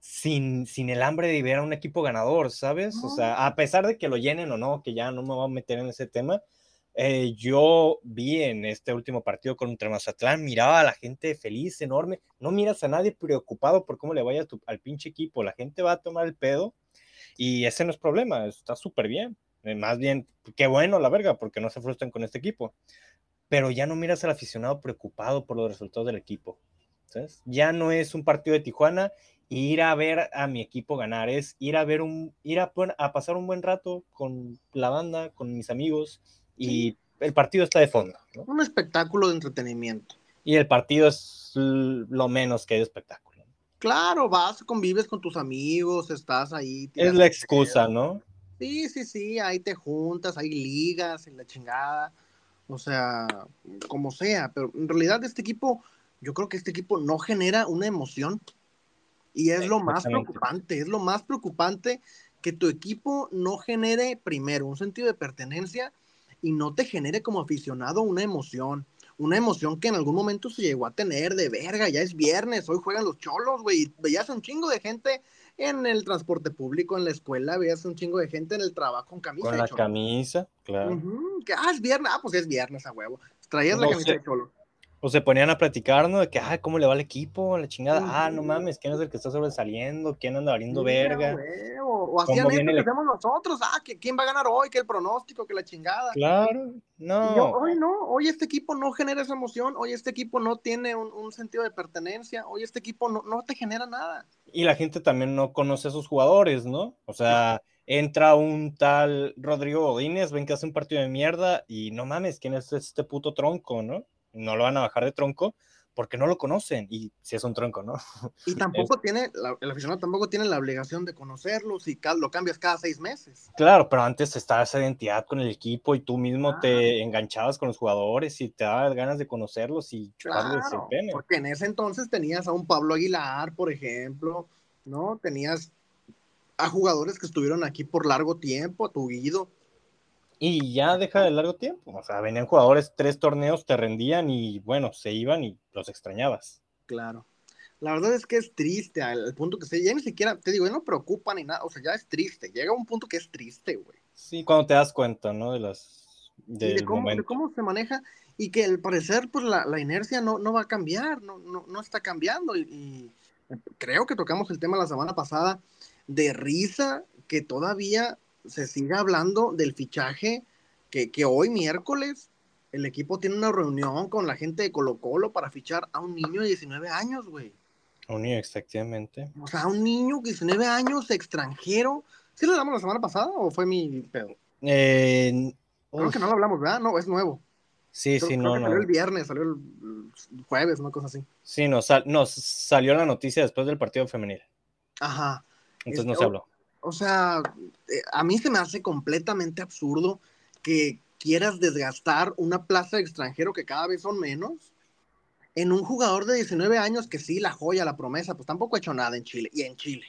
sin, 0.01 0.65
sin 0.65 0.89
el 0.89 1.03
hambre 1.03 1.27
de 1.27 1.43
ver 1.43 1.57
a 1.57 1.61
un 1.63 1.73
equipo 1.73 2.01
ganador, 2.01 2.49
¿sabes? 2.51 2.95
O 3.03 3.09
sea, 3.09 3.45
a 3.45 3.55
pesar 3.55 3.85
de 3.85 3.97
que 3.99 4.09
lo 4.09 4.17
llenen 4.17 4.51
o 4.51 4.57
no, 4.57 4.81
que 4.83 4.95
ya 4.95 5.11
no 5.11 5.21
me 5.21 5.29
voy 5.35 5.45
a 5.45 5.47
meter 5.47 5.77
en 5.77 5.87
ese 5.89 6.07
tema, 6.07 6.41
eh, 6.95 7.33
yo 7.37 7.99
vi 8.03 8.41
en 8.41 8.65
este 8.65 8.93
último 8.93 9.21
partido 9.23 9.55
contra 9.55 9.89
Mazatlán, 9.91 10.43
miraba 10.43 10.79
a 10.79 10.83
la 10.83 10.93
gente 10.93 11.35
feliz, 11.35 11.79
enorme, 11.81 12.19
no 12.39 12.51
miras 12.51 12.83
a 12.83 12.87
nadie 12.87 13.11
preocupado 13.13 13.85
por 13.85 13.97
cómo 13.99 14.13
le 14.15 14.23
vaya 14.23 14.43
tu- 14.45 14.59
al 14.65 14.79
pinche 14.79 15.07
equipo, 15.09 15.43
la 15.43 15.53
gente 15.53 15.83
va 15.83 15.93
a 15.93 16.01
tomar 16.01 16.25
el 16.25 16.35
pedo 16.35 16.73
y 17.37 17.65
ese 17.65 17.85
no 17.85 17.91
es 17.91 17.97
problema, 17.97 18.45
está 18.47 18.75
súper 18.75 19.07
bien, 19.07 19.37
Eh, 19.63 19.75
más 19.75 19.99
bien, 19.99 20.27
qué 20.55 20.65
bueno 20.65 20.97
la 20.97 21.09
verga, 21.09 21.37
porque 21.37 21.61
no 21.61 21.69
se 21.69 21.81
frustran 21.81 22.09
con 22.09 22.23
este 22.23 22.39
equipo, 22.39 22.73
pero 23.47 23.69
ya 23.71 23.85
no 23.85 23.95
miras 23.95 24.23
al 24.23 24.31
aficionado 24.31 24.81
preocupado 24.81 25.45
por 25.45 25.55
los 25.57 25.69
resultados 25.69 26.07
del 26.07 26.15
equipo, 26.15 26.57
¿sabes? 27.05 27.41
Ya 27.45 27.71
no 27.71 27.91
es 27.91 28.15
un 28.15 28.23
partido 28.23 28.55
de 28.55 28.61
Tijuana 28.61 29.11
ir 29.59 29.81
a 29.81 29.93
ver 29.95 30.29
a 30.33 30.47
mi 30.47 30.61
equipo 30.61 30.95
ganar, 30.95 31.29
es 31.29 31.55
ir 31.59 31.75
a 31.75 31.83
ver 31.83 32.01
un, 32.01 32.33
ir 32.43 32.59
a, 32.59 32.71
a 32.97 33.11
pasar 33.11 33.35
un 33.35 33.47
buen 33.47 33.61
rato 33.61 34.03
con 34.13 34.59
la 34.73 34.89
banda, 34.89 35.29
con 35.31 35.53
mis 35.53 35.69
amigos, 35.69 36.21
y 36.57 36.97
el 37.19 37.33
partido 37.33 37.63
está 37.63 37.79
de 37.79 37.87
fondo, 37.87 38.17
¿no? 38.35 38.43
un 38.43 38.61
espectáculo 38.61 39.27
de 39.27 39.35
entretenimiento. 39.35 40.15
Y 40.43 40.55
el 40.55 40.67
partido 40.67 41.07
es 41.07 41.51
lo 41.55 42.27
menos 42.27 42.65
que 42.65 42.75
hay 42.75 42.79
de 42.79 42.85
espectáculo. 42.85 43.43
Claro, 43.77 44.29
vas, 44.29 44.63
convives 44.63 45.07
con 45.07 45.19
tus 45.19 45.35
amigos, 45.35 46.11
estás 46.11 46.53
ahí. 46.53 46.89
Es 46.95 47.13
la 47.13 47.25
excusa, 47.25 47.87
pedo. 47.87 47.93
¿no? 47.93 48.21
Sí, 48.57 48.87
sí, 48.89 49.05
sí, 49.05 49.39
ahí 49.39 49.59
te 49.59 49.75
juntas, 49.75 50.37
hay 50.37 50.49
ligas 50.49 51.27
en 51.27 51.35
la 51.35 51.45
chingada. 51.45 52.13
O 52.67 52.77
sea, 52.77 53.27
como 53.87 54.11
sea, 54.11 54.51
pero 54.53 54.71
en 54.75 54.87
realidad 54.87 55.23
este 55.23 55.41
equipo, 55.41 55.83
yo 56.21 56.33
creo 56.33 56.47
que 56.47 56.57
este 56.57 56.71
equipo 56.71 56.99
no 56.99 57.17
genera 57.17 57.67
una 57.67 57.87
emoción. 57.87 58.39
Y 59.33 59.51
es 59.51 59.67
lo 59.67 59.79
más 59.79 60.03
preocupante, 60.03 60.79
es 60.79 60.87
lo 60.87 60.99
más 60.99 61.23
preocupante 61.23 62.01
que 62.41 62.51
tu 62.51 62.67
equipo 62.67 63.29
no 63.31 63.57
genere 63.57 64.19
primero 64.21 64.65
un 64.65 64.77
sentido 64.77 65.07
de 65.07 65.13
pertenencia 65.13 65.93
y 66.41 66.51
no 66.51 66.73
te 66.73 66.85
genere 66.85 67.21
como 67.21 67.39
aficionado 67.39 68.01
una 68.01 68.23
emoción. 68.23 68.85
Una 69.17 69.37
emoción 69.37 69.79
que 69.79 69.89
en 69.89 69.95
algún 69.95 70.15
momento 70.15 70.49
se 70.49 70.63
llegó 70.63 70.87
a 70.87 70.91
tener 70.91 71.35
de 71.35 71.49
verga, 71.49 71.87
ya 71.89 72.01
es 72.01 72.15
viernes, 72.15 72.67
hoy 72.69 72.79
juegan 72.83 73.05
los 73.05 73.19
cholos, 73.19 73.61
güey. 73.61 73.93
Veías 73.99 74.27
un 74.29 74.41
chingo 74.41 74.67
de 74.67 74.79
gente 74.79 75.21
en 75.57 75.85
el 75.85 76.03
transporte 76.03 76.49
público, 76.49 76.97
en 76.97 77.03
la 77.03 77.11
escuela, 77.11 77.59
veías 77.59 77.85
un 77.85 77.93
chingo 77.93 78.17
de 78.17 78.27
gente 78.27 78.55
en 78.55 78.61
el 78.61 78.73
trabajo 78.73 79.05
con 79.05 79.19
camisa 79.19 79.47
Con 79.47 79.51
de 79.51 79.57
la 79.59 79.67
camisa, 79.67 80.47
claro. 80.63 80.99
Que, 81.45 81.53
ah, 81.53 81.69
es 81.71 81.81
viernes, 81.81 82.11
ah, 82.15 82.19
pues 82.19 82.33
es 82.33 82.47
viernes 82.47 82.83
a 82.87 82.91
huevo. 82.93 83.19
Traías 83.47 83.77
la 83.77 83.89
camisa 83.89 84.07
sé. 84.07 84.13
de 84.13 84.23
cholo. 84.23 84.51
O 85.03 85.09
se 85.09 85.19
ponían 85.19 85.49
a 85.49 85.57
platicar, 85.57 86.07
¿no? 86.07 86.19
De 86.19 86.29
que, 86.29 86.37
ah, 86.39 86.61
¿cómo 86.61 86.77
le 86.77 86.85
va 86.85 86.93
al 86.93 86.99
equipo? 86.99 87.57
La 87.57 87.67
chingada. 87.67 88.03
Ah, 88.05 88.29
no 88.29 88.43
mames, 88.43 88.77
¿quién 88.77 88.93
es 88.93 88.99
el 88.99 89.09
que 89.09 89.17
está 89.17 89.31
sobresaliendo? 89.31 90.15
¿Quién 90.19 90.35
anda 90.35 90.51
valiendo 90.51 90.83
verga? 90.83 91.35
O 91.83 92.21
hacían 92.21 92.45
¿Cómo 92.45 92.51
esto 92.51 92.65
que 92.65 92.71
el- 92.71 92.79
hacemos 92.79 93.05
nosotros, 93.05 93.59
ah, 93.63 93.81
que 93.83 93.97
quién 93.97 94.15
va 94.17 94.23
a 94.23 94.27
ganar 94.27 94.45
hoy, 94.47 94.69
que 94.69 94.77
el 94.77 94.85
pronóstico, 94.85 95.45
que 95.47 95.53
la 95.55 95.63
chingada. 95.63 96.11
Claro, 96.13 96.73
no. 96.97 97.35
yo, 97.35 97.51
hoy 97.51 97.75
no, 97.75 97.89
hoy 98.07 98.27
este 98.27 98.45
equipo 98.45 98.75
no 98.75 98.91
genera 98.91 99.23
esa 99.23 99.33
emoción, 99.33 99.73
hoy 99.77 99.91
este 99.93 100.11
equipo 100.11 100.39
no 100.39 100.57
tiene 100.57 100.95
un, 100.95 101.11
un 101.11 101.31
sentido 101.31 101.63
de 101.63 101.71
pertenencia, 101.71 102.45
hoy 102.47 102.63
este 102.63 102.79
equipo 102.79 103.09
no, 103.09 103.23
no 103.23 103.41
te 103.43 103.55
genera 103.55 103.87
nada. 103.87 104.27
Y 104.53 104.65
la 104.65 104.75
gente 104.75 104.99
también 104.99 105.35
no 105.35 105.51
conoce 105.51 105.87
a 105.87 105.91
sus 105.91 106.07
jugadores, 106.07 106.65
¿no? 106.65 106.95
O 107.05 107.13
sea, 107.13 107.61
entra 107.87 108.35
un 108.35 108.75
tal 108.75 109.33
Rodrigo 109.37 109.91
Godínez, 109.93 110.31
ven 110.31 110.45
que 110.45 110.53
hace 110.53 110.65
un 110.67 110.73
partido 110.73 111.01
de 111.01 111.09
mierda 111.09 111.65
y 111.67 111.91
no 111.91 112.05
mames, 112.05 112.39
¿quién 112.39 112.53
es 112.53 112.71
este 112.71 113.03
puto 113.03 113.33
tronco, 113.33 113.81
no? 113.81 114.05
No 114.33 114.55
lo 114.55 114.63
van 114.63 114.77
a 114.77 114.81
bajar 114.81 115.05
de 115.05 115.11
tronco 115.11 115.55
porque 115.93 116.17
no 116.17 116.25
lo 116.25 116.37
conocen 116.37 116.87
y 116.89 117.11
si 117.21 117.35
es 117.35 117.43
un 117.43 117.53
tronco, 117.53 117.83
¿no? 117.83 117.95
Y 118.45 118.55
tampoco 118.55 118.97
tiene, 118.99 119.29
la- 119.33 119.57
el 119.59 119.71
aficionado 119.71 119.99
tampoco 119.99 120.29
tiene 120.29 120.45
la 120.45 120.57
obligación 120.57 121.03
de 121.03 121.13
conocerlo 121.13 121.79
si 121.81 121.99
lo 122.17 122.31
cambias 122.31 122.57
cada 122.57 122.77
seis 122.77 122.99
meses. 122.99 123.49
Claro, 123.57 123.89
pero 123.89 124.01
antes 124.03 124.33
estaba 124.37 124.63
esa 124.63 124.79
identidad 124.79 125.25
con 125.25 125.41
el 125.41 125.49
equipo 125.49 125.93
y 125.93 125.99
tú 125.99 126.17
mismo 126.17 126.51
Ah. 126.51 126.59
te 126.61 127.01
enganchabas 127.03 127.57
con 127.57 127.67
los 127.67 127.77
jugadores 127.77 128.39
y 128.39 128.49
te 128.49 128.63
dabas 128.63 128.93
ganas 128.95 129.17
de 129.17 129.27
conocerlos 129.27 129.91
y 129.91 130.13
Claro, 130.17 130.61
porque 131.11 131.35
en 131.35 131.47
ese 131.47 131.65
entonces 131.65 132.09
tenías 132.09 132.47
a 132.47 132.53
un 132.53 132.65
Pablo 132.65 132.93
Aguilar, 132.93 133.53
por 133.53 133.69
ejemplo, 133.71 134.47
¿no? 134.85 135.19
Tenías 135.21 135.71
a 136.57 136.69
jugadores 136.69 137.19
que 137.19 137.25
estuvieron 137.25 137.63
aquí 137.65 137.83
por 137.83 138.05
largo 138.05 138.37
tiempo, 138.37 138.85
a 138.85 138.91
tu 138.91 139.07
Guido. 139.07 139.49
Y 140.43 140.73
ya 140.73 140.97
deja 140.97 141.21
de 141.21 141.29
largo 141.29 141.53
tiempo. 141.53 141.95
O 141.95 142.01
sea, 142.01 142.19
venían 142.19 142.47
jugadores, 142.47 142.93
tres 142.97 143.19
torneos 143.19 143.63
te 143.63 143.77
rendían 143.77 144.31
y 144.31 144.57
bueno, 144.57 144.91
se 144.91 145.11
iban 145.11 145.43
y 145.43 145.55
los 145.71 145.87
extrañabas. 145.87 146.63
Claro. 146.87 147.27
La 147.79 147.93
verdad 147.93 148.15
es 148.15 148.25
que 148.25 148.37
es 148.37 148.51
triste 148.55 149.03
al, 149.03 149.35
punto 149.35 149.59
que 149.59 149.67
se, 149.67 149.83
ya 149.83 149.93
ni 149.93 150.01
siquiera, 150.01 150.39
te 150.39 150.51
digo, 150.51 150.65
ya 150.65 150.71
no 150.71 150.83
preocupa 150.83 151.35
ni 151.35 151.43
nada, 151.43 151.63
o 151.63 151.69
sea, 151.69 151.83
ya 151.83 151.93
es 151.93 152.07
triste, 152.07 152.51
llega 152.51 152.73
un 152.73 152.87
punto 152.87 153.05
que 153.05 153.17
es 153.17 153.29
triste, 153.29 153.75
güey. 153.75 153.99
Sí, 154.15 154.43
cuando 154.43 154.65
te 154.65 154.73
das 154.73 154.91
cuenta, 154.91 155.31
¿no? 155.31 155.53
De 155.53 155.59
las. 155.59 156.31
Del 156.47 156.77
de 156.77 156.85
cómo, 156.85 157.07
de 157.07 157.23
cómo 157.23 157.53
se 157.53 157.61
maneja 157.61 158.01
y 158.35 158.49
que 158.49 158.65
al 158.65 158.79
parecer 158.79 159.29
pues 159.31 159.45
la, 159.45 159.63
la 159.65 159.79
inercia 159.79 160.21
no, 160.21 160.39
no 160.39 160.53
va 160.53 160.61
a 160.61 160.67
cambiar, 160.67 161.21
no, 161.21 161.37
no, 161.37 161.65
no 161.67 161.79
está 161.79 161.99
cambiando 161.99 162.55
y, 162.55 162.61
y 162.61 163.11
creo 163.77 164.07
que 164.07 164.15
tocamos 164.15 164.49
el 164.49 164.57
tema 164.57 164.75
la 164.75 164.87
semana 164.87 165.13
pasada 165.13 165.59
de 166.07 166.33
risa 166.33 167.03
que 167.27 167.41
todavía 167.41 168.17
se 168.45 168.67
siga 168.67 168.99
hablando 168.99 169.51
del 169.53 169.73
fichaje 169.73 170.43
que, 170.89 171.11
que 171.11 171.25
hoy 171.25 171.49
miércoles 171.49 172.29
el 172.71 172.85
equipo 172.85 173.19
tiene 173.19 173.35
una 173.37 173.51
reunión 173.51 174.07
con 174.09 174.27
la 174.27 174.35
gente 174.35 174.63
de 174.63 174.71
Colo 174.71 174.97
Colo 174.97 175.31
para 175.31 175.51
fichar 175.51 175.89
a 175.91 175.99
un 175.99 176.15
niño 176.15 176.41
de 176.41 176.47
19 176.47 176.89
años, 176.89 177.27
güey. 177.27 177.53
Un 178.07 178.21
niño, 178.23 178.37
exactamente. 178.37 179.29
O 179.39 179.47
sea, 179.47 179.67
un 179.67 179.83
niño 179.83 180.17
de 180.17 180.23
19 180.31 180.65
años 180.65 181.09
extranjero. 181.11 182.03
¿Sí 182.33 182.45
lo 182.45 182.53
hablamos 182.53 182.73
la 182.75 182.79
semana 182.79 182.99
pasada 183.01 183.27
o 183.35 183.51
fue 183.51 183.65
mi 183.65 184.01
pedo? 184.03 184.29
Eh, 184.61 185.53
Creo 185.91 186.07
uf, 186.07 186.13
que 186.13 186.19
no 186.19 186.27
lo 186.27 186.31
hablamos, 186.33 186.59
¿verdad? 186.59 186.79
No, 186.79 186.97
es 186.97 187.07
nuevo. 187.07 187.41
Sí, 187.91 188.17
Creo- 188.19 188.29
sí, 188.29 188.37
creo 188.37 188.41
no, 188.41 188.59
no. 188.59 188.65
Salió 188.67 188.79
el 188.79 188.85
viernes, 188.87 189.27
salió 189.27 189.43
el 189.43 189.55
jueves, 190.47 190.79
una 190.79 190.91
cosa 190.91 191.07
así. 191.07 191.23
Sí, 191.43 191.67
no, 191.67 191.81
sal- 191.81 192.03
no, 192.05 192.25
salió 192.25 192.95
la 192.95 193.05
noticia 193.05 193.43
después 193.43 193.67
del 193.67 193.77
partido 193.77 194.07
femenil. 194.07 194.41
Ajá. 195.01 195.43
Entonces 195.85 196.05
no 196.05 196.13
Este, 196.13 196.19
se 196.21 196.23
o- 196.23 196.27
habló. 196.27 196.47
O 196.81 196.91
sea, 196.91 197.41
eh, 197.87 198.01
a 198.11 198.23
mí 198.23 198.37
se 198.37 198.49
me 198.49 198.59
hace 198.59 198.81
completamente 198.81 199.61
absurdo 199.61 200.19
que 200.61 200.99
quieras 201.19 201.59
desgastar 201.59 202.33
una 202.37 202.65
plaza 202.65 202.97
de 202.97 203.03
extranjero 203.03 203.53
que 203.53 203.65
cada 203.65 203.87
vez 203.87 204.01
son 204.01 204.19
menos 204.19 204.73
en 205.53 205.71
un 205.71 205.83
jugador 205.83 206.25
de 206.25 206.35
19 206.35 206.77
años 206.77 207.07
que 207.07 207.19
sí, 207.19 207.39
la 207.39 207.51
joya, 207.51 207.85
la 207.85 207.97
promesa, 207.97 208.35
pues 208.35 208.47
tampoco 208.47 208.75
ha 208.75 208.79
hecho 208.79 208.93
nada 208.93 209.15
en 209.17 209.23
Chile 209.23 209.49
y 209.53 209.61
en 209.63 209.75
Chile. 209.75 210.05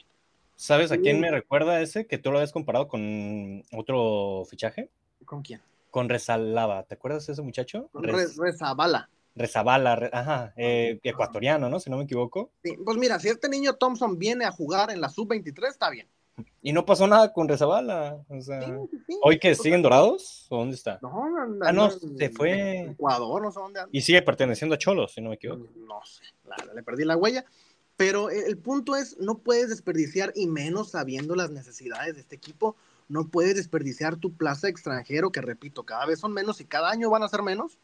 ¿Sabes 0.55 0.91
a 0.91 0.97
quién 0.97 1.17
Sí. 1.17 1.21
me 1.21 1.31
recuerda 1.31 1.81
ese? 1.81 2.07
Que 2.07 2.17
tú 2.17 2.31
lo 2.31 2.37
habías 2.37 2.51
comparado 2.53 2.87
con 2.87 3.63
otro 3.73 4.43
fichaje. 4.49 4.89
¿Con 5.25 5.41
quién? 5.41 5.61
Con 5.91 6.09
Rezalaba. 6.09 6.83
¿Te 6.83 6.95
acuerdas 6.95 7.27
de 7.27 7.33
ese 7.33 7.41
muchacho? 7.41 7.89
Rez- 7.93 8.35
Re- 8.37 8.51
Rezabala. 8.51 9.09
Rezabala, 9.35 9.95
Re- 9.95 10.09
ajá, 10.13 10.53
eh, 10.55 10.99
ecuatoriano, 11.03 11.69
¿no? 11.69 11.79
Si 11.79 11.89
no 11.89 11.97
me 11.97 12.03
equivoco. 12.03 12.51
Sí, 12.63 12.75
Pues 12.83 12.97
mira, 12.97 13.19
si 13.19 13.27
este 13.29 13.49
niño 13.49 13.73
Thompson 13.75 14.17
viene 14.17 14.45
a 14.45 14.51
jugar 14.51 14.91
en 14.91 15.01
la 15.01 15.09
sub-23, 15.09 15.69
está 15.69 15.89
bien. 15.89 16.07
Y 16.61 16.71
no 16.73 16.85
pasó 16.85 17.07
nada 17.07 17.31
con 17.33 17.47
Rezabala. 17.47 18.23
O 18.29 18.41
sea, 18.41 18.61
Sí, 18.61 18.71
sí, 18.91 18.97
sí. 19.07 19.19
¿Hoy 19.21 19.37
que 19.37 19.51
O 19.51 19.55
sea, 19.55 19.63
siguen 19.63 19.81
dorados? 19.81 20.47
¿O 20.49 20.57
dónde 20.57 20.75
está? 20.75 20.97
No, 21.01 21.23
anda- 21.37 21.69
Ah, 21.69 21.73
no, 21.73 21.89
se 21.91 22.29
fue. 22.29 22.81
Ecuador, 22.91 23.41
no 23.41 23.51
sé 23.51 23.59
dónde 23.59 23.79
anda. 23.81 23.89
Y 23.91 24.01
sigue 24.01 24.21
perteneciendo 24.21 24.73
a 24.75 24.77
Cholos, 24.77 25.13
si 25.13 25.21
no 25.21 25.29
me 25.29 25.35
equivoco. 25.35 25.67
No 25.87 25.99
sé, 26.05 26.23
la- 26.45 26.73
le 26.73 26.83
perdí 26.83 27.03
la 27.05 27.17
huella. 27.17 27.45
Pero 27.95 28.29
el 28.31 28.43
el 28.45 28.57
punto 28.57 28.95
es, 28.95 29.17
no 29.19 29.37
puedes 29.37 29.69
desperdiciar, 29.69 30.31
y 30.35 30.47
menos 30.47 30.91
sabiendo 30.91 31.35
las 31.35 31.51
necesidades 31.51 32.15
de 32.15 32.21
este 32.21 32.35
equipo, 32.35 32.75
no 33.07 33.27
puedes 33.27 33.55
desperdiciar 33.55 34.15
tu 34.15 34.33
plaza 34.33 34.67
extranjero, 34.67 35.31
que 35.31 35.41
repito, 35.41 35.83
cada 35.83 36.05
vez 36.07 36.19
son 36.19 36.33
menos 36.33 36.59
y 36.61 36.65
cada 36.65 36.89
año 36.89 37.09
van 37.11 37.21
a 37.23 37.29
ser 37.29 37.43
menos, 37.43 37.77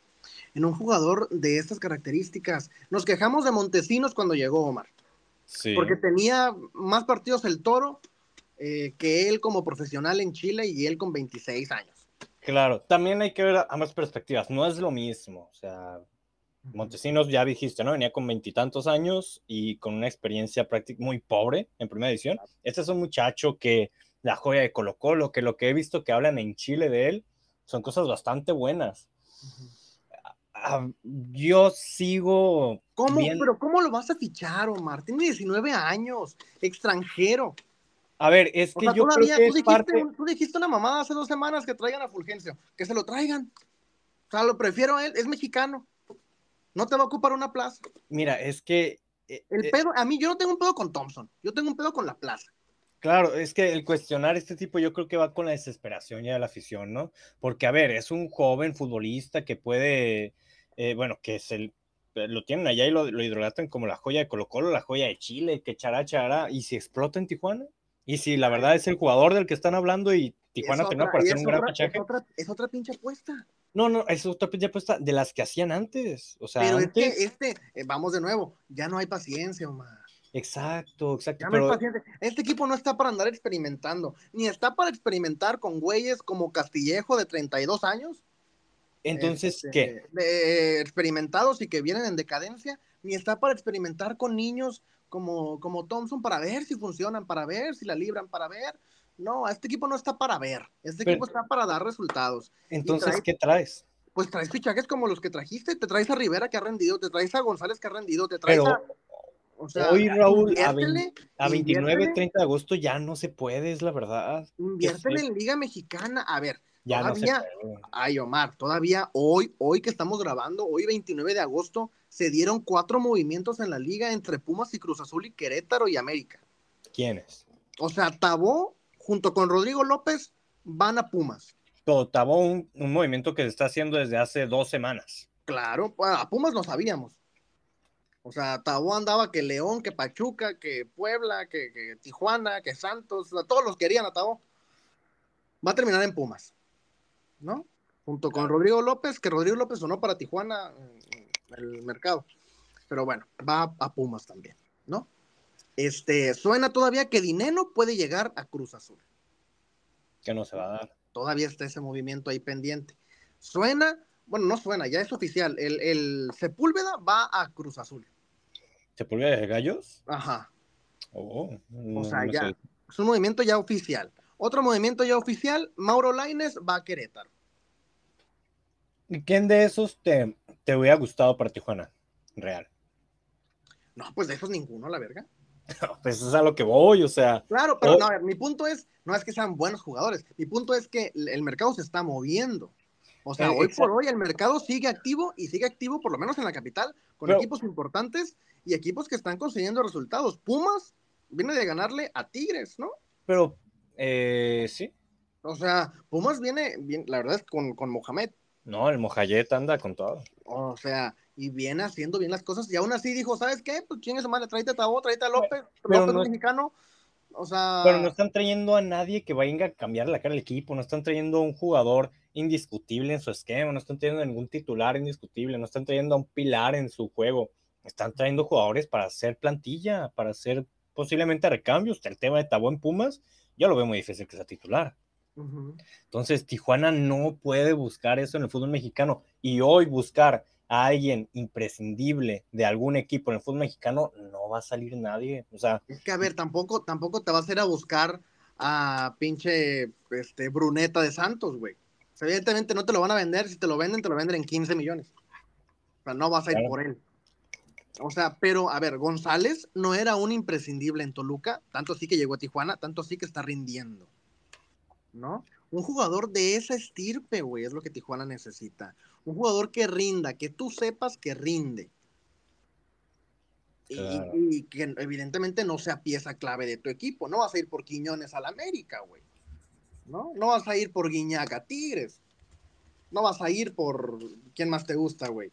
en 0.56 0.66
un 0.66 0.74
jugador 0.74 1.30
de 1.30 1.58
estas 1.60 1.80
características. 1.80 2.72
Nos 2.90 3.06
quejamos 3.06 3.46
de 3.46 3.52
Montesinos 3.52 4.16
cuando 4.16 4.34
llegó 4.34 4.66
Omar, 4.66 4.88
Sí. 5.46 5.76
porque 5.76 5.96
tenía 5.96 6.56
más 6.74 7.04
partidos 7.04 7.46
el 7.46 7.62
toro 7.62 8.00
eh, 8.60 8.94
que 8.98 9.30
él 9.30 9.40
como 9.40 9.64
profesional 9.64 10.20
en 10.20 10.34
Chile 10.34 10.68
y 10.68 10.86
él 10.86 10.98
con 10.98 11.14
26 11.14 11.72
años. 11.72 12.10
Claro, 12.40 12.82
también 12.82 13.22
hay 13.22 13.34
que 13.34 13.44
ver 13.44 13.66
ambas 13.70 13.94
perspectivas. 13.94 14.50
No 14.50 14.66
es 14.66 14.78
lo 14.78 14.92
mismo. 14.92 15.50
O 15.52 15.56
sea, 15.56 16.00
Montesinos 16.64 17.30
ya 17.30 17.46
dijiste, 17.46 17.84
¿no? 17.84 17.94
Venía 17.94 18.12
con 18.12 18.28
veintitantos 18.28 18.88
años 18.88 19.42
y 19.48 19.78
con 19.78 19.96
una 19.96 20.08
experiencia 20.08 20.68
práctica 20.68 21.04
muy 21.04 21.20
pobre 21.20 21.70
en 21.80 21.90
primera 21.90 22.10
edición. 22.10 22.38
Este 22.64 22.82
es 22.82 22.90
un 22.90 23.00
muchacho 23.00 23.58
que 23.58 23.92
la 24.22 24.36
joya 24.36 24.62
de 24.62 24.72
Colo 24.72 24.98
Colo, 24.98 25.32
que 25.32 25.42
lo 25.42 25.56
que 25.56 25.70
he 25.70 25.74
visto 25.74 26.04
que 26.04 26.12
hablan 26.12 26.38
en 26.38 26.56
Chile 26.56 26.90
de 26.90 27.10
él 27.10 27.26
son 27.66 27.82
cosas 27.82 28.08
bastante 28.08 28.52
buenas. 28.52 29.08
Ah, 30.54 30.86
yo 31.04 31.70
sigo 31.70 32.82
¿Cómo? 32.94 33.22
Pero 33.22 33.58
¿cómo 33.58 33.80
lo 33.80 33.92
vas 33.92 34.10
a 34.10 34.16
fichar, 34.16 34.68
Omar? 34.68 35.04
Tiene 35.04 35.24
19 35.24 35.72
años, 35.72 36.36
extranjero. 36.60 37.56
A 38.20 38.30
ver, 38.30 38.52
es 38.54 38.76
O 38.76 38.80
que 38.80 38.86
sea, 38.88 38.96
yo 38.96 39.06
creo 39.06 39.16
todavía, 39.16 39.38
que 39.38 39.42
tú 39.44 39.48
es 39.48 39.54
dijiste, 39.56 39.66
parte... 39.66 39.96
un- 40.04 40.16
tú 40.16 40.26
dijiste 40.26 40.58
una 40.58 40.68
mamada 40.68 41.02
hace 41.02 41.14
dos 41.14 41.28
semanas 41.28 41.66
que 41.66 41.74
traigan 41.74 42.02
a 42.02 42.10
Fulgencio, 42.10 42.58
que 42.78 42.86
se 42.86 42.94
lo 42.94 43.06
traigan. 43.06 43.52
O 44.28 44.30
sea, 44.32 44.44
lo 44.44 44.58
prefiero 44.58 44.98
a 44.98 45.06
él, 45.06 45.14
es 45.16 45.26
mexicano. 45.26 45.88
No 46.74 46.86
te 46.86 46.96
va 46.96 47.04
a 47.04 47.06
ocupar 47.06 47.32
una 47.32 47.52
plaza. 47.52 47.82
Mira, 48.10 48.40
es 48.40 48.62
que... 48.62 49.00
eh, 49.28 49.46
El 49.50 49.66
eh, 49.66 49.70
pedo, 49.72 49.92
a 49.96 50.06
mí 50.06 50.20
yo 50.20 50.28
no 50.28 50.38
tengo 50.38 50.52
un 50.52 50.60
pedo 50.60 50.76
con 50.76 50.92
Thompson, 50.94 51.30
yo 51.42 51.54
tengo 51.54 51.70
un 51.70 51.76
pedo 51.78 51.94
con 51.94 52.06
la 52.06 52.16
plaza. 52.16 52.52
Claro, 53.00 53.34
es 53.34 53.54
que 53.54 53.72
el 53.72 53.86
cuestionar 53.86 54.36
este 54.36 54.58
tipo 54.58 54.78
yo 54.78 54.92
creo 54.92 55.08
que 55.08 55.16
va 55.16 55.34
con 55.34 55.46
la 55.46 55.52
desesperación 55.52 56.26
ya 56.26 56.34
de 56.34 56.40
la 56.40 56.48
afición, 56.48 56.92
¿no? 56.92 57.14
Porque, 57.40 57.66
a 57.66 57.72
ver, 57.72 57.92
es 57.92 58.12
un 58.12 58.30
joven 58.30 58.76
futbolista 58.76 59.46
que 59.46 59.56
puede, 59.56 60.34
eh, 60.76 60.96
bueno, 60.96 61.18
que 61.24 61.38
es 61.38 61.52
el, 61.52 61.74
eh, 62.16 62.28
lo 62.28 62.44
tienen 62.44 62.68
allá 62.68 62.86
y 62.86 62.92
lo, 62.92 63.10
lo 63.10 63.24
como 63.70 63.88
la 63.88 63.96
joya 63.96 64.20
de 64.20 64.28
Colo 64.28 64.50
Colo, 64.50 64.70
la 64.72 64.82
joya 64.82 65.08
de 65.08 65.18
Chile, 65.18 65.62
que 65.64 65.78
chará, 65.78 66.04
chará, 66.04 66.52
y 66.52 66.64
si 66.64 66.76
explota 66.76 67.20
en 67.20 67.28
Tijuana, 67.28 67.66
y 68.14 68.18
si 68.18 68.38
la 68.38 68.50
verdad 68.50 68.76
es 68.76 68.88
el 68.88 68.96
jugador 68.96 69.34
del 69.34 69.46
que 69.46 69.54
están 69.54 69.76
hablando 69.76 70.14
y 70.14 70.34
Tijuana 70.54 70.84
es 70.84 70.90
termina 70.90 71.06
otra, 71.06 71.12
por 71.12 71.22
hacer 71.22 71.38
un 71.38 71.44
gran 71.44 71.60
otra- 71.60 71.72
es 71.72 71.78
fichaje. 71.78 72.00
otra, 72.00 72.26
es 72.38 72.50
otra 72.50 72.68
pinche 72.68 72.92
apuesta. 72.94 73.48
No, 73.74 73.88
no, 73.88 74.06
es 74.08 74.26
otra 74.26 74.50
ya 74.54 74.72
puesta 74.72 74.98
de 75.00 75.14
las 75.14 75.32
que 75.32 75.44
hacían 75.44 75.72
antes, 75.72 76.36
o 76.40 76.48
sea, 76.48 76.64
Pero 76.64 76.78
antes, 76.78 77.08
es 77.08 77.16
que 77.16 77.24
este, 77.26 77.50
eh, 77.76 77.84
vamos 77.86 78.14
de 78.14 78.22
nuevo, 78.22 78.58
ya 78.68 78.88
no 78.88 78.98
hay 78.98 79.06
paciencia, 79.06 79.70
Omar. 79.70 80.00
exacto, 80.34 81.14
exacto, 81.16 81.42
Ya 81.42 81.48
no 81.48 81.52
pero 81.52 81.66
hay 81.66 81.72
paciencia. 81.72 82.04
Este 82.20 82.42
equipo 82.42 82.66
no 82.66 82.74
está 82.74 82.98
para 82.98 83.10
andar 83.10 83.28
experimentando, 83.28 84.16
ni 84.34 84.48
está 84.48 84.74
para 84.76 84.90
experimentar 84.90 85.60
con 85.60 85.80
güeyes 85.80 86.24
como 86.24 86.52
Castillejo 86.52 87.16
de 87.16 87.26
32 87.26 87.84
años. 87.84 88.24
entonces, 89.04 89.56
este, 89.64 89.70
¿qué? 89.72 90.04
de- 90.12 90.82
experimentados 90.82 91.62
y 91.62 91.68
que 91.68 91.82
vienen 91.82 92.06
en 92.06 92.16
decadencia, 92.16 92.80
ni 93.04 93.14
está 93.16 93.40
para 93.40 93.54
experimentar 93.54 94.18
con 94.18 94.36
niños 94.36 94.84
como, 95.10 95.60
como 95.60 95.86
Thompson 95.86 96.22
para 96.22 96.40
ver 96.40 96.64
si 96.64 96.76
funcionan, 96.76 97.26
para 97.26 97.46
ver 97.46 97.76
si 97.76 97.86
la 97.86 97.96
libran, 97.96 98.28
para 98.28 98.48
ver. 98.48 98.80
No, 99.18 99.48
este 99.48 99.68
equipo 99.68 99.88
no 99.88 99.96
está 99.96 100.18
para 100.18 100.40
ver, 100.40 100.62
este 100.82 101.04
Pero- 101.04 101.16
equipo 101.16 101.26
está 101.26 101.44
para 101.44 101.66
dar 101.66 101.84
resultados. 101.84 102.54
Entonces, 102.70 103.22
¿qué 103.22 103.34
traes? 103.34 103.86
Pues 104.14 104.30
traes 104.30 104.50
fichajes 104.50 104.88
como 104.88 105.08
los 105.08 105.20
que 105.20 105.30
trajiste, 105.30 105.76
te 105.76 105.88
traes 105.88 106.10
a 106.10 106.16
Rivera 106.16 106.50
que 106.50 106.58
ha 106.58 106.62
rendido, 106.62 107.00
te 107.00 107.10
traes 107.10 107.36
a 107.36 107.42
González 107.42 107.80
que 107.80 107.88
ha 107.88 107.92
rendido, 107.92 108.28
te 108.28 108.40
traes 108.40 108.60
Pero 108.60 108.72
a... 108.72 108.82
O 109.62 109.68
sea, 109.68 109.92
hoy, 109.92 110.08
Raúl, 110.08 110.56
a 110.58 110.70
inviértele, 110.72 111.14
A 111.38 111.50
29, 111.50 111.92
inviértele, 111.92 112.16
30 112.16 112.40
de 112.40 112.44
agosto 112.44 112.76
ya 112.76 112.98
no 112.98 113.18
se 113.18 113.28
puede, 113.28 113.74
es 113.74 113.82
la 113.82 113.92
verdad. 113.92 114.48
inviértele 114.58 115.20
sí. 115.20 115.26
en 115.26 115.34
Liga 115.34 115.58
Mexicana. 115.58 116.22
A 116.22 116.40
ver, 116.40 116.62
Ya 116.90 117.04
no 117.04 117.14
se 117.16 117.22
Todavía- 117.22 117.46
puede. 117.62 117.76
Ay, 117.92 118.18
Omar, 118.20 118.56
todavía 118.58 119.10
hoy, 119.14 119.54
hoy 119.60 119.80
que 119.80 119.92
estamos 119.92 120.20
grabando, 120.20 120.66
hoy 120.66 120.86
29 120.88 121.36
de 121.36 121.40
agosto, 121.40 121.92
se 122.08 122.32
dieron 122.32 122.62
cuatro 122.62 123.00
movimientos 123.00 123.60
en 123.60 123.70
la 123.70 123.78
liga 123.78 124.12
entre 124.12 124.40
Pumas 124.40 124.74
y 124.74 124.80
Cruz 124.80 125.00
Azul 125.00 125.28
y 125.28 125.32
Querétaro 125.32 125.88
y 125.88 125.98
América. 125.98 126.40
¿Quiénes? 126.92 127.46
O 127.78 127.90
sea, 127.90 128.10
Tabó, 128.18 128.76
junto 128.98 129.34
con 129.36 129.50
Rodrigo 129.50 129.84
López, 129.84 130.34
van 130.64 130.98
a 130.98 131.10
Pumas. 131.10 131.56
Todo 131.84 132.08
tabó 132.08 132.40
un, 132.40 132.70
un 132.74 132.92
movimiento 132.92 133.36
que 133.36 133.44
se 133.44 133.50
está 133.50 133.66
haciendo 133.66 133.98
desde 133.98 134.18
hace 134.18 134.48
dos 134.48 134.70
semanas. 134.70 135.30
Claro, 135.46 135.94
a 136.00 136.28
Pumas 136.28 136.54
lo 136.54 136.64
sabíamos. 136.64 137.16
O 138.24 138.32
sea, 138.32 138.62
Tabó 138.64 138.96
andaba 138.96 139.32
que 139.32 139.42
León, 139.44 139.82
que 139.82 139.92
Pachuca, 139.92 140.58
que 140.60 140.86
Puebla, 140.86 141.48
que, 141.48 141.72
que 141.72 141.96
Tijuana, 142.02 142.62
que 142.62 142.76
Santos, 142.76 143.32
o 143.32 143.38
sea, 143.38 143.48
todos 143.48 143.64
los 143.64 143.78
querían 143.78 144.06
a 144.06 144.12
Tabó. 144.12 144.42
Va 145.66 145.72
a 145.72 145.76
terminar 145.76 146.04
en 146.04 146.14
Pumas, 146.14 146.54
¿no? 147.40 147.66
Junto 148.06 148.32
con 148.32 148.50
Rodrigo 148.50 148.82
López, 148.82 149.20
que 149.20 149.30
Rodrigo 149.30 149.56
López 149.56 149.80
sonó 149.80 150.00
para 150.00 150.18
Tijuana 150.18 150.74
en 151.50 151.54
el 151.58 151.84
mercado. 151.84 152.26
Pero 152.88 153.06
bueno, 153.06 153.26
va 153.48 153.76
a 153.80 153.94
Pumas 153.94 154.26
también, 154.26 154.56
¿no? 154.88 155.08
Este, 155.76 156.34
suena 156.34 156.74
todavía 156.74 157.10
que 157.10 157.22
Dineno 157.22 157.72
puede 157.74 157.96
llegar 157.96 158.34
a 158.36 158.46
Cruz 158.46 158.74
Azul. 158.74 158.98
Que 160.24 160.34
no 160.34 160.44
se 160.44 160.58
va 160.58 160.66
a 160.66 160.72
dar. 160.80 160.94
Todavía 161.14 161.48
está 161.48 161.66
ese 161.66 161.80
movimiento 161.82 162.30
ahí 162.30 162.40
pendiente. 162.40 162.98
Suena, 163.40 163.98
bueno, 164.26 164.48
no 164.48 164.58
suena, 164.58 164.88
ya 164.88 165.02
es 165.02 165.14
oficial. 165.14 165.56
El, 165.60 165.80
el 165.82 166.32
Sepúlveda 166.38 166.98
va 166.98 167.30
a 167.32 167.48
Cruz 167.50 167.78
Azul. 167.78 168.06
¿Sepúlveda 168.96 169.38
de 169.38 169.48
gallos? 169.48 170.04
Ajá. 170.08 170.52
Oh, 171.14 171.50
O 171.54 171.60
no- 171.72 172.04
sea, 172.04 172.26
no 172.26 172.32
ya. 172.34 172.42
sé. 172.50 172.56
Es 172.90 173.00
un 173.00 173.06
movimiento 173.06 173.44
ya 173.44 173.58
oficial. 173.58 174.12
Otro 174.42 174.64
movimiento 174.64 175.04
ya 175.04 175.18
oficial, 175.18 175.72
Mauro 175.76 176.14
Laines 176.14 176.58
va 176.58 176.76
a 176.76 176.84
Querétaro. 176.86 177.30
¿Y 179.10 179.22
quién 179.24 179.48
de 179.50 179.66
esos 179.66 180.00
te, 180.02 180.38
te 180.64 180.76
hubiera 180.78 180.96
gustado 180.96 181.36
para 181.36 181.50
Tijuana? 181.50 181.92
Real. 182.38 182.66
No, 183.96 184.06
pues 184.16 184.30
de 184.30 184.36
esos 184.36 184.50
ninguno, 184.50 184.88
la 184.88 184.98
verga. 184.98 185.26
Pues 186.02 186.22
es 186.22 186.34
a 186.34 186.42
lo 186.42 186.56
que 186.56 186.64
voy, 186.64 187.04
o 187.04 187.08
sea, 187.10 187.44
Claro, 187.50 187.78
pero 187.80 187.94
Oh. 187.96 188.00
no, 188.00 188.06
a 188.08 188.12
ver, 188.12 188.24
mi 188.24 188.34
punto 188.36 188.66
es, 188.66 188.88
no 189.04 189.14
es 189.14 189.24
que 189.26 189.34
sean 189.34 189.56
buenos 189.58 189.82
jugadores, 189.82 190.26
mi 190.38 190.46
punto 190.46 190.74
es 190.74 190.88
que 190.88 191.12
el 191.14 191.28
el 191.28 191.44
mercado 191.44 191.74
se 191.74 191.82
está 191.82 192.02
moviendo. 192.02 192.74
O 193.26 193.36
sea, 193.36 193.48
Eh, 193.48 193.50
hoy 193.50 193.66
exacto. 193.66 193.82
por 193.84 193.92
hoy 193.98 194.08
el 194.08 194.16
mercado 194.16 194.60
sigue 194.62 194.88
activo 194.88 195.34
y 195.36 195.48
sigue 195.48 195.66
activo 195.66 196.00
por 196.00 196.12
lo 196.14 196.18
menos 196.18 196.38
en 196.38 196.46
la 196.46 196.54
capital, 196.54 196.96
con 197.18 197.28
Pero- 197.28 197.40
equipos 197.40 197.62
importantes 197.62 198.38
y 198.64 198.74
equipos 198.74 199.08
que 199.10 199.16
están 199.16 199.38
consiguiendo 199.38 199.84
resultados. 199.84 200.38
Pumas 200.40 200.96
viene 201.30 201.54
de 201.54 201.66
ganarle 201.66 202.10
a 202.14 202.28
Tigres, 202.30 202.80
¿no? 202.80 202.90
pero 203.26 203.56
eh, 204.02 204.66
sí. 204.70 204.94
O 205.42 205.56
sea, 205.56 205.92
Pumas 206.10 206.40
viene, 206.40 206.76
bien, 206.80 207.04
la 207.08 207.18
verdad 207.18 207.36
es 207.36 207.44
con, 207.44 207.74
con 207.76 207.90
Mohamed. 207.90 208.32
No, 208.64 208.90
el 208.90 208.98
Mojayet 209.00 209.52
anda 209.54 209.78
con 209.78 209.96
todo. 209.96 210.22
O 210.46 210.76
sea, 210.78 211.16
y 211.36 211.50
viene 211.50 211.84
haciendo 211.84 212.20
bien 212.20 212.32
las 212.32 212.44
cosas. 212.44 212.72
Y 212.72 212.76
aún 212.76 212.92
así 212.94 213.14
dijo, 213.14 213.36
¿sabes 213.38 213.62
qué? 213.62 213.82
Pues 213.88 214.02
chingue 214.02 214.22
su 214.22 214.30
madre, 214.30 214.48
tráete 214.48 214.72
a 214.72 214.74
Tabó, 214.76 215.02
tráete 215.02 215.26
a 215.26 215.30
López, 215.30 215.64
Pero 215.84 216.00
López 216.02 216.14
no- 216.16 216.24
mexicano. 216.24 216.74
O 217.32 217.46
sea, 217.46 217.82
Pero 217.86 218.00
no 218.00 218.08
están 218.08 218.32
trayendo 218.32 218.76
a 218.76 218.82
nadie 218.82 219.24
que 219.24 219.34
venga 219.34 219.68
a 219.68 219.72
cambiar 219.72 220.10
la 220.10 220.20
cara 220.20 220.34
del 220.34 220.42
equipo, 220.42 220.74
no 220.76 220.82
están 220.82 221.04
trayendo 221.04 221.38
a 221.38 221.42
un 221.42 221.54
jugador 221.54 222.12
indiscutible 222.34 223.14
en 223.14 223.22
su 223.22 223.30
esquema, 223.32 223.72
no 223.72 223.78
están 223.80 224.00
trayendo 224.00 224.24
a 224.24 224.26
ningún 224.26 224.48
titular 224.48 224.98
indiscutible, 224.98 225.58
no 225.58 225.66
están 225.66 225.86
trayendo 225.86 226.16
a 226.16 226.18
un 226.18 226.26
pilar 226.26 226.74
en 226.76 226.90
su 226.90 227.10
juego, 227.10 227.52
están 227.84 228.14
trayendo 228.14 228.46
jugadores 228.46 228.88
para 228.88 229.06
hacer 229.06 229.38
plantilla, 229.38 230.10
para 230.16 230.32
hacer 230.32 230.66
posiblemente 230.94 231.50
recambios. 231.50 232.04
El 232.06 232.18
tema 232.18 232.38
de 232.40 232.46
Tabó 232.46 232.70
en 232.70 232.80
Pumas, 232.80 233.22
yo 233.60 233.68
lo 233.68 233.76
veo 233.76 233.86
muy 233.86 233.98
difícil 234.00 234.28
que 234.28 234.36
sea 234.36 234.46
titular. 234.46 234.96
Entonces, 236.06 236.46
Tijuana 236.46 236.92
no 236.92 237.38
puede 237.42 237.74
buscar 237.74 238.20
eso 238.20 238.38
en 238.38 238.44
el 238.44 238.50
fútbol 238.50 238.70
mexicano. 238.70 239.22
Y 239.42 239.62
hoy 239.62 239.86
buscar 239.86 240.44
a 240.68 240.86
alguien 240.88 241.30
imprescindible 241.34 242.46
de 242.52 242.66
algún 242.66 242.96
equipo 242.96 243.32
en 243.32 243.38
el 243.38 243.42
fútbol 243.44 243.60
mexicano, 243.60 244.12
no 244.32 244.50
va 244.50 244.60
a 244.60 244.62
salir 244.64 244.96
nadie. 244.98 245.46
O 245.52 245.58
sea, 245.58 245.82
Es 245.88 246.02
que, 246.02 246.12
a 246.12 246.18
ver, 246.18 246.34
tampoco, 246.34 246.84
tampoco 246.84 247.22
te 247.22 247.32
vas 247.32 247.48
a 247.48 247.52
ir 247.52 247.60
a 247.60 247.64
buscar 247.64 248.22
a 248.58 249.16
pinche 249.20 249.92
este, 250.12 250.50
Bruneta 250.50 251.02
de 251.02 251.12
Santos, 251.12 251.58
güey. 251.58 251.74
O 251.74 252.18
sea, 252.20 252.28
evidentemente 252.28 252.74
no 252.74 252.86
te 252.86 252.92
lo 252.94 253.00
van 253.02 253.12
a 253.12 253.16
vender. 253.16 253.48
Si 253.48 253.56
te 253.56 253.68
lo 253.68 253.78
venden, 253.78 254.02
te 254.02 254.10
lo 254.10 254.16
venden 254.16 254.36
en 254.36 254.44
15 254.44 254.76
millones. 254.76 255.08
O 256.02 256.04
sea, 256.04 256.14
no 256.14 256.30
vas 256.30 256.48
a 256.48 256.52
ir 256.52 256.58
Claro. 256.58 256.70
por 256.70 256.82
él. 256.82 256.98
O 258.02 258.12
sea, 258.12 258.38
pero, 258.40 258.70
a 258.70 258.80
ver, 258.80 258.98
González 258.98 259.68
no 259.74 259.94
era 259.94 260.16
un 260.16 260.32
imprescindible 260.32 261.04
en 261.04 261.14
Toluca, 261.14 261.62
tanto 261.72 261.94
así 261.94 262.08
que 262.08 262.18
llegó 262.18 262.36
a 262.36 262.38
Tijuana, 262.38 262.78
tanto 262.78 263.02
así 263.02 263.18
que 263.18 263.26
está 263.26 263.42
rindiendo. 263.42 264.08
¿No? 265.14 265.44
Un 265.72 265.84
jugador 265.84 266.32
de 266.32 266.56
esa 266.56 266.76
estirpe, 266.76 267.42
güey, 267.42 267.66
es 267.66 267.74
lo 267.74 267.82
que 267.82 267.90
Tijuana 267.90 268.26
necesita. 268.26 268.96
Un 269.26 269.36
jugador 269.36 269.72
que 269.72 269.86
rinda, 269.86 270.34
que 270.34 270.50
tú 270.50 270.72
sepas 270.72 271.18
que 271.18 271.34
rinde. 271.34 271.90
Y- 273.90 273.96
Claro. 273.96 274.32
Y, 274.36 274.64
que 274.64 274.84
evidentemente 274.98 275.66
no 275.66 275.78
sea 275.78 276.02
pieza 276.04 276.36
clave 276.36 276.66
de 276.68 276.78
tu 276.78 276.90
equipo. 276.90 277.28
No 277.28 277.40
vas 277.40 277.54
a 277.56 277.60
ir 277.60 277.68
por 277.68 277.84
Quiñones 277.84 278.34
al 278.34 278.46
América, 278.46 279.00
güey. 279.08 279.22
¿No? 280.06 280.32
No 280.36 280.48
vas 280.48 280.68
a 280.68 280.78
ir 280.78 280.92
por 280.92 281.10
Guiñac 281.10 281.52
a 281.54 281.66
Tigres. 281.66 282.20
No 283.12 283.24
vas 283.24 283.42
a 283.42 283.50
ir 283.50 283.74
por. 283.74 284.20
¿Quién 284.56 284.70
más 284.70 284.86
te 284.86 284.96
gusta, 284.96 285.28
güey? 285.28 285.52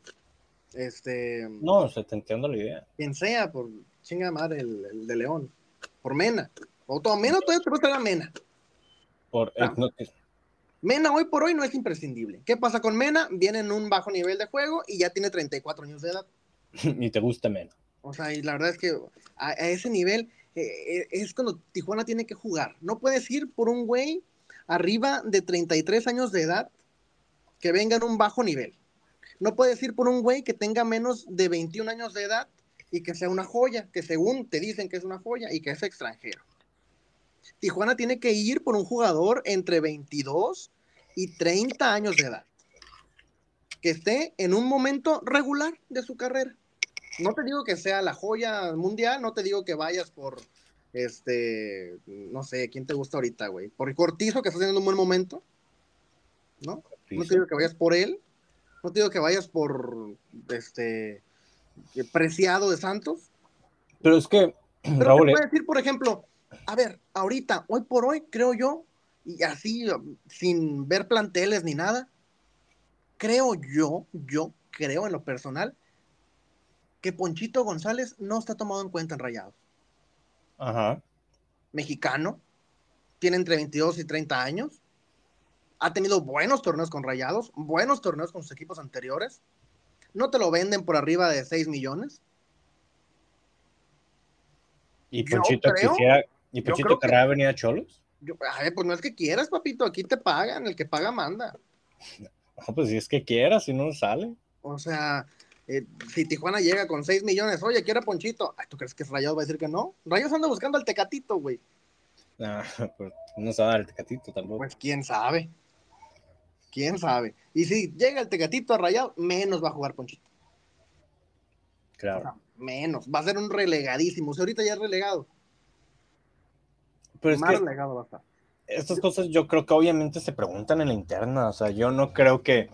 Este. 0.77 1.49
no, 1.51 1.81
o 1.81 1.89
sea, 1.89 2.05
te 2.05 2.14
entiendo 2.14 2.49
la 2.49 2.57
idea. 2.57 2.87
Quien 2.97 3.14
sea, 3.14 3.51
por 3.51 3.68
chinga 4.03 4.31
madre, 4.31 4.61
el, 4.61 4.85
el 4.93 5.07
de 5.07 5.16
León. 5.16 5.51
Por 6.03 6.14
Mena. 6.14 6.51
O 6.87 7.01
todo, 7.01 7.16
Mena 7.16 7.41
todavía 7.41 7.62
te 7.64 7.70
gusta 7.70 7.89
la 7.89 7.99
Mena. 7.99 8.33
Por, 9.31 9.53
Ah. 9.59 9.72
no, 9.77 9.91
que- 9.91 10.09
Mena 10.83 11.12
hoy 11.12 11.24
por 11.24 11.43
hoy 11.43 11.55
no 11.55 11.64
es 11.64 11.74
imprescindible. 11.74 12.43
¿Qué 12.45 12.57
pasa 12.57 12.81
con 12.81 12.97
Mena? 12.97 13.29
Viene 13.33 13.59
en 13.61 13.72
un 13.72 13.89
bajo 13.89 14.11
nivel 14.11 14.39
de 14.39 14.47
juego 14.47 14.83
y 14.87 14.99
ya 14.99 15.11
tiene 15.11 15.31
34 15.31 15.85
años 15.85 16.03
de 16.03 16.11
edad. 16.11 16.27
y 17.01 17.11
te 17.11 17.18
gusta 17.20 17.49
menos. 17.49 17.74
O 18.03 18.12
sea, 18.12 18.33
y 18.33 18.43
la 18.43 18.53
verdad 18.53 18.70
es 18.70 18.79
que 18.79 18.91
a, 19.37 19.49
a 19.49 19.68
ese 19.68 19.91
nivel 19.91 20.31
eh, 20.55 20.62
eh, 21.01 21.09
es 21.11 21.35
cuando 21.35 21.59
Tijuana 21.72 22.05
tiene 22.05 22.24
que 22.27 22.35
jugar. 22.35 22.77
No 22.81 22.99
puedes 23.01 23.29
ir 23.31 23.51
por 23.51 23.68
un 23.68 23.87
güey 23.87 24.22
arriba 24.68 25.22
de 25.24 25.43
33 25.43 26.07
años 26.07 26.31
de 26.31 26.43
edad 26.43 26.70
que 27.59 27.72
venga 27.72 27.97
en 27.97 28.05
un 28.05 28.16
bajo 28.18 28.45
nivel. 28.45 28.77
No 29.39 29.55
puedes 29.55 29.82
ir 29.82 29.95
por 29.95 30.09
un 30.09 30.22
güey 30.22 30.43
que 30.43 30.55
tenga 30.55 30.84
menos 30.84 31.26
de 31.28 31.49
21 31.49 31.91
años 31.91 32.14
de 32.14 32.24
edad 32.24 32.49
y 32.91 33.03
que 33.03 33.14
sea 33.14 33.28
una 33.28 33.45
joya, 33.45 33.89
que 33.93 34.03
según 34.03 34.49
te 34.49 34.61
dicen 34.61 34.89
que 34.89 34.97
es 34.97 35.05
una 35.05 35.18
joya 35.18 35.53
y 35.53 35.61
que 35.61 35.70
es 35.70 35.82
extranjero. 35.82 36.43
Tijuana 37.59 37.97
tiene 37.97 38.18
que 38.18 38.32
ir 38.32 38.62
por 38.62 38.76
un 38.76 38.84
jugador 38.84 39.43
entre 39.45 39.80
22 39.80 40.70
y 41.14 41.37
30 41.37 41.95
años 41.95 42.16
de 42.16 42.24
edad, 42.24 42.45
que 43.80 43.91
esté 43.91 44.34
en 44.39 44.55
un 44.55 44.66
momento 44.66 45.22
regular 45.24 45.78
de 45.89 46.03
su 46.03 46.16
carrera. 46.16 46.55
No 47.18 47.32
te 47.32 47.43
digo 47.45 47.64
que 47.64 47.76
sea 47.76 48.03
la 48.03 48.12
joya 48.12 48.74
mundial, 48.74 49.22
no 49.22 49.32
te 49.32 49.43
digo 49.43 49.64
que 49.64 49.74
vayas 49.74 50.11
por, 50.11 50.41
este, 50.93 51.97
no 52.07 52.43
sé, 52.43 52.68
¿quién 52.68 52.87
te 52.87 52.95
gusta 52.95 53.16
ahorita, 53.16 53.49
güey? 53.49 53.68
Por 53.68 53.95
Cortizo, 53.95 54.43
que 54.43 54.51
está 54.51 54.59
teniendo 54.59 54.80
un 54.80 54.84
buen 54.84 54.97
momento, 54.97 55.43
¿no? 56.61 56.82
No 57.11 57.24
te 57.24 57.34
digo 57.34 57.47
que 57.47 57.55
vayas 57.55 57.74
por 57.74 57.95
él, 57.95 58.20
no 58.83 58.93
te 58.93 59.01
digo 59.01 59.11
que 59.11 59.18
vayas 59.18 59.49
por, 59.49 60.16
este, 60.51 61.22
Preciado 62.12 62.70
de 62.70 62.77
Santos, 62.77 63.31
Pero 64.03 64.16
es 64.16 64.27
que, 64.29 64.55
pero 64.83 65.05
Raúl, 65.05 65.27
te 65.27 65.31
eh, 65.31 65.35
puedo 65.35 65.45
decir, 65.45 65.66
por 65.66 65.79
ejemplo, 65.79 66.24
a 66.66 66.74
ver, 66.74 67.01
ahorita, 67.14 67.64
hoy 67.68 67.83
por 67.83 68.05
hoy, 68.05 68.22
creo 68.31 68.55
yo, 68.55 68.85
y 69.24 69.43
así, 69.43 69.87
sin 70.27 70.89
ver 70.89 71.09
planteles 71.09 71.64
ni 71.64 71.74
nada, 71.74 72.09
creo 73.18 73.55
yo, 73.55 74.07
yo 74.12 74.53
creo 74.70 75.07
en 75.07 75.12
lo 75.12 75.24
personal, 75.24 75.77
que 77.01 77.12
Ponchito 77.12 77.64
González 77.64 78.16
no 78.18 78.39
está 78.39 78.55
tomado 78.55 78.83
en 78.83 78.91
cuenta 78.91 79.14
en 79.14 79.20
Rayados. 79.20 79.55
ajá, 80.59 81.03
Mexicano, 81.72 82.41
tiene 83.18 83.37
entre 83.37 83.57
22 83.57 83.99
y 83.99 84.05
30 84.05 84.43
años, 84.43 84.81
ha 85.79 85.93
tenido 85.93 86.20
buenos 86.20 86.62
torneos 86.62 86.91
con 86.91 87.03
Rayados, 87.03 87.53
buenos 87.55 88.01
torneos 88.01 88.33
con 88.33 88.43
sus 88.43 88.53
equipos 88.53 88.79
anteriores, 88.79 89.41
no 90.14 90.31
te 90.31 90.39
lo 90.39 90.51
venden 90.51 90.85
por 90.85 90.97
arriba 90.97 91.29
de 91.29 91.45
6 91.45 91.68
millones. 91.68 92.20
y 95.11 95.22
Ponchito 95.22 95.70
creo- 95.72 95.93
quisiera, 95.93 96.24
y 96.53 96.61
Ponchito 96.62 96.99
que- 96.99 97.07
querrá 97.07 97.27
venir 97.27 97.47
a 97.47 97.55
Cholos. 97.55 98.03
Yo, 98.20 98.35
pues 98.37 98.87
no 98.87 98.93
es 98.93 99.01
que 99.01 99.14
quieras, 99.14 99.49
papito, 99.49 99.85
aquí 99.85 100.03
te 100.03 100.16
pagan, 100.16 100.66
el 100.66 100.74
que 100.74 100.85
paga 100.85 101.12
manda. 101.12 101.57
No, 102.18 102.74
pues 102.74 102.89
si 102.89 102.97
es 102.97 103.09
que 103.09 103.24
quiera, 103.24 103.61
si 103.61 103.72
no 103.72 103.93
sale. 103.93 104.35
O 104.62 104.79
sea, 104.79 105.27
eh, 105.68 105.87
si 106.12 106.24
Tijuana 106.27 106.61
llega 106.61 106.87
con 106.87 107.05
6 107.05 107.22
millones, 107.22 107.62
oye, 107.62 107.83
quiero 107.85 108.01
a 108.01 108.03
Ponchito. 108.03 108.55
Ay, 108.59 108.66
¿tú 108.68 108.77
crees 108.77 108.95
que 108.95 109.05
Rayados 109.05 109.37
va 109.39 109.43
a 109.43 109.45
decir 109.45 109.59
que 109.59 109.68
no? 109.68 109.95
Rayados 110.05 110.33
anda 110.33 110.49
buscando 110.49 110.77
al 110.77 110.85
Tecatito, 110.85 111.37
güey. 111.37 111.61
Ah, 112.41 112.62
pues 112.99 113.12
no 113.37 113.53
se 113.53 113.62
va 113.62 113.68
a 113.68 113.70
dar 113.72 113.81
el 113.81 113.87
tecatito 113.87 114.33
tampoco. 114.33 114.59
Pues 114.59 114.77
quién 114.77 115.05
sabe. 115.05 115.49
Quién 116.77 116.99
sabe. 116.99 117.35
Y 117.55 117.64
si 117.64 117.91
llega 117.93 118.20
el 118.20 118.29
Tecatito 118.29 118.74
a 118.74 118.77
Rayados, 118.79 119.14
menos 119.16 119.64
va 119.64 119.68
a 119.68 119.72
jugar 119.72 119.95
Ponchito. 119.95 120.22
O 121.95 121.97
claro. 121.97 122.20
sea, 122.22 122.35
menos. 122.59 123.09
Va 123.09 123.20
a 123.20 123.22
ser 123.22 123.39
un 123.39 123.49
relegadísimo. 123.49 124.33
O 124.33 124.35
sea, 124.35 124.43
ahorita 124.43 124.62
ya 124.62 124.74
es 124.74 124.79
relegado. 124.79 125.27
Pero 127.20 127.35
es 127.35 127.41
Más 127.41 127.53
que 127.53 127.57
relegado 127.61 127.95
va 127.95 128.03
a 128.03 128.05
estar. 128.05 128.20
estas 128.66 129.01
cosas 129.01 129.29
yo 129.31 129.49
creo 129.49 129.64
que 129.64 129.72
obviamente 129.72 130.20
se 130.20 130.33
preguntan 130.33 130.83
en 130.83 130.89
la 130.89 130.95
interna. 130.95 131.49
O 131.49 131.53
sea, 131.55 131.70
yo 131.70 131.91
no 131.91 132.12
creo 132.12 132.43
que. 132.43 132.68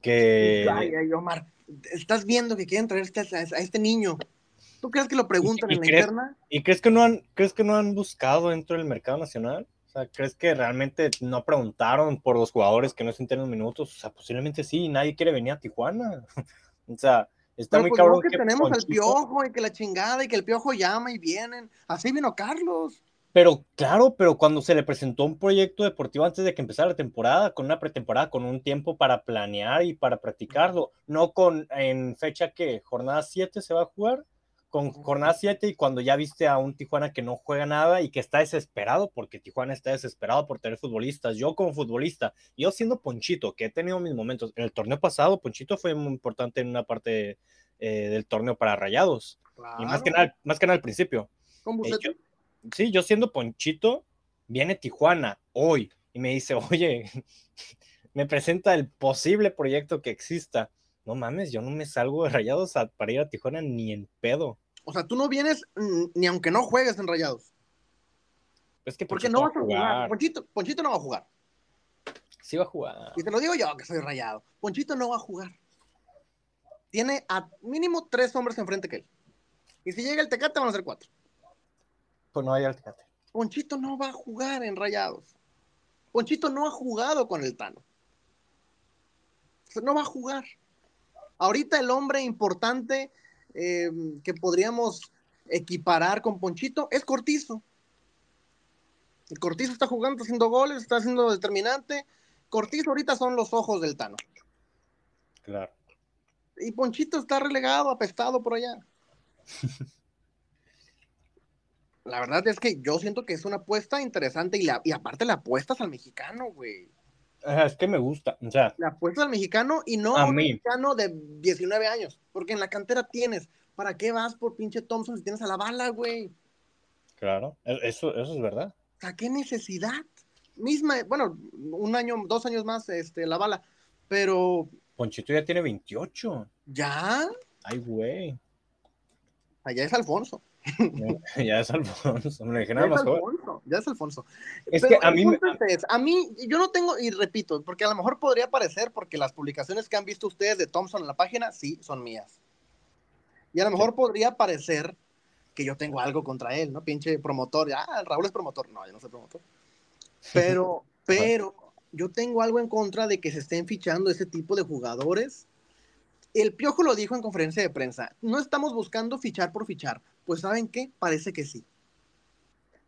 que... 0.00 0.66
Ay, 0.72 0.94
ay, 0.94 1.12
Omar, 1.12 1.46
estás 1.92 2.24
viendo 2.24 2.56
que 2.56 2.64
quieren 2.64 2.88
traer 2.88 3.02
este- 3.04 3.20
a 3.36 3.42
este 3.58 3.78
niño. 3.78 4.16
¿Tú 4.80 4.90
crees 4.90 5.06
que 5.06 5.16
lo 5.16 5.28
preguntan 5.28 5.70
¿Y 5.70 5.74
en 5.74 5.80
la 5.80 5.86
crees- 5.86 6.00
interna? 6.00 6.36
¿Y 6.48 6.62
crees 6.62 6.80
que 6.80 6.90
no 6.90 7.02
han, 7.02 7.22
crees 7.34 7.52
que 7.52 7.62
no 7.64 7.76
han 7.76 7.94
buscado 7.94 8.48
dentro 8.48 8.76
del 8.78 8.86
mercado 8.86 9.18
nacional? 9.18 9.66
O 9.94 10.00
sea, 10.00 10.08
¿crees 10.08 10.34
que 10.34 10.52
realmente 10.54 11.08
no 11.20 11.44
preguntaron 11.44 12.20
por 12.20 12.36
los 12.36 12.50
jugadores 12.50 12.92
que 12.92 13.04
no 13.04 13.10
estén 13.10 13.28
teniendo 13.28 13.48
minutos? 13.48 13.96
O 13.96 14.00
sea, 14.00 14.10
posiblemente 14.10 14.64
sí, 14.64 14.88
nadie 14.88 15.14
quiere 15.14 15.30
venir 15.30 15.52
a 15.52 15.60
Tijuana. 15.60 16.24
o 16.88 16.98
sea, 16.98 17.28
está 17.56 17.76
Pero 17.76 17.82
muy 17.82 17.90
pues 17.90 17.98
cabrón 17.98 18.16
no 18.16 18.20
que 18.22 18.28
que 18.30 18.38
tenemos 18.38 18.72
al 18.72 18.82
piojo 18.82 19.44
y 19.44 19.52
que 19.52 19.60
la 19.60 19.70
chingada 19.70 20.24
y 20.24 20.26
que 20.26 20.34
el 20.34 20.44
piojo 20.44 20.72
llama 20.72 21.12
y 21.12 21.18
vienen. 21.18 21.70
Así 21.86 22.10
vino 22.10 22.34
Carlos. 22.34 23.04
Pero 23.32 23.64
claro, 23.76 24.16
pero 24.16 24.36
cuando 24.36 24.62
se 24.62 24.74
le 24.74 24.82
presentó 24.82 25.24
un 25.24 25.38
proyecto 25.38 25.84
deportivo 25.84 26.24
antes 26.24 26.44
de 26.44 26.54
que 26.54 26.62
empezara 26.62 26.88
la 26.88 26.96
temporada, 26.96 27.54
con 27.54 27.66
una 27.66 27.78
pretemporada, 27.78 28.30
con 28.30 28.44
un 28.44 28.62
tiempo 28.62 28.96
para 28.96 29.22
planear 29.22 29.84
y 29.84 29.94
para 29.94 30.20
practicarlo, 30.20 30.90
no 31.06 31.32
con 31.32 31.68
en 31.70 32.16
fecha 32.16 32.50
que 32.50 32.82
jornada 32.84 33.22
7 33.22 33.62
se 33.62 33.74
va 33.74 33.82
a 33.82 33.86
jugar, 33.94 34.24
con 34.74 34.90
jornada 34.90 35.34
7 35.34 35.68
y 35.68 35.76
cuando 35.76 36.00
ya 36.00 36.16
viste 36.16 36.48
a 36.48 36.58
un 36.58 36.74
Tijuana 36.74 37.12
que 37.12 37.22
no 37.22 37.36
juega 37.36 37.64
nada 37.64 38.00
y 38.02 38.10
que 38.10 38.18
está 38.18 38.40
desesperado, 38.40 39.08
porque 39.14 39.38
Tijuana 39.38 39.72
está 39.72 39.92
desesperado 39.92 40.48
por 40.48 40.58
tener 40.58 40.78
futbolistas. 40.78 41.36
Yo 41.36 41.54
como 41.54 41.72
futbolista, 41.72 42.34
yo 42.56 42.72
siendo 42.72 43.00
Ponchito, 43.00 43.52
que 43.52 43.66
he 43.66 43.70
tenido 43.70 44.00
mis 44.00 44.14
momentos, 44.16 44.52
en 44.56 44.64
el 44.64 44.72
torneo 44.72 44.98
pasado 44.98 45.40
Ponchito 45.40 45.78
fue 45.78 45.94
muy 45.94 46.12
importante 46.12 46.60
en 46.60 46.66
una 46.70 46.82
parte 46.82 47.38
eh, 47.78 48.08
del 48.08 48.26
torneo 48.26 48.56
para 48.56 48.74
Rayados, 48.74 49.38
y 49.80 49.86
más 49.86 50.02
que 50.02 50.10
nada, 50.10 50.36
más 50.42 50.58
que 50.58 50.66
nada 50.66 50.74
al 50.74 50.82
principio. 50.82 51.30
Eh, 51.86 51.90
yo- 52.02 52.12
sí, 52.74 52.90
yo 52.90 53.02
siendo 53.04 53.30
Ponchito, 53.30 54.04
viene 54.48 54.74
Tijuana 54.74 55.38
hoy 55.52 55.92
y 56.12 56.18
me 56.18 56.30
dice, 56.30 56.54
oye, 56.54 57.04
me 58.12 58.26
presenta 58.26 58.74
el 58.74 58.88
posible 58.88 59.52
proyecto 59.52 60.02
que 60.02 60.10
exista. 60.10 60.68
No 61.04 61.14
mames, 61.14 61.52
yo 61.52 61.60
no 61.62 61.70
me 61.70 61.86
salgo 61.86 62.24
de 62.24 62.30
rayados 62.30 62.76
a- 62.76 62.88
para 62.88 63.12
ir 63.12 63.20
a 63.20 63.28
Tijuana 63.28 63.62
ni 63.62 63.92
en 63.92 64.08
pedo. 64.20 64.58
O 64.84 64.92
sea, 64.92 65.06
tú 65.06 65.16
no 65.16 65.28
vienes 65.28 65.62
mm, 65.76 66.04
ni 66.14 66.26
aunque 66.26 66.50
no 66.50 66.62
juegues 66.62 66.98
en 66.98 67.06
Rayados. 67.06 67.54
Es 68.84 68.96
que 68.96 69.06
Porque 69.06 69.30
Ponchito 69.30 69.32
no 69.32 69.40
va 69.40 69.48
vas 69.48 69.56
a 69.56 69.60
jugar. 69.60 70.08
Ponchito, 70.08 70.46
Ponchito 70.46 70.82
no 70.82 70.90
va 70.90 70.96
a 70.96 71.00
jugar. 71.00 71.26
Sí 72.42 72.56
va 72.56 72.64
a 72.64 72.66
jugar. 72.66 73.12
Y 73.16 73.22
te 73.22 73.30
lo 73.30 73.40
digo 73.40 73.54
yo, 73.54 73.74
que 73.76 73.86
soy 73.86 73.98
rayado. 74.00 74.44
Ponchito 74.60 74.94
no 74.94 75.08
va 75.08 75.16
a 75.16 75.20
jugar. 75.20 75.50
Tiene 76.90 77.24
a 77.28 77.48
mínimo 77.62 78.06
tres 78.10 78.36
hombres 78.36 78.58
enfrente 78.58 78.88
que 78.88 78.96
él. 78.96 79.06
Y 79.84 79.92
si 79.92 80.02
llega 80.02 80.22
el 80.22 80.28
Tecate 80.28 80.60
van 80.60 80.68
a 80.68 80.72
ser 80.72 80.84
cuatro. 80.84 81.08
Pues 82.32 82.44
no 82.44 82.52
hay 82.52 82.64
al 82.64 82.76
Tecate. 82.76 83.02
Ponchito 83.32 83.78
no 83.78 83.96
va 83.96 84.08
a 84.08 84.12
jugar 84.12 84.62
en 84.62 84.76
Rayados. 84.76 85.34
Ponchito 86.12 86.50
no 86.50 86.66
ha 86.66 86.70
jugado 86.70 87.26
con 87.26 87.42
el 87.42 87.56
Tano. 87.56 87.80
O 89.68 89.70
sea, 89.70 89.82
No 89.82 89.94
va 89.94 90.02
a 90.02 90.04
jugar. 90.04 90.44
Ahorita 91.38 91.80
el 91.80 91.90
hombre 91.90 92.20
importante 92.20 93.10
eh, 93.54 93.90
que 94.22 94.34
podríamos 94.34 95.00
equiparar 95.46 96.22
con 96.22 96.38
Ponchito 96.38 96.88
es 96.90 97.04
Cortizo. 97.04 97.62
El 99.30 99.38
Cortizo 99.38 99.72
está 99.72 99.86
jugando, 99.86 100.16
está 100.16 100.24
haciendo 100.24 100.48
goles, 100.48 100.82
está 100.82 100.96
haciendo 100.96 101.30
determinante. 101.30 102.06
Cortizo 102.48 102.90
ahorita 102.90 103.16
son 103.16 103.36
los 103.36 103.52
ojos 103.52 103.80
del 103.80 103.96
Tano. 103.96 104.16
Claro. 105.42 105.72
Y 106.56 106.72
Ponchito 106.72 107.18
está 107.18 107.40
relegado, 107.40 107.90
apestado 107.90 108.42
por 108.42 108.54
allá. 108.54 108.78
La 112.04 112.20
verdad 112.20 112.46
es 112.46 112.60
que 112.60 112.80
yo 112.82 112.98
siento 112.98 113.24
que 113.24 113.32
es 113.32 113.46
una 113.46 113.56
apuesta 113.56 114.02
interesante 114.02 114.58
y, 114.58 114.62
la, 114.62 114.82
y 114.84 114.92
aparte 114.92 115.24
la 115.24 115.34
apuestas 115.34 115.80
al 115.80 115.88
mexicano, 115.88 116.52
güey. 116.52 116.90
Es 117.46 117.76
que 117.76 117.86
me 117.86 117.98
gusta, 117.98 118.38
o 118.40 118.50
sea, 118.50 118.74
Le 118.78 118.86
apuestas 118.86 119.24
al 119.24 119.30
mexicano 119.30 119.82
y 119.84 119.96
no 119.98 120.16
A 120.16 120.22
a 120.22 120.26
un 120.26 120.34
mí. 120.36 120.44
mexicano 120.48 120.94
de 120.94 121.12
19 121.40 121.86
años, 121.86 122.18
porque 122.32 122.52
en 122.54 122.60
la 122.60 122.68
cantera 122.68 123.02
tienes. 123.04 123.48
¿Para 123.76 123.96
qué 123.96 124.12
vas 124.12 124.34
por 124.36 124.54
pinche 124.56 124.82
Thompson 124.82 125.16
si 125.18 125.24
tienes 125.24 125.42
a 125.42 125.46
la 125.46 125.56
bala, 125.56 125.88
güey? 125.90 126.30
claro, 127.16 127.56
e- 127.64 127.78
eso, 127.82 128.14
eso 128.14 128.34
es 128.34 128.40
verdad. 128.40 128.74
O 128.96 129.00
sea, 129.00 129.14
¿qué 129.16 129.28
necesidad? 129.30 129.92
Misma, 130.56 130.96
bueno, 131.08 131.36
un 131.72 131.96
año, 131.96 132.14
dos 132.26 132.44
años 132.46 132.64
más, 132.64 132.88
este, 132.88 133.26
la 133.26 133.38
bala, 133.38 133.62
pero 134.08 134.68
Ponchito 134.96 135.32
ya 135.32 135.44
tiene 135.44 135.60
28. 135.62 136.46
ya, 136.66 137.26
Ay, 137.64 137.78
güey. 137.78 138.38
allá 139.64 139.84
es 139.84 139.92
Alfonso. 139.92 140.40
Ya 141.36 141.60
es 141.60 141.70
Alfonso. 141.70 142.44
Me 142.44 142.60
dije 142.60 142.68
Ya 142.70 142.74
nada 142.74 142.86
es 142.86 142.90
más. 142.92 143.00
Alfonso, 143.00 143.62
ya 143.66 143.78
es 143.78 143.88
Alfonso. 143.88 144.26
Es 144.66 144.82
Pero 144.82 145.00
que 145.00 145.06
a 145.06 145.10
mí 145.10 145.26
me- 145.26 145.38
es, 145.68 145.84
a 145.88 145.98
mí, 145.98 146.34
yo 146.48 146.58
no 146.58 146.70
tengo, 146.70 146.98
y 146.98 147.10
repito, 147.10 147.62
porque 147.62 147.84
a 147.84 147.88
lo 147.88 147.94
mejor 147.94 148.18
podría 148.18 148.50
parecer, 148.50 148.90
porque 148.92 149.18
las 149.18 149.32
publicaciones 149.32 149.88
que 149.88 149.96
han 149.96 150.04
visto 150.04 150.26
ustedes 150.26 150.58
de 150.58 150.66
Thompson 150.66 151.02
en 151.02 151.06
la 151.06 151.14
página, 151.14 151.52
sí, 151.52 151.78
son 151.82 152.02
mías. 152.02 152.40
Y 153.52 153.60
a 153.60 153.64
lo 153.64 153.70
mejor 153.70 153.94
podría 153.94 154.36
parecer 154.36 154.96
que 155.54 155.64
yo 155.64 155.76
tengo 155.76 156.00
algo 156.00 156.24
contra 156.24 156.56
él, 156.56 156.72
¿no? 156.72 156.82
Pinche 156.82 157.18
promotor, 157.18 157.72
ah, 157.72 158.02
Raúl 158.04 158.26
es 158.26 158.32
promotor. 158.32 158.68
No, 158.70 158.84
yo 158.86 158.92
no 158.92 159.00
soy 159.00 159.10
promotor. 159.10 159.40
Pero, 160.32 160.84
pero, 161.04 161.54
yo 161.92 162.08
tengo 162.08 162.40
algo 162.40 162.58
en 162.58 162.66
contra 162.66 163.06
de 163.06 163.20
que 163.20 163.30
se 163.30 163.40
estén 163.40 163.66
fichando 163.66 164.10
ese 164.10 164.24
tipo 164.24 164.56
de 164.56 164.62
jugadores. 164.62 165.46
El 166.32 166.54
Piojo 166.54 166.82
lo 166.82 166.94
dijo 166.94 167.14
en 167.14 167.20
conferencia 167.20 167.62
de 167.62 167.68
prensa, 167.68 168.16
no 168.22 168.38
estamos 168.38 168.72
buscando 168.72 169.18
fichar 169.18 169.52
por 169.52 169.66
fichar. 169.66 170.00
Pues 170.24 170.40
¿saben 170.40 170.68
qué? 170.68 170.90
Parece 170.98 171.32
que 171.32 171.44
sí. 171.44 171.64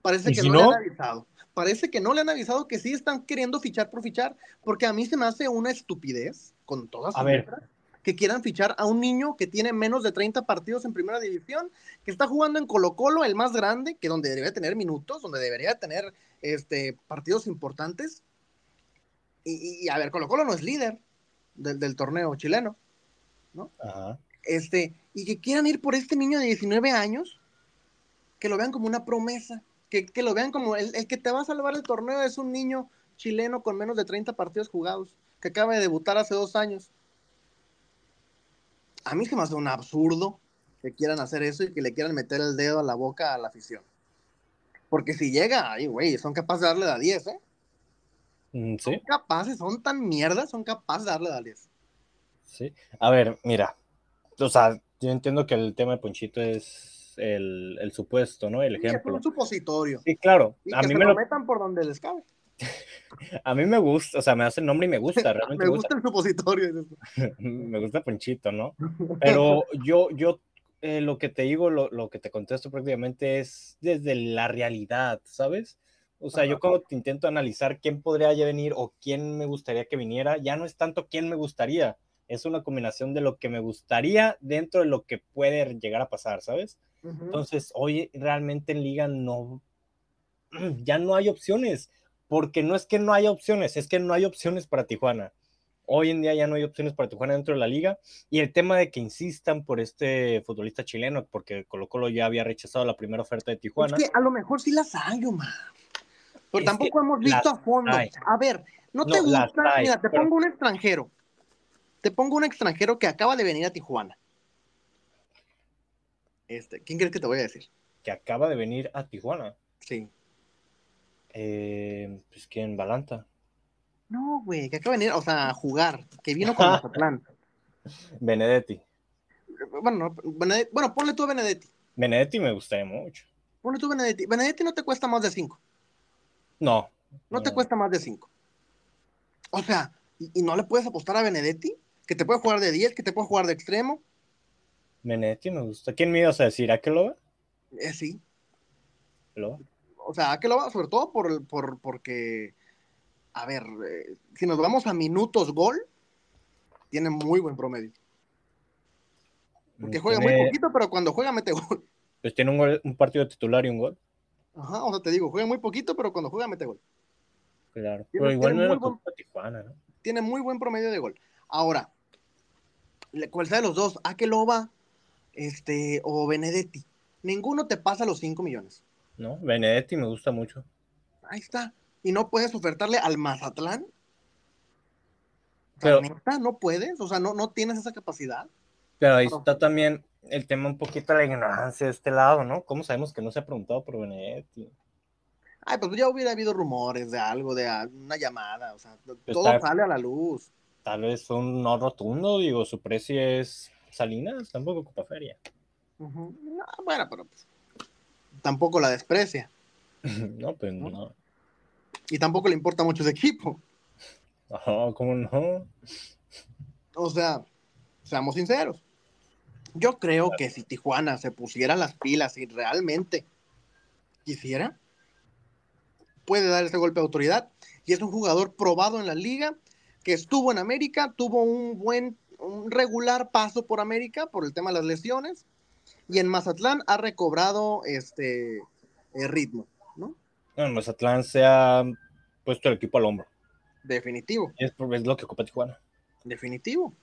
Parece 0.02 0.30
¿Y 0.30 0.34
que 0.34 0.42
si 0.42 0.48
no, 0.48 0.54
no? 0.54 0.70
le 0.70 0.76
han 0.76 0.82
avisado. 0.82 1.26
Parece 1.54 1.90
que 1.90 2.00
no 2.00 2.12
le 2.12 2.20
han 2.20 2.28
avisado 2.28 2.68
que 2.68 2.78
sí 2.78 2.92
están 2.92 3.22
queriendo 3.22 3.60
fichar 3.60 3.90
por 3.90 4.02
fichar, 4.02 4.36
porque 4.62 4.86
a 4.86 4.92
mí 4.92 5.06
se 5.06 5.16
me 5.16 5.24
hace 5.24 5.48
una 5.48 5.70
estupidez, 5.70 6.54
con 6.64 6.86
todas 6.88 7.14
sus 7.14 7.24
letras, 7.24 7.62
que 8.02 8.14
quieran 8.14 8.42
fichar 8.42 8.74
a 8.78 8.84
un 8.84 9.00
niño 9.00 9.36
que 9.36 9.46
tiene 9.46 9.72
menos 9.72 10.02
de 10.02 10.12
30 10.12 10.42
partidos 10.42 10.84
en 10.84 10.92
primera 10.92 11.18
división, 11.18 11.70
que 12.04 12.10
está 12.10 12.26
jugando 12.26 12.58
en 12.58 12.66
Colo 12.66 12.94
Colo, 12.94 13.24
el 13.24 13.34
más 13.34 13.52
grande, 13.52 13.96
que 13.96 14.08
donde 14.08 14.28
debería 14.28 14.52
tener 14.52 14.76
minutos, 14.76 15.22
donde 15.22 15.40
debería 15.40 15.74
tener 15.76 16.12
este, 16.42 16.96
partidos 17.08 17.46
importantes. 17.46 18.22
Y, 19.44 19.88
a 19.88 19.98
ver, 19.98 20.10
Colo 20.10 20.28
Colo 20.28 20.44
no 20.44 20.52
es 20.52 20.62
líder 20.62 20.98
del, 21.54 21.78
del 21.78 21.96
torneo 21.96 22.34
chileno, 22.36 22.76
Ajá. 23.78 24.18
Este, 24.46 24.94
y 25.14 25.24
que 25.24 25.38
quieran 25.40 25.66
ir 25.66 25.80
por 25.80 25.94
este 25.94 26.16
niño 26.16 26.38
de 26.38 26.46
19 26.46 26.90
años, 26.90 27.40
que 28.38 28.48
lo 28.48 28.56
vean 28.56 28.72
como 28.72 28.86
una 28.86 29.04
promesa, 29.04 29.62
que, 29.90 30.06
que 30.06 30.22
lo 30.22 30.34
vean 30.34 30.50
como 30.52 30.76
el, 30.76 30.94
el 30.94 31.06
que 31.06 31.16
te 31.16 31.30
va 31.30 31.40
a 31.42 31.44
salvar 31.44 31.74
el 31.74 31.82
torneo 31.82 32.22
es 32.22 32.38
un 32.38 32.52
niño 32.52 32.90
chileno 33.16 33.62
con 33.62 33.76
menos 33.76 33.96
de 33.96 34.04
30 34.04 34.34
partidos 34.34 34.68
jugados, 34.68 35.14
que 35.40 35.48
acaba 35.48 35.74
de 35.74 35.80
debutar 35.80 36.18
hace 36.18 36.34
dos 36.34 36.56
años. 36.56 36.90
A 39.04 39.14
mí 39.14 39.24
se 39.26 39.36
me 39.36 39.42
hace 39.42 39.54
un 39.54 39.68
absurdo 39.68 40.40
que 40.82 40.92
quieran 40.92 41.20
hacer 41.20 41.42
eso 41.42 41.62
y 41.64 41.72
que 41.72 41.80
le 41.82 41.94
quieran 41.94 42.14
meter 42.14 42.40
el 42.40 42.56
dedo 42.56 42.80
a 42.80 42.82
la 42.82 42.94
boca 42.94 43.34
a 43.34 43.38
la 43.38 43.48
afición. 43.48 43.82
Porque 44.88 45.14
si 45.14 45.30
llega, 45.30 45.72
ay, 45.72 45.86
güey, 45.86 46.18
son 46.18 46.32
capaces 46.32 46.62
de 46.62 46.66
darle 46.68 46.86
la 46.86 46.98
10, 46.98 47.26
¿eh? 47.28 47.40
Mm, 48.52 48.76
Son 48.78 48.94
Sí, 48.94 49.00
capaces, 49.06 49.58
son 49.58 49.82
tan 49.82 50.00
mierdas, 50.06 50.50
son 50.50 50.64
capaces 50.64 51.04
de 51.04 51.10
darle 51.10 51.30
la 51.30 51.40
10. 51.40 51.68
sí. 52.42 52.72
A 53.00 53.10
ver, 53.10 53.38
mira. 53.44 53.76
O 54.38 54.48
sea, 54.48 54.80
yo 55.00 55.10
entiendo 55.10 55.46
que 55.46 55.54
el 55.54 55.74
tema 55.74 55.92
de 55.92 55.98
Ponchito 55.98 56.40
es 56.40 57.14
el, 57.16 57.78
el 57.80 57.92
supuesto, 57.92 58.50
¿no? 58.50 58.62
El 58.62 58.74
Y 58.74 58.76
es 58.78 58.84
ejemplo. 58.84 59.14
un 59.14 59.22
supositorio. 59.22 60.00
Sí, 60.04 60.16
claro. 60.16 60.56
Y 60.64 60.74
A 60.74 60.80
que 60.80 60.88
mí, 60.88 60.92
se 60.94 60.98
me 60.98 61.04
lo 61.06 61.14
metan 61.14 61.46
por 61.46 61.58
donde 61.58 61.84
les 61.84 62.00
cabe. 62.00 62.22
a 63.44 63.54
mí 63.54 63.66
me 63.66 63.78
gusta, 63.78 64.18
o 64.18 64.22
sea, 64.22 64.34
me 64.34 64.44
hace 64.44 64.60
el 64.60 64.66
nombre 64.66 64.86
y 64.86 64.90
me 64.90 64.98
gusta, 64.98 65.32
realmente 65.32 65.64
Me 65.64 65.70
gusta 65.70 65.96
el 65.96 66.02
supositorio. 66.02 66.86
me 67.38 67.78
gusta 67.80 68.02
Ponchito, 68.02 68.52
¿no? 68.52 68.74
Pero 69.20 69.64
yo, 69.84 70.10
yo 70.10 70.40
eh, 70.82 71.00
lo 71.00 71.18
que 71.18 71.28
te 71.28 71.42
digo, 71.42 71.70
lo, 71.70 71.88
lo 71.90 72.10
que 72.10 72.18
te 72.18 72.30
contesto 72.30 72.70
prácticamente 72.70 73.38
es 73.40 73.76
desde 73.80 74.14
la 74.14 74.48
realidad, 74.48 75.20
¿sabes? 75.24 75.78
O 76.18 76.30
sea, 76.30 76.46
yo 76.46 76.58
cuando 76.58 76.80
te 76.80 76.94
intento 76.94 77.28
analizar 77.28 77.78
quién 77.78 78.00
podría 78.00 78.32
ya 78.32 78.46
venir 78.46 78.72
o 78.74 78.94
quién 79.02 79.36
me 79.36 79.44
gustaría 79.44 79.84
que 79.84 79.96
viniera, 79.96 80.38
ya 80.38 80.56
no 80.56 80.64
es 80.64 80.76
tanto 80.76 81.08
quién 81.08 81.28
me 81.28 81.36
gustaría, 81.36 81.98
es 82.28 82.44
una 82.44 82.62
combinación 82.62 83.14
de 83.14 83.20
lo 83.20 83.36
que 83.36 83.48
me 83.48 83.60
gustaría 83.60 84.36
dentro 84.40 84.80
de 84.80 84.86
lo 84.86 85.02
que 85.04 85.18
puede 85.18 85.78
llegar 85.78 86.02
a 86.02 86.08
pasar, 86.08 86.42
¿sabes? 86.42 86.78
Entonces, 87.02 87.70
hoy 87.74 88.10
realmente 88.14 88.72
en 88.72 88.82
liga 88.82 89.06
no, 89.06 89.62
ya 90.82 90.98
no 90.98 91.14
hay 91.14 91.28
opciones, 91.28 91.90
porque 92.26 92.62
no 92.64 92.74
es 92.74 92.84
que 92.86 92.98
no 92.98 93.12
haya 93.14 93.30
opciones, 93.30 93.76
es 93.76 93.86
que 93.86 94.00
no 94.00 94.12
hay 94.12 94.24
opciones 94.24 94.66
para 94.66 94.86
Tijuana. 94.86 95.32
Hoy 95.88 96.10
en 96.10 96.20
día 96.20 96.34
ya 96.34 96.48
no 96.48 96.56
hay 96.56 96.64
opciones 96.64 96.94
para 96.94 97.08
Tijuana 97.08 97.34
dentro 97.34 97.54
de 97.54 97.60
la 97.60 97.68
liga. 97.68 98.00
Y 98.28 98.40
el 98.40 98.52
tema 98.52 98.76
de 98.76 98.90
que 98.90 98.98
insistan 98.98 99.64
por 99.64 99.78
este 99.78 100.42
futbolista 100.44 100.84
chileno, 100.84 101.26
porque 101.26 101.64
Colo 101.64 101.86
Colo 101.88 102.08
ya 102.08 102.26
había 102.26 102.42
rechazado 102.42 102.84
la 102.84 102.96
primera 102.96 103.22
oferta 103.22 103.52
de 103.52 103.56
Tijuana. 103.56 103.96
Es 103.96 104.02
que 104.02 104.10
a 104.12 104.18
lo 104.20 104.32
mejor 104.32 104.60
sí 104.60 104.72
las 104.72 104.92
hay, 104.96 105.24
Omar. 105.24 105.46
Pero 106.50 106.58
Es 106.58 106.64
tampoco 106.64 107.00
hemos 107.00 107.20
visto 107.20 107.48
a 107.50 107.56
fondo. 107.58 107.92
hay. 107.92 108.10
A 108.26 108.36
ver, 108.36 108.64
¿no 108.92 109.06
te 109.06 109.18
No, 109.18 109.22
gusta? 109.44 109.62
hay, 109.76 109.82
Mira, 109.84 110.00
te 110.00 110.10
pero- 110.10 110.24
pongo 110.24 110.36
un 110.36 110.44
extranjero. 110.48 111.08
Te 112.06 112.12
pongo 112.12 112.36
un 112.36 112.44
extranjero 112.44 113.00
que 113.00 113.08
acaba 113.08 113.34
de 113.34 113.42
venir 113.42 113.66
a 113.66 113.70
Tijuana. 113.70 114.16
Este, 116.46 116.80
¿quién 116.80 116.98
crees 117.00 117.10
que 117.12 117.18
te 117.18 117.26
voy 117.26 117.40
a 117.40 117.42
decir? 117.42 117.64
que 118.04 118.12
acaba 118.12 118.48
de 118.48 118.54
venir 118.54 118.88
a 118.94 119.08
Tijuana. 119.08 119.56
Sí. 119.80 120.08
Eh, 121.30 122.20
pues 122.30 122.46
que 122.46 122.62
en 122.62 122.76
Balanta. 122.76 123.26
No, 124.08 124.40
güey, 124.44 124.70
que 124.70 124.76
acaba 124.76 124.92
de 124.94 124.98
venir, 125.00 125.12
o 125.14 125.20
sea, 125.20 125.48
a 125.50 125.52
jugar, 125.54 126.06
que 126.22 126.32
vino 126.34 126.54
con 126.54 126.64
Mazatlán. 126.70 127.24
Benedetti. 128.20 128.80
Bueno, 129.82 129.98
no, 129.98 130.14
Benedetti- 130.14 130.68
bueno, 130.70 130.94
ponle 130.94 131.12
tú 131.14 131.24
a 131.24 131.26
Benedetti. 131.26 131.66
Benedetti 131.96 132.38
me 132.38 132.52
gustaría 132.52 132.84
mucho. 132.84 133.24
Ponle 133.60 133.80
tú 133.80 133.86
a 133.86 133.96
Benedetti. 133.96 134.26
Benedetti 134.26 134.62
no 134.62 134.72
te 134.72 134.84
cuesta 134.84 135.08
más 135.08 135.22
de 135.22 135.32
5. 135.32 135.58
No. 136.60 136.88
No 137.30 137.42
te 137.42 137.52
cuesta 137.52 137.74
más 137.74 137.90
de 137.90 137.98
5. 137.98 138.30
O 139.50 139.62
sea, 139.64 139.90
¿y, 140.20 140.30
y 140.38 140.42
no 140.44 140.54
le 140.54 140.62
puedes 140.62 140.86
apostar 140.86 141.16
a 141.16 141.22
Benedetti? 141.22 141.76
Que 142.06 142.14
te 142.14 142.24
puede 142.24 142.40
jugar 142.40 142.60
de 142.60 142.70
10, 142.72 142.94
que 142.94 143.02
te 143.02 143.12
puede 143.12 143.26
jugar 143.28 143.46
de 143.46 143.52
extremo. 143.52 144.00
Benedetti 145.02 145.50
me 145.50 145.62
gusta. 145.62 145.92
¿Quién 145.92 146.10
me 146.12 146.20
ibas 146.20 146.40
a 146.40 146.44
decir? 146.44 146.70
¿A 146.72 146.80
qué 146.80 146.90
lo 146.90 147.06
va? 147.06 147.16
Eh, 147.78 147.92
sí. 147.92 148.20
¿Lo? 149.34 149.60
O 149.98 150.14
sea, 150.14 150.38
que 150.40 150.48
lo 150.48 150.56
va, 150.56 150.70
sobre 150.70 150.88
todo 150.88 151.12
por, 151.12 151.46
por, 151.46 151.80
porque, 151.80 152.54
a 153.32 153.44
ver, 153.46 153.62
eh, 153.88 154.16
si 154.36 154.46
nos 154.46 154.58
vamos 154.58 154.86
a 154.86 154.94
minutos 154.94 155.52
gol, 155.52 155.76
tiene 156.90 157.10
muy 157.10 157.40
buen 157.40 157.56
promedio. 157.56 157.90
Porque 159.80 159.98
juega 159.98 160.20
muy 160.20 160.32
poquito, 160.46 160.70
pero 160.72 160.88
cuando 160.88 161.12
juega 161.12 161.32
mete 161.32 161.52
gol. 161.52 161.84
Pues 162.22 162.34
tiene 162.34 162.50
un, 162.50 162.58
gol- 162.58 162.80
un 162.82 162.96
partido 162.96 163.28
titular 163.28 163.66
y 163.66 163.68
un 163.68 163.78
gol. 163.78 163.98
Ajá, 164.54 164.84
o 164.84 164.90
sea, 164.92 165.02
te 165.02 165.10
digo, 165.10 165.30
juega 165.30 165.46
muy 165.46 165.58
poquito, 165.58 165.94
pero 165.94 166.12
cuando 166.12 166.30
juega 166.30 166.48
mete 166.48 166.64
gol. 166.64 166.80
Claro. 167.72 168.06
Tiene- 168.10 168.24
Pero 168.26 168.32
igual 168.32 168.56
no 168.56 168.62
era 168.64 168.74
buen- 168.76 168.98
Tijuana, 169.16 169.62
¿no? 169.64 169.74
Tiene 170.02 170.22
muy 170.22 170.40
buen 170.40 170.58
promedio 170.58 170.90
de 170.90 170.98
gol. 170.98 171.20
Ahora, 171.48 171.92
¿cuál 173.30 173.46
sea 173.46 173.60
de 173.60 173.66
los 173.68 173.74
dos? 173.76 173.98
Akeloba, 174.04 174.70
este, 175.32 176.00
o 176.04 176.26
Benedetti. 176.26 176.84
Ninguno 177.22 177.66
te 177.66 177.76
pasa 177.76 178.04
los 178.06 178.18
5 178.20 178.42
millones. 178.42 178.82
No, 179.16 179.38
Benedetti 179.38 179.96
me 179.96 180.06
gusta 180.06 180.30
mucho. 180.30 180.64
Ahí 181.28 181.40
está. 181.40 181.74
Y 182.02 182.12
no 182.12 182.28
puedes 182.30 182.54
ofertarle 182.54 182.98
al 182.98 183.18
Mazatlán. 183.18 183.86
Pero- 185.80 186.00
¿neta? 186.00 186.38
¿No 186.38 186.58
puedes? 186.58 187.00
O 187.00 187.08
sea, 187.08 187.18
¿no, 187.20 187.34
no 187.34 187.50
tienes 187.50 187.78
esa 187.78 187.92
capacidad? 187.92 188.46
Pero 188.98 189.16
ahí 189.16 189.26
Pero- 189.26 189.38
está 189.38 189.58
también 189.58 190.04
el 190.22 190.46
tema 190.46 190.68
un 190.68 190.78
poquito 190.78 191.12
de 191.12 191.18
la 191.20 191.24
ignorancia 191.24 191.86
de 191.86 191.92
este 191.92 192.10
lado, 192.10 192.44
¿no? 192.44 192.62
¿Cómo 192.62 192.82
sabemos 192.82 193.12
que 193.12 193.22
no 193.22 193.30
se 193.30 193.38
ha 193.38 193.46
preguntado 193.46 193.84
por 193.84 193.98
Benedetti? 194.00 194.70
Ay, 195.66 195.78
pues 195.78 195.92
ya 195.96 196.08
hubiera 196.08 196.30
habido 196.32 196.52
rumores 196.52 197.10
de 197.10 197.18
algo, 197.18 197.54
de 197.54 197.66
una 197.92 198.16
llamada, 198.16 198.72
o 198.74 198.78
sea, 198.78 198.96
todo 199.04 199.18
Está- 199.56 199.60
sale 199.60 199.82
a 199.82 199.86
la 199.86 199.98
luz. 199.98 200.50
Tal 200.86 201.00
vez 201.00 201.28
un 201.30 201.64
no 201.64 201.76
rotundo, 201.78 202.38
digo, 202.38 202.64
su 202.64 202.78
precio 202.78 203.20
es 203.20 203.72
Salinas, 203.90 204.52
tampoco 204.52 204.82
ocupa 204.82 205.02
feria. 205.02 205.36
No, 205.98 206.32
bueno, 206.84 207.08
pero 207.10 207.24
pues, 207.24 207.48
tampoco 208.40 208.78
la 208.78 208.90
desprecia 208.90 209.50
no, 210.02 210.54
pues 210.54 210.72
¿No? 210.72 210.90
no. 210.90 211.12
y 212.08 212.20
tampoco 212.20 212.46
le 212.46 212.54
importa 212.54 212.84
mucho 212.84 213.02
ese 213.02 213.10
equipo. 213.10 213.60
No, 214.48 214.94
¿cómo 214.94 215.16
no? 215.16 215.66
O 216.94 217.10
sea, 217.10 217.44
seamos 218.04 218.36
sinceros. 218.36 218.80
Yo 219.74 219.98
creo 219.98 220.30
que 220.38 220.50
si 220.50 220.62
Tijuana 220.62 221.18
se 221.18 221.32
pusiera 221.32 221.74
las 221.74 221.94
pilas 221.94 222.38
y 222.38 222.46
realmente 222.46 223.26
quisiera, 224.24 224.78
puede 226.24 226.46
dar 226.46 226.62
ese 226.62 226.76
golpe 226.76 227.00
de 227.00 227.06
autoridad. 227.06 227.50
Y 227.84 227.92
es 227.92 228.00
un 228.00 228.12
jugador 228.12 228.54
probado 228.54 229.00
en 229.00 229.06
la 229.06 229.16
liga, 229.16 229.56
que 230.06 230.12
estuvo 230.12 230.52
en 230.52 230.58
América, 230.58 231.12
tuvo 231.16 231.42
un 231.42 231.80
buen, 231.80 232.16
un 232.38 232.70
regular 232.70 233.32
paso 233.32 233.66
por 233.66 233.80
América 233.80 234.28
por 234.28 234.44
el 234.44 234.54
tema 234.54 234.70
de 234.70 234.74
las 234.74 234.84
lesiones. 234.84 235.46
Y 236.08 236.20
en 236.20 236.28
Mazatlán 236.28 236.84
ha 236.86 236.96
recobrado 236.96 237.82
este 237.84 238.58
eh, 238.58 239.26
ritmo, 239.26 239.66
¿no? 239.96 240.14
Bueno, 240.54 240.74
Mazatlán 240.74 241.24
se 241.24 241.44
ha 241.44 241.82
puesto 242.44 242.68
el 242.68 242.76
equipo 242.76 242.98
al 242.98 243.06
hombro. 243.06 243.26
Definitivo, 243.82 244.52
Es, 244.58 244.70
es 244.78 245.06
lo 245.06 245.16
que 245.16 245.24
ocupa 245.24 245.44
Tijuana. 245.44 245.76
definitivo. 246.22 246.94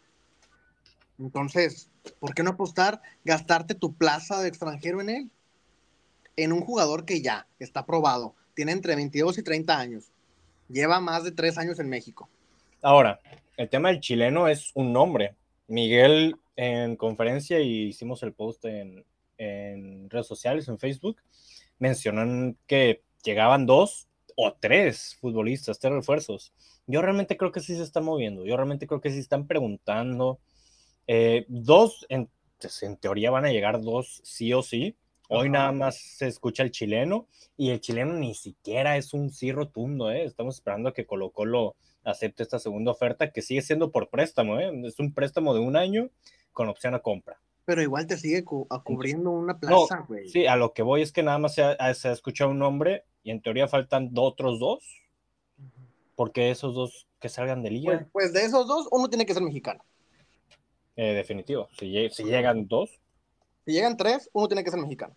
Entonces, 1.19 1.89
¿por 2.21 2.34
qué 2.34 2.41
no 2.41 2.51
apostar, 2.51 3.01
gastarte 3.25 3.75
tu 3.75 3.95
plaza 3.95 4.41
de 4.41 4.47
extranjero 4.47 5.01
en 5.01 5.09
él? 5.09 5.31
En 6.38 6.53
un 6.53 6.61
jugador 6.61 7.03
que 7.03 7.21
ya 7.21 7.47
está 7.59 7.85
probado, 7.85 8.34
tiene 8.53 8.71
entre 8.71 8.95
22 8.95 9.39
y 9.39 9.43
30 9.43 9.77
años, 9.77 10.13
lleva 10.69 11.01
más 11.01 11.25
de 11.25 11.34
3 11.34 11.57
años 11.57 11.80
en 11.80 11.89
México. 11.89 12.30
Ahora, 12.84 13.22
el 13.55 13.69
tema 13.69 13.89
del 13.89 14.01
chileno 14.01 14.49
es 14.49 14.72
un 14.76 14.91
nombre. 14.91 15.38
Miguel 15.68 16.35
en 16.57 16.97
conferencia 16.97 17.61
y 17.61 17.88
hicimos 17.88 18.22
el 18.23 18.34
post 18.34 18.65
en, 18.65 19.05
en 19.38 20.10
redes 20.10 20.27
sociales, 20.27 20.68
en 20.68 20.77
Facebook, 20.77 21.22
mencionan 21.80 22.57
que 22.68 23.01
llegaban 23.23 23.65
dos 23.65 24.10
o 24.35 24.53
tres 24.60 25.18
futbolistas, 25.22 25.80
tres 25.80 25.93
refuerzos. 25.93 26.53
Yo 26.85 27.01
realmente 27.01 27.38
creo 27.38 27.53
que 27.53 27.61
sí 27.61 27.73
se 27.77 27.84
están 27.84 28.03
moviendo, 28.03 28.45
yo 28.45 28.57
realmente 28.57 28.85
creo 28.85 28.99
que 28.99 29.11
sí 29.11 29.19
están 29.19 29.47
preguntando. 29.47 30.41
Eh, 31.07 31.45
dos, 31.47 32.05
en, 32.10 32.30
pues, 32.60 32.84
en 32.84 32.97
teoría 32.97 33.31
van 33.31 33.45
a 33.45 33.51
llegar 33.51 33.81
dos 33.81 34.19
sí 34.26 34.51
o 34.51 34.61
sí. 34.61 34.97
Hoy 35.30 35.47
Ajá. 35.47 35.49
nada 35.49 35.72
más 35.72 35.95
se 35.95 36.27
escucha 36.27 36.64
el 36.64 36.72
chileno 36.72 37.27
y 37.55 37.69
el 37.69 37.80
chileno 37.80 38.14
ni 38.15 38.35
siquiera 38.35 38.97
es 38.97 39.14
un 39.14 39.31
sí 39.31 39.53
rotundo, 39.53 40.11
¿eh? 40.11 40.26
Estamos 40.26 40.55
esperando 40.55 40.89
a 40.89 40.93
que 40.93 41.05
Colo 41.05 41.31
Colo 41.31 41.77
acepte 42.03 42.43
esta 42.43 42.59
segunda 42.59 42.91
oferta 42.91 43.31
que 43.31 43.41
sigue 43.41 43.61
siendo 43.61 43.91
por 43.91 44.09
préstamo, 44.09 44.59
¿eh? 44.59 44.71
Es 44.85 44.99
un 44.99 45.13
préstamo 45.13 45.53
de 45.53 45.59
un 45.61 45.75
año 45.75 46.09
con 46.51 46.69
opción 46.69 46.93
a 46.95 46.99
compra. 46.99 47.39
Pero 47.65 47.81
igual 47.81 48.07
te 48.07 48.17
sigue 48.17 48.43
cu- 48.43 48.67
cubriendo 48.84 49.31
una 49.31 49.57
plaza, 49.57 50.03
güey. 50.07 50.27
Sí, 50.30 50.45
a 50.47 50.55
lo 50.57 50.73
que 50.73 50.81
voy 50.84 51.01
es 51.01 51.11
que 51.13 51.23
nada 51.23 51.38
más 51.38 51.55
se 51.55 51.63
ha, 51.63 51.93
se 51.93 52.09
ha 52.09 52.11
escuchado 52.11 52.51
un 52.51 52.59
nombre 52.59 53.05
y 53.23 53.31
en 53.31 53.41
teoría 53.41 53.67
faltan 53.69 54.11
otros 54.15 54.59
dos, 54.59 54.84
porque 56.15 56.51
esos 56.51 56.75
dos 56.75 57.07
que 57.19 57.30
salgan 57.30 57.63
de 57.63 57.71
liga, 57.71 57.93
Pues, 57.93 58.07
pues 58.11 58.34
de 58.34 58.43
esos 58.45 58.67
dos, 58.67 58.88
uno 58.91 59.09
tiene 59.09 59.25
que 59.25 59.34
ser 59.34 59.43
mexicano. 59.43 59.84
eh, 60.95 61.13
definitivo, 61.13 61.69
si, 61.80 61.85
lle- 61.91 62.09
si 62.11 62.23
llegan 62.23 62.67
dos, 62.67 62.99
Si 63.65 63.71
llegan 63.71 63.95
tres, 63.97 64.30
uno 64.34 64.47
tiene 64.47 64.63
que 64.63 64.69
ser 64.71 64.80
mexicano. 64.80 65.15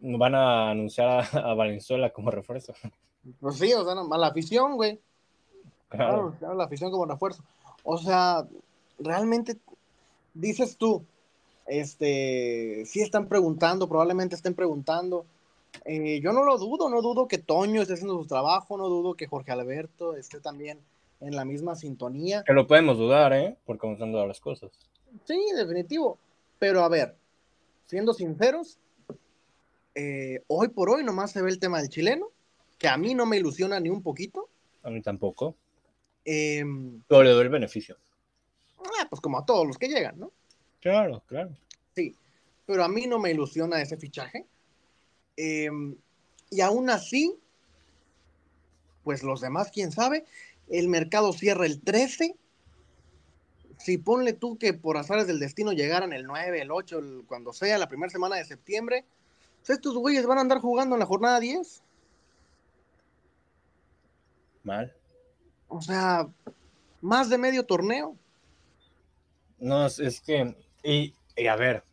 van 0.00 0.34
a 0.34 0.70
anunciar 0.70 1.08
a, 1.08 1.20
a 1.50 1.54
Valenzuela 1.54 2.10
como 2.10 2.30
refuerzo. 2.30 2.74
Pues 3.40 3.56
sí, 3.56 3.72
o 3.72 3.84
sea, 3.84 3.94
no- 3.94 4.12
a 4.12 4.18
la 4.18 4.26
afición, 4.26 4.74
güey. 4.76 5.00
Claro. 5.94 6.34
Claro, 6.38 6.54
a 6.54 6.56
la 6.56 6.64
afición 6.64 6.90
como 6.90 7.06
refuerzo. 7.06 7.42
O 7.82 7.98
sea, 7.98 8.46
realmente, 8.98 9.56
dices 10.34 10.76
tú, 10.76 11.04
este, 11.66 12.84
sí 12.86 13.00
están 13.00 13.28
preguntando, 13.28 13.88
probablemente 13.88 14.34
estén 14.34 14.54
preguntando. 14.54 15.26
Eh, 15.84 16.20
yo 16.20 16.32
no 16.32 16.44
lo 16.44 16.56
dudo, 16.58 16.88
no 16.88 17.02
dudo 17.02 17.26
que 17.26 17.38
Toño 17.38 17.82
esté 17.82 17.94
haciendo 17.94 18.18
su 18.18 18.26
trabajo, 18.26 18.76
no 18.76 18.88
dudo 18.88 19.14
que 19.14 19.26
Jorge 19.26 19.52
Alberto 19.52 20.16
esté 20.16 20.40
también 20.40 20.78
en 21.20 21.34
la 21.34 21.44
misma 21.44 21.74
sintonía. 21.74 22.42
Que 22.44 22.52
lo 22.52 22.66
podemos 22.66 22.98
dudar, 22.98 23.32
¿eh? 23.32 23.56
Por 23.64 23.78
cómo 23.78 23.94
están 23.94 24.12
las 24.12 24.40
cosas. 24.40 24.70
Sí, 25.24 25.40
definitivo. 25.56 26.18
Pero 26.58 26.84
a 26.84 26.88
ver, 26.88 27.16
siendo 27.86 28.14
sinceros, 28.14 28.78
eh, 29.94 30.42
hoy 30.48 30.68
por 30.68 30.90
hoy 30.90 31.04
nomás 31.04 31.32
se 31.32 31.42
ve 31.42 31.50
el 31.50 31.58
tema 31.58 31.78
del 31.78 31.88
chileno, 31.88 32.28
que 32.78 32.88
a 32.88 32.96
mí 32.96 33.14
no 33.14 33.26
me 33.26 33.36
ilusiona 33.36 33.80
ni 33.80 33.88
un 33.88 34.02
poquito. 34.02 34.48
A 34.82 34.90
mí 34.90 35.00
tampoco. 35.02 35.54
Eh, 36.24 36.64
Pero 37.08 37.22
le 37.22 37.30
doy 37.30 37.42
el 37.42 37.48
beneficio. 37.50 37.96
ah, 38.78 39.06
pues 39.08 39.20
como 39.20 39.38
a 39.38 39.44
todos 39.46 39.66
los 39.66 39.76
que 39.78 39.88
llegan, 39.88 40.18
¿no? 40.18 40.32
Claro, 40.80 41.22
claro. 41.26 41.50
Sí, 41.94 42.14
pero 42.66 42.84
a 42.84 42.88
mí 42.88 43.06
no 43.06 43.18
me 43.18 43.30
ilusiona 43.30 43.80
ese 43.80 43.96
fichaje. 43.96 44.46
Eh, 45.36 45.70
y 46.50 46.60
aún 46.60 46.88
así, 46.90 47.36
pues 49.02 49.22
los 49.22 49.40
demás, 49.40 49.70
quién 49.72 49.92
sabe, 49.92 50.24
el 50.68 50.88
mercado 50.88 51.32
cierra 51.32 51.66
el 51.66 51.80
13. 51.80 52.34
Si 53.78 53.98
ponle 53.98 54.32
tú 54.32 54.56
que 54.56 54.72
por 54.72 54.96
azares 54.96 55.26
del 55.26 55.40
destino 55.40 55.72
llegaran 55.72 56.12
el 56.12 56.24
9, 56.26 56.60
el 56.62 56.70
8, 56.70 56.98
el- 57.00 57.24
cuando 57.26 57.52
sea, 57.52 57.76
la 57.76 57.88
primera 57.88 58.10
semana 58.10 58.36
de 58.36 58.44
septiembre, 58.44 59.04
pues 59.58 59.70
estos 59.70 59.94
güeyes 59.96 60.24
van 60.26 60.38
a 60.38 60.42
andar 60.42 60.60
jugando 60.60 60.94
en 60.94 61.00
la 61.00 61.06
jornada 61.06 61.40
10. 61.40 61.82
Mal. 64.62 64.94
O 65.68 65.80
sea, 65.80 66.28
más 67.00 67.30
de 67.30 67.38
medio 67.38 67.64
torneo. 67.64 68.16
No, 69.58 69.86
es, 69.86 70.20
que, 70.20 70.54
y, 70.82 71.14
y 71.36 71.46
a 71.46 71.56
ver, 71.56 71.84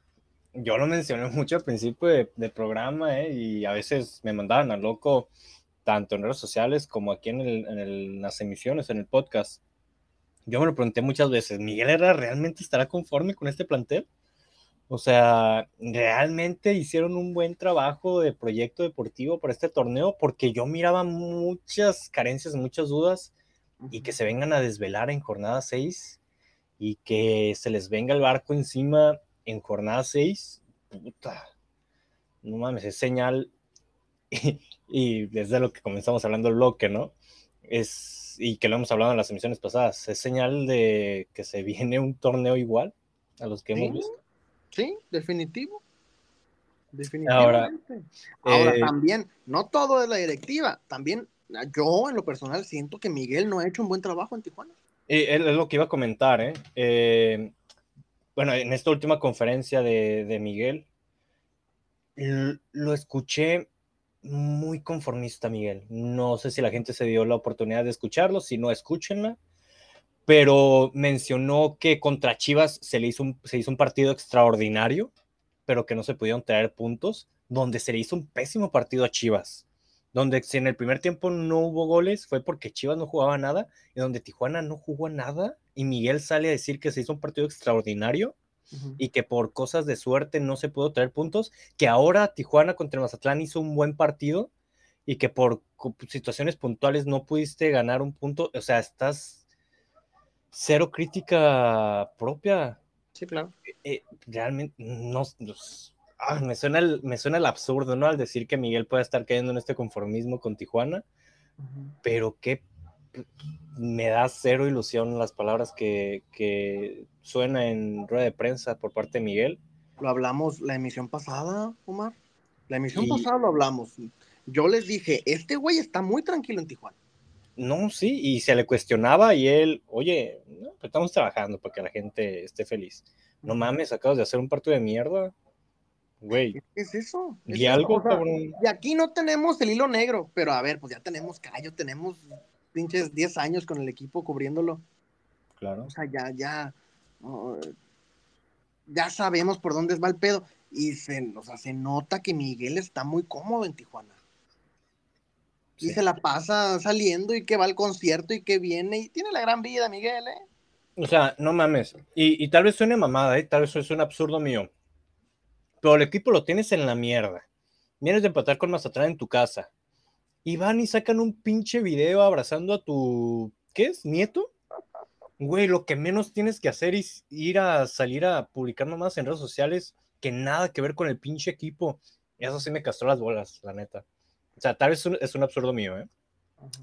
yo 0.53 0.77
lo 0.77 0.87
mencioné 0.87 1.29
mucho 1.31 1.55
al 1.57 1.63
principio 1.63 2.07
de, 2.07 2.31
de 2.35 2.49
programa, 2.49 3.19
¿eh? 3.19 3.33
y 3.33 3.65
a 3.65 3.71
veces 3.71 4.19
me 4.23 4.33
mandaban 4.33 4.71
a 4.71 4.77
loco, 4.77 5.29
tanto 5.83 6.15
en 6.15 6.23
redes 6.23 6.37
sociales 6.37 6.87
como 6.87 7.11
aquí 7.11 7.29
en 7.29 7.41
el- 7.41 7.67
en 7.67 8.21
las 8.21 8.39
emisiones, 8.41 8.89
en 8.89 8.97
el 8.97 9.05
podcast. 9.05 9.61
Yo 10.45 10.59
me 10.59 10.65
lo 10.65 10.75
pregunté 10.75 11.01
muchas 11.01 11.29
veces, 11.29 11.59
¿Miguel 11.59 11.89
Herrera 11.89 12.13
realmente 12.13 12.63
estará 12.63 12.87
conforme 12.87 13.35
con 13.35 13.47
este 13.47 13.65
plantel? 13.65 14.07
O 14.87 14.97
sea, 14.97 15.69
¿realmente 15.79 16.73
hicieron 16.73 17.15
un 17.15 17.33
buen 17.33 17.55
trabajo 17.55 18.19
de 18.19 18.33
proyecto 18.33 18.83
deportivo 18.83 19.39
para 19.39 19.53
este 19.53 19.69
torneo? 19.69 20.17
Porque 20.19 20.51
yo 20.51 20.65
miraba 20.65 21.03
muchas 21.05 22.09
carencias, 22.09 22.55
muchas 22.55 22.89
dudas, 22.89 23.33
y 23.89 24.01
que 24.01 24.11
se 24.11 24.25
vengan 24.25 24.53
a 24.53 24.61
desvelar 24.61 25.09
en 25.09 25.21
jornada 25.21 25.61
6 25.61 26.19
y 26.77 26.95
que 26.97 27.53
se 27.55 27.69
les 27.69 27.89
venga 27.89 28.13
el 28.13 28.21
barco 28.21 28.53
encima 28.53 29.19
en 29.45 29.61
jornada 29.61 30.03
6, 30.03 30.61
puta, 30.89 31.47
no 32.43 32.57
mames, 32.57 32.83
es 32.83 32.97
señal, 32.97 33.49
y, 34.29 34.59
y 34.87 35.25
desde 35.27 35.59
lo 35.59 35.71
que 35.73 35.81
comenzamos 35.81 36.23
hablando 36.25 36.49
el 36.49 36.55
bloque, 36.55 36.89
¿no? 36.89 37.13
Es, 37.63 38.35
y 38.37 38.57
que 38.57 38.69
lo 38.69 38.75
hemos 38.75 38.91
hablado 38.91 39.11
en 39.11 39.17
las 39.17 39.29
emisiones 39.29 39.59
pasadas, 39.59 40.07
es 40.07 40.19
señal 40.19 40.67
de 40.67 41.27
que 41.33 41.43
se 41.43 41.63
viene 41.63 41.99
un 41.99 42.15
torneo 42.15 42.57
igual 42.57 42.93
a 43.39 43.47
los 43.47 43.63
que 43.63 43.73
hemos 43.73 43.93
visto. 43.93 44.19
sí, 44.69 44.97
definitivo. 45.09 45.81
Definitivamente. 46.91 48.03
Ahora, 48.43 48.75
eh, 48.75 48.79
también, 48.81 49.31
no 49.45 49.67
todo 49.67 50.03
es 50.03 50.09
la 50.09 50.17
directiva, 50.17 50.81
también 50.87 51.29
yo 51.75 52.09
en 52.09 52.15
lo 52.15 52.25
personal 52.25 52.65
siento 52.65 52.99
que 52.99 53.09
Miguel 53.09 53.49
no 53.49 53.59
ha 53.59 53.67
hecho 53.67 53.81
un 53.81 53.89
buen 53.89 54.01
trabajo 54.01 54.35
en 54.35 54.41
Tijuana. 54.41 54.73
Y 55.07 55.23
es 55.23 55.41
es 55.41 55.55
lo 55.55 55.67
que 55.67 55.75
iba 55.75 55.85
a 55.85 55.89
comentar, 55.89 56.41
¿eh? 56.41 56.53
Eh, 56.75 57.51
bueno, 58.35 58.53
en 58.53 58.71
esta 58.73 58.91
última 58.91 59.19
conferencia 59.19 59.81
de, 59.81 60.37
Miguel, 60.39 60.85
lo 62.15 62.93
escuché 62.93 63.67
muy 64.21 64.81
conformista, 64.81 65.49
Miguel. 65.49 65.83
No 65.89 66.37
sé 66.37 66.51
si 66.51 66.61
la 66.61 66.71
gente 66.71 66.93
se 66.93 67.05
dio 67.05 67.25
la 67.25 67.35
oportunidad 67.35 67.83
de 67.83 67.89
escucharlo, 67.89 68.39
si 68.39 68.57
no, 68.57 68.71
escúchenla. 68.71 69.37
Pero 70.25 70.91
mencionó 70.93 71.77
que 71.79 71.99
contra 71.99 72.37
Chivas 72.37 72.79
se 72.81 72.99
le 72.99 73.07
hizo 73.07 73.35
se 73.43 73.57
hizo 73.57 73.71
un 73.71 73.77
partido 73.77 74.11
extraordinario, 74.11 75.11
pero 75.65 75.85
que 75.85 75.95
no 75.95 76.03
se 76.03 76.13
pudieron 76.13 76.43
traer 76.43 76.73
puntos, 76.73 77.27
donde 77.49 77.79
se 77.79 77.91
le 77.91 77.99
hizo 77.99 78.15
un 78.15 78.27
pésimo 78.27 78.71
partido 78.71 79.03
a 79.03 79.09
Chivas. 79.09 79.65
Donde 80.13 80.43
si 80.43 80.57
en 80.57 80.67
el 80.67 80.75
primer 80.75 80.99
tiempo 80.99 81.29
no 81.29 81.59
hubo 81.59 81.85
goles 81.87 82.27
fue 82.27 82.43
porque 82.43 82.71
Chivas 82.71 82.97
no 82.97 83.07
jugaba 83.07 83.37
nada 83.37 83.67
y 83.95 83.99
donde 84.01 84.19
Tijuana 84.19 84.61
no 84.61 84.77
jugó 84.77 85.09
nada 85.09 85.57
y 85.73 85.85
Miguel 85.85 86.19
sale 86.19 86.49
a 86.49 86.51
decir 86.51 86.79
que 86.79 86.91
se 86.91 87.01
hizo 87.01 87.13
un 87.13 87.19
partido 87.21 87.47
extraordinario 87.47 88.35
y 88.97 89.09
que 89.09 89.23
por 89.23 89.51
cosas 89.51 89.85
de 89.85 89.97
suerte 89.97 90.39
no 90.39 90.55
se 90.55 90.69
pudo 90.69 90.93
traer 90.93 91.11
puntos, 91.11 91.51
que 91.77 91.89
ahora 91.89 92.33
Tijuana 92.33 92.73
contra 92.75 92.99
el 92.99 93.01
Mazatlán 93.01 93.41
hizo 93.41 93.59
un 93.59 93.75
buen 93.75 93.97
partido 93.97 94.49
y 95.05 95.17
que 95.17 95.27
por 95.29 95.61
situaciones 96.07 96.55
puntuales 96.55 97.05
no 97.05 97.25
pudiste 97.25 97.69
ganar 97.69 98.01
un 98.01 98.13
punto, 98.13 98.49
o 98.53 98.61
sea, 98.61 98.79
estás 98.79 99.45
cero 100.51 100.91
crítica 100.91 102.11
propia, 102.17 102.79
Sí, 103.13 103.25
claro. 103.25 103.51
eh, 103.83 104.03
realmente 104.27 104.75
no, 104.77 105.23
no- 105.39 105.55
me, 106.41 106.55
suena 106.55 106.79
el, 106.79 107.01
me 107.03 107.17
suena 107.17 107.37
el 107.37 107.45
absurdo, 107.45 107.95
¿no? 107.95 108.05
Al 108.07 108.17
decir 108.17 108.47
que 108.47 108.57
Miguel 108.57 108.87
puede 108.87 109.03
estar 109.03 109.25
cayendo 109.25 109.51
en 109.51 109.57
este 109.57 109.75
conformismo 109.75 110.39
con 110.39 110.55
Tijuana, 110.55 111.03
pero 112.01 112.37
que 112.39 112.63
me 113.77 114.07
da 114.07 114.29
cero 114.29 114.67
ilusión 114.67 115.17
las 115.19 115.31
palabras 115.31 115.73
que, 115.73 116.23
que 116.31 117.05
suena 117.21 117.67
en 117.69 118.07
rueda 118.07 118.23
de 118.23 118.31
prensa 118.31 118.77
por 118.77 118.91
parte 118.93 119.19
de 119.19 119.25
Miguel. 119.25 119.59
Lo 119.99 120.09
hablamos 120.09 120.61
la 120.61 120.75
emisión 120.75 121.09
pasada, 121.09 121.73
Omar. 121.85 122.13
La 122.67 122.77
emisión 122.77 123.05
Y- 123.05 123.09
pasada 123.09 123.37
lo 123.37 123.47
hablamos. 123.47 123.95
Yo 124.45 124.67
les 124.67 124.87
dije, 124.87 125.21
este 125.25 125.55
güey 125.55 125.77
está 125.77 126.01
muy 126.01 126.23
tranquilo 126.23 126.61
en 126.61 126.67
Tijuana. 126.67 126.97
No, 127.57 127.89
sí, 127.89 128.19
y 128.23 128.39
se 128.39 128.55
le 128.55 128.65
cuestionaba 128.65 129.35
y 129.35 129.47
él, 129.47 129.83
oye, 129.87 130.41
no, 130.47 130.69
pues 130.71 130.85
estamos 130.85 131.11
trabajando 131.11 131.59
para 131.59 131.73
que 131.73 131.81
la 131.81 131.89
gente 131.89 132.43
esté 132.45 132.65
feliz. 132.65 133.03
No 133.41 133.55
mames, 133.55 133.91
acabas 133.91 134.17
de 134.17 134.23
hacer 134.23 134.39
un 134.39 134.47
partido 134.49 134.73
de 134.73 134.79
mierda. 134.79 135.33
Güey, 136.21 136.53
¿Qué 136.53 136.81
es 136.81 136.93
eso? 136.93 137.35
Es 137.47 137.57
y 137.57 137.65
eso, 137.65 137.73
algo, 137.73 137.95
o 137.95 138.01
sea, 138.01 138.11
cabrón. 138.11 138.53
Y 138.61 138.67
aquí 138.67 138.93
no 138.93 139.11
tenemos 139.11 139.59
el 139.59 139.71
hilo 139.71 139.87
negro, 139.87 140.29
pero 140.33 140.53
a 140.53 140.61
ver, 140.61 140.79
pues 140.79 140.93
ya 140.93 140.99
tenemos 140.99 141.39
callo, 141.39 141.73
tenemos 141.73 142.19
pinches 142.71 143.13
10 143.13 143.37
años 143.37 143.65
con 143.65 143.81
el 143.81 143.89
equipo 143.89 144.23
cubriéndolo. 144.23 144.79
Claro. 145.55 145.85
O 145.85 145.89
sea, 145.89 146.05
ya, 146.05 146.31
ya, 146.33 146.73
uh, 147.21 147.59
ya 148.85 149.09
sabemos 149.09 149.57
por 149.57 149.73
dónde 149.73 149.95
va 149.95 150.07
el 150.09 150.15
pedo. 150.15 150.43
Y 150.69 150.93
se, 150.93 151.33
o 151.35 151.43
sea, 151.43 151.57
se 151.57 151.73
nota 151.73 152.21
que 152.21 152.33
Miguel 152.33 152.77
está 152.77 153.03
muy 153.03 153.23
cómodo 153.23 153.65
en 153.65 153.73
Tijuana. 153.73 154.15
Y 155.77 155.87
Sí. 155.87 155.93
se 155.95 156.03
la 156.03 156.15
pasa 156.15 156.79
saliendo 156.79 157.33
y 157.33 157.45
que 157.45 157.57
va 157.57 157.65
al 157.65 157.75
concierto 157.75 158.33
y 158.35 158.41
que 158.43 158.59
viene 158.59 158.99
y 158.99 159.09
tiene 159.09 159.31
la 159.31 159.41
gran 159.41 159.63
vida, 159.63 159.89
Miguel, 159.89 160.23
¿eh? 160.27 160.47
O 160.95 161.07
sea, 161.07 161.35
no 161.39 161.51
mames. 161.53 161.95
Y, 162.15 162.43
y 162.43 162.49
tal 162.49 162.63
vez 162.65 162.75
suene 162.75 162.95
mamada, 162.95 163.37
¿eh? 163.39 163.43
tal 163.43 163.61
vez 163.61 163.75
es 163.75 163.89
un 163.89 164.01
absurdo 164.01 164.39
mío. 164.39 164.69
Pero 165.81 165.95
el 165.95 166.03
equipo 166.03 166.31
lo 166.31 166.45
tienes 166.45 166.71
en 166.71 166.85
la 166.85 166.95
mierda. 166.95 167.47
Vienes 167.99 168.21
de 168.21 168.29
empatar 168.29 168.57
con 168.57 168.71
Mazatlán 168.71 169.11
en 169.11 169.17
tu 169.17 169.27
casa. 169.27 169.71
Y 170.43 170.57
van 170.57 170.79
y 170.79 170.87
sacan 170.87 171.19
un 171.19 171.39
pinche 171.41 171.81
video 171.81 172.21
abrazando 172.21 172.73
a 172.73 172.83
tu. 172.83 173.51
¿Qué 173.73 173.87
es? 173.87 174.05
¿Nieto? 174.05 174.53
Güey, 175.39 175.67
lo 175.67 175.85
que 175.85 175.95
menos 175.95 176.33
tienes 176.33 176.59
que 176.59 176.69
hacer 176.69 176.95
es 176.95 177.25
ir 177.29 177.59
a 177.59 177.87
salir 177.87 178.25
a 178.25 178.47
publicar 178.47 178.87
nomás 178.87 179.17
en 179.17 179.25
redes 179.25 179.39
sociales 179.39 179.95
que 180.19 180.31
nada 180.31 180.69
que 180.69 180.81
ver 180.81 180.95
con 180.95 181.07
el 181.07 181.17
pinche 181.17 181.51
equipo. 181.51 181.99
Y 182.37 182.45
eso 182.45 182.59
sí 182.59 182.71
me 182.71 182.83
castró 182.83 183.07
las 183.07 183.19
bolas, 183.19 183.59
la 183.63 183.73
neta. 183.73 184.05
O 184.55 184.61
sea, 184.61 184.75
tal 184.75 184.91
vez 184.91 184.99
es 184.99 185.05
un, 185.07 185.17
es 185.19 185.35
un 185.35 185.43
absurdo 185.43 185.73
mío, 185.73 185.97
¿eh? 185.97 186.07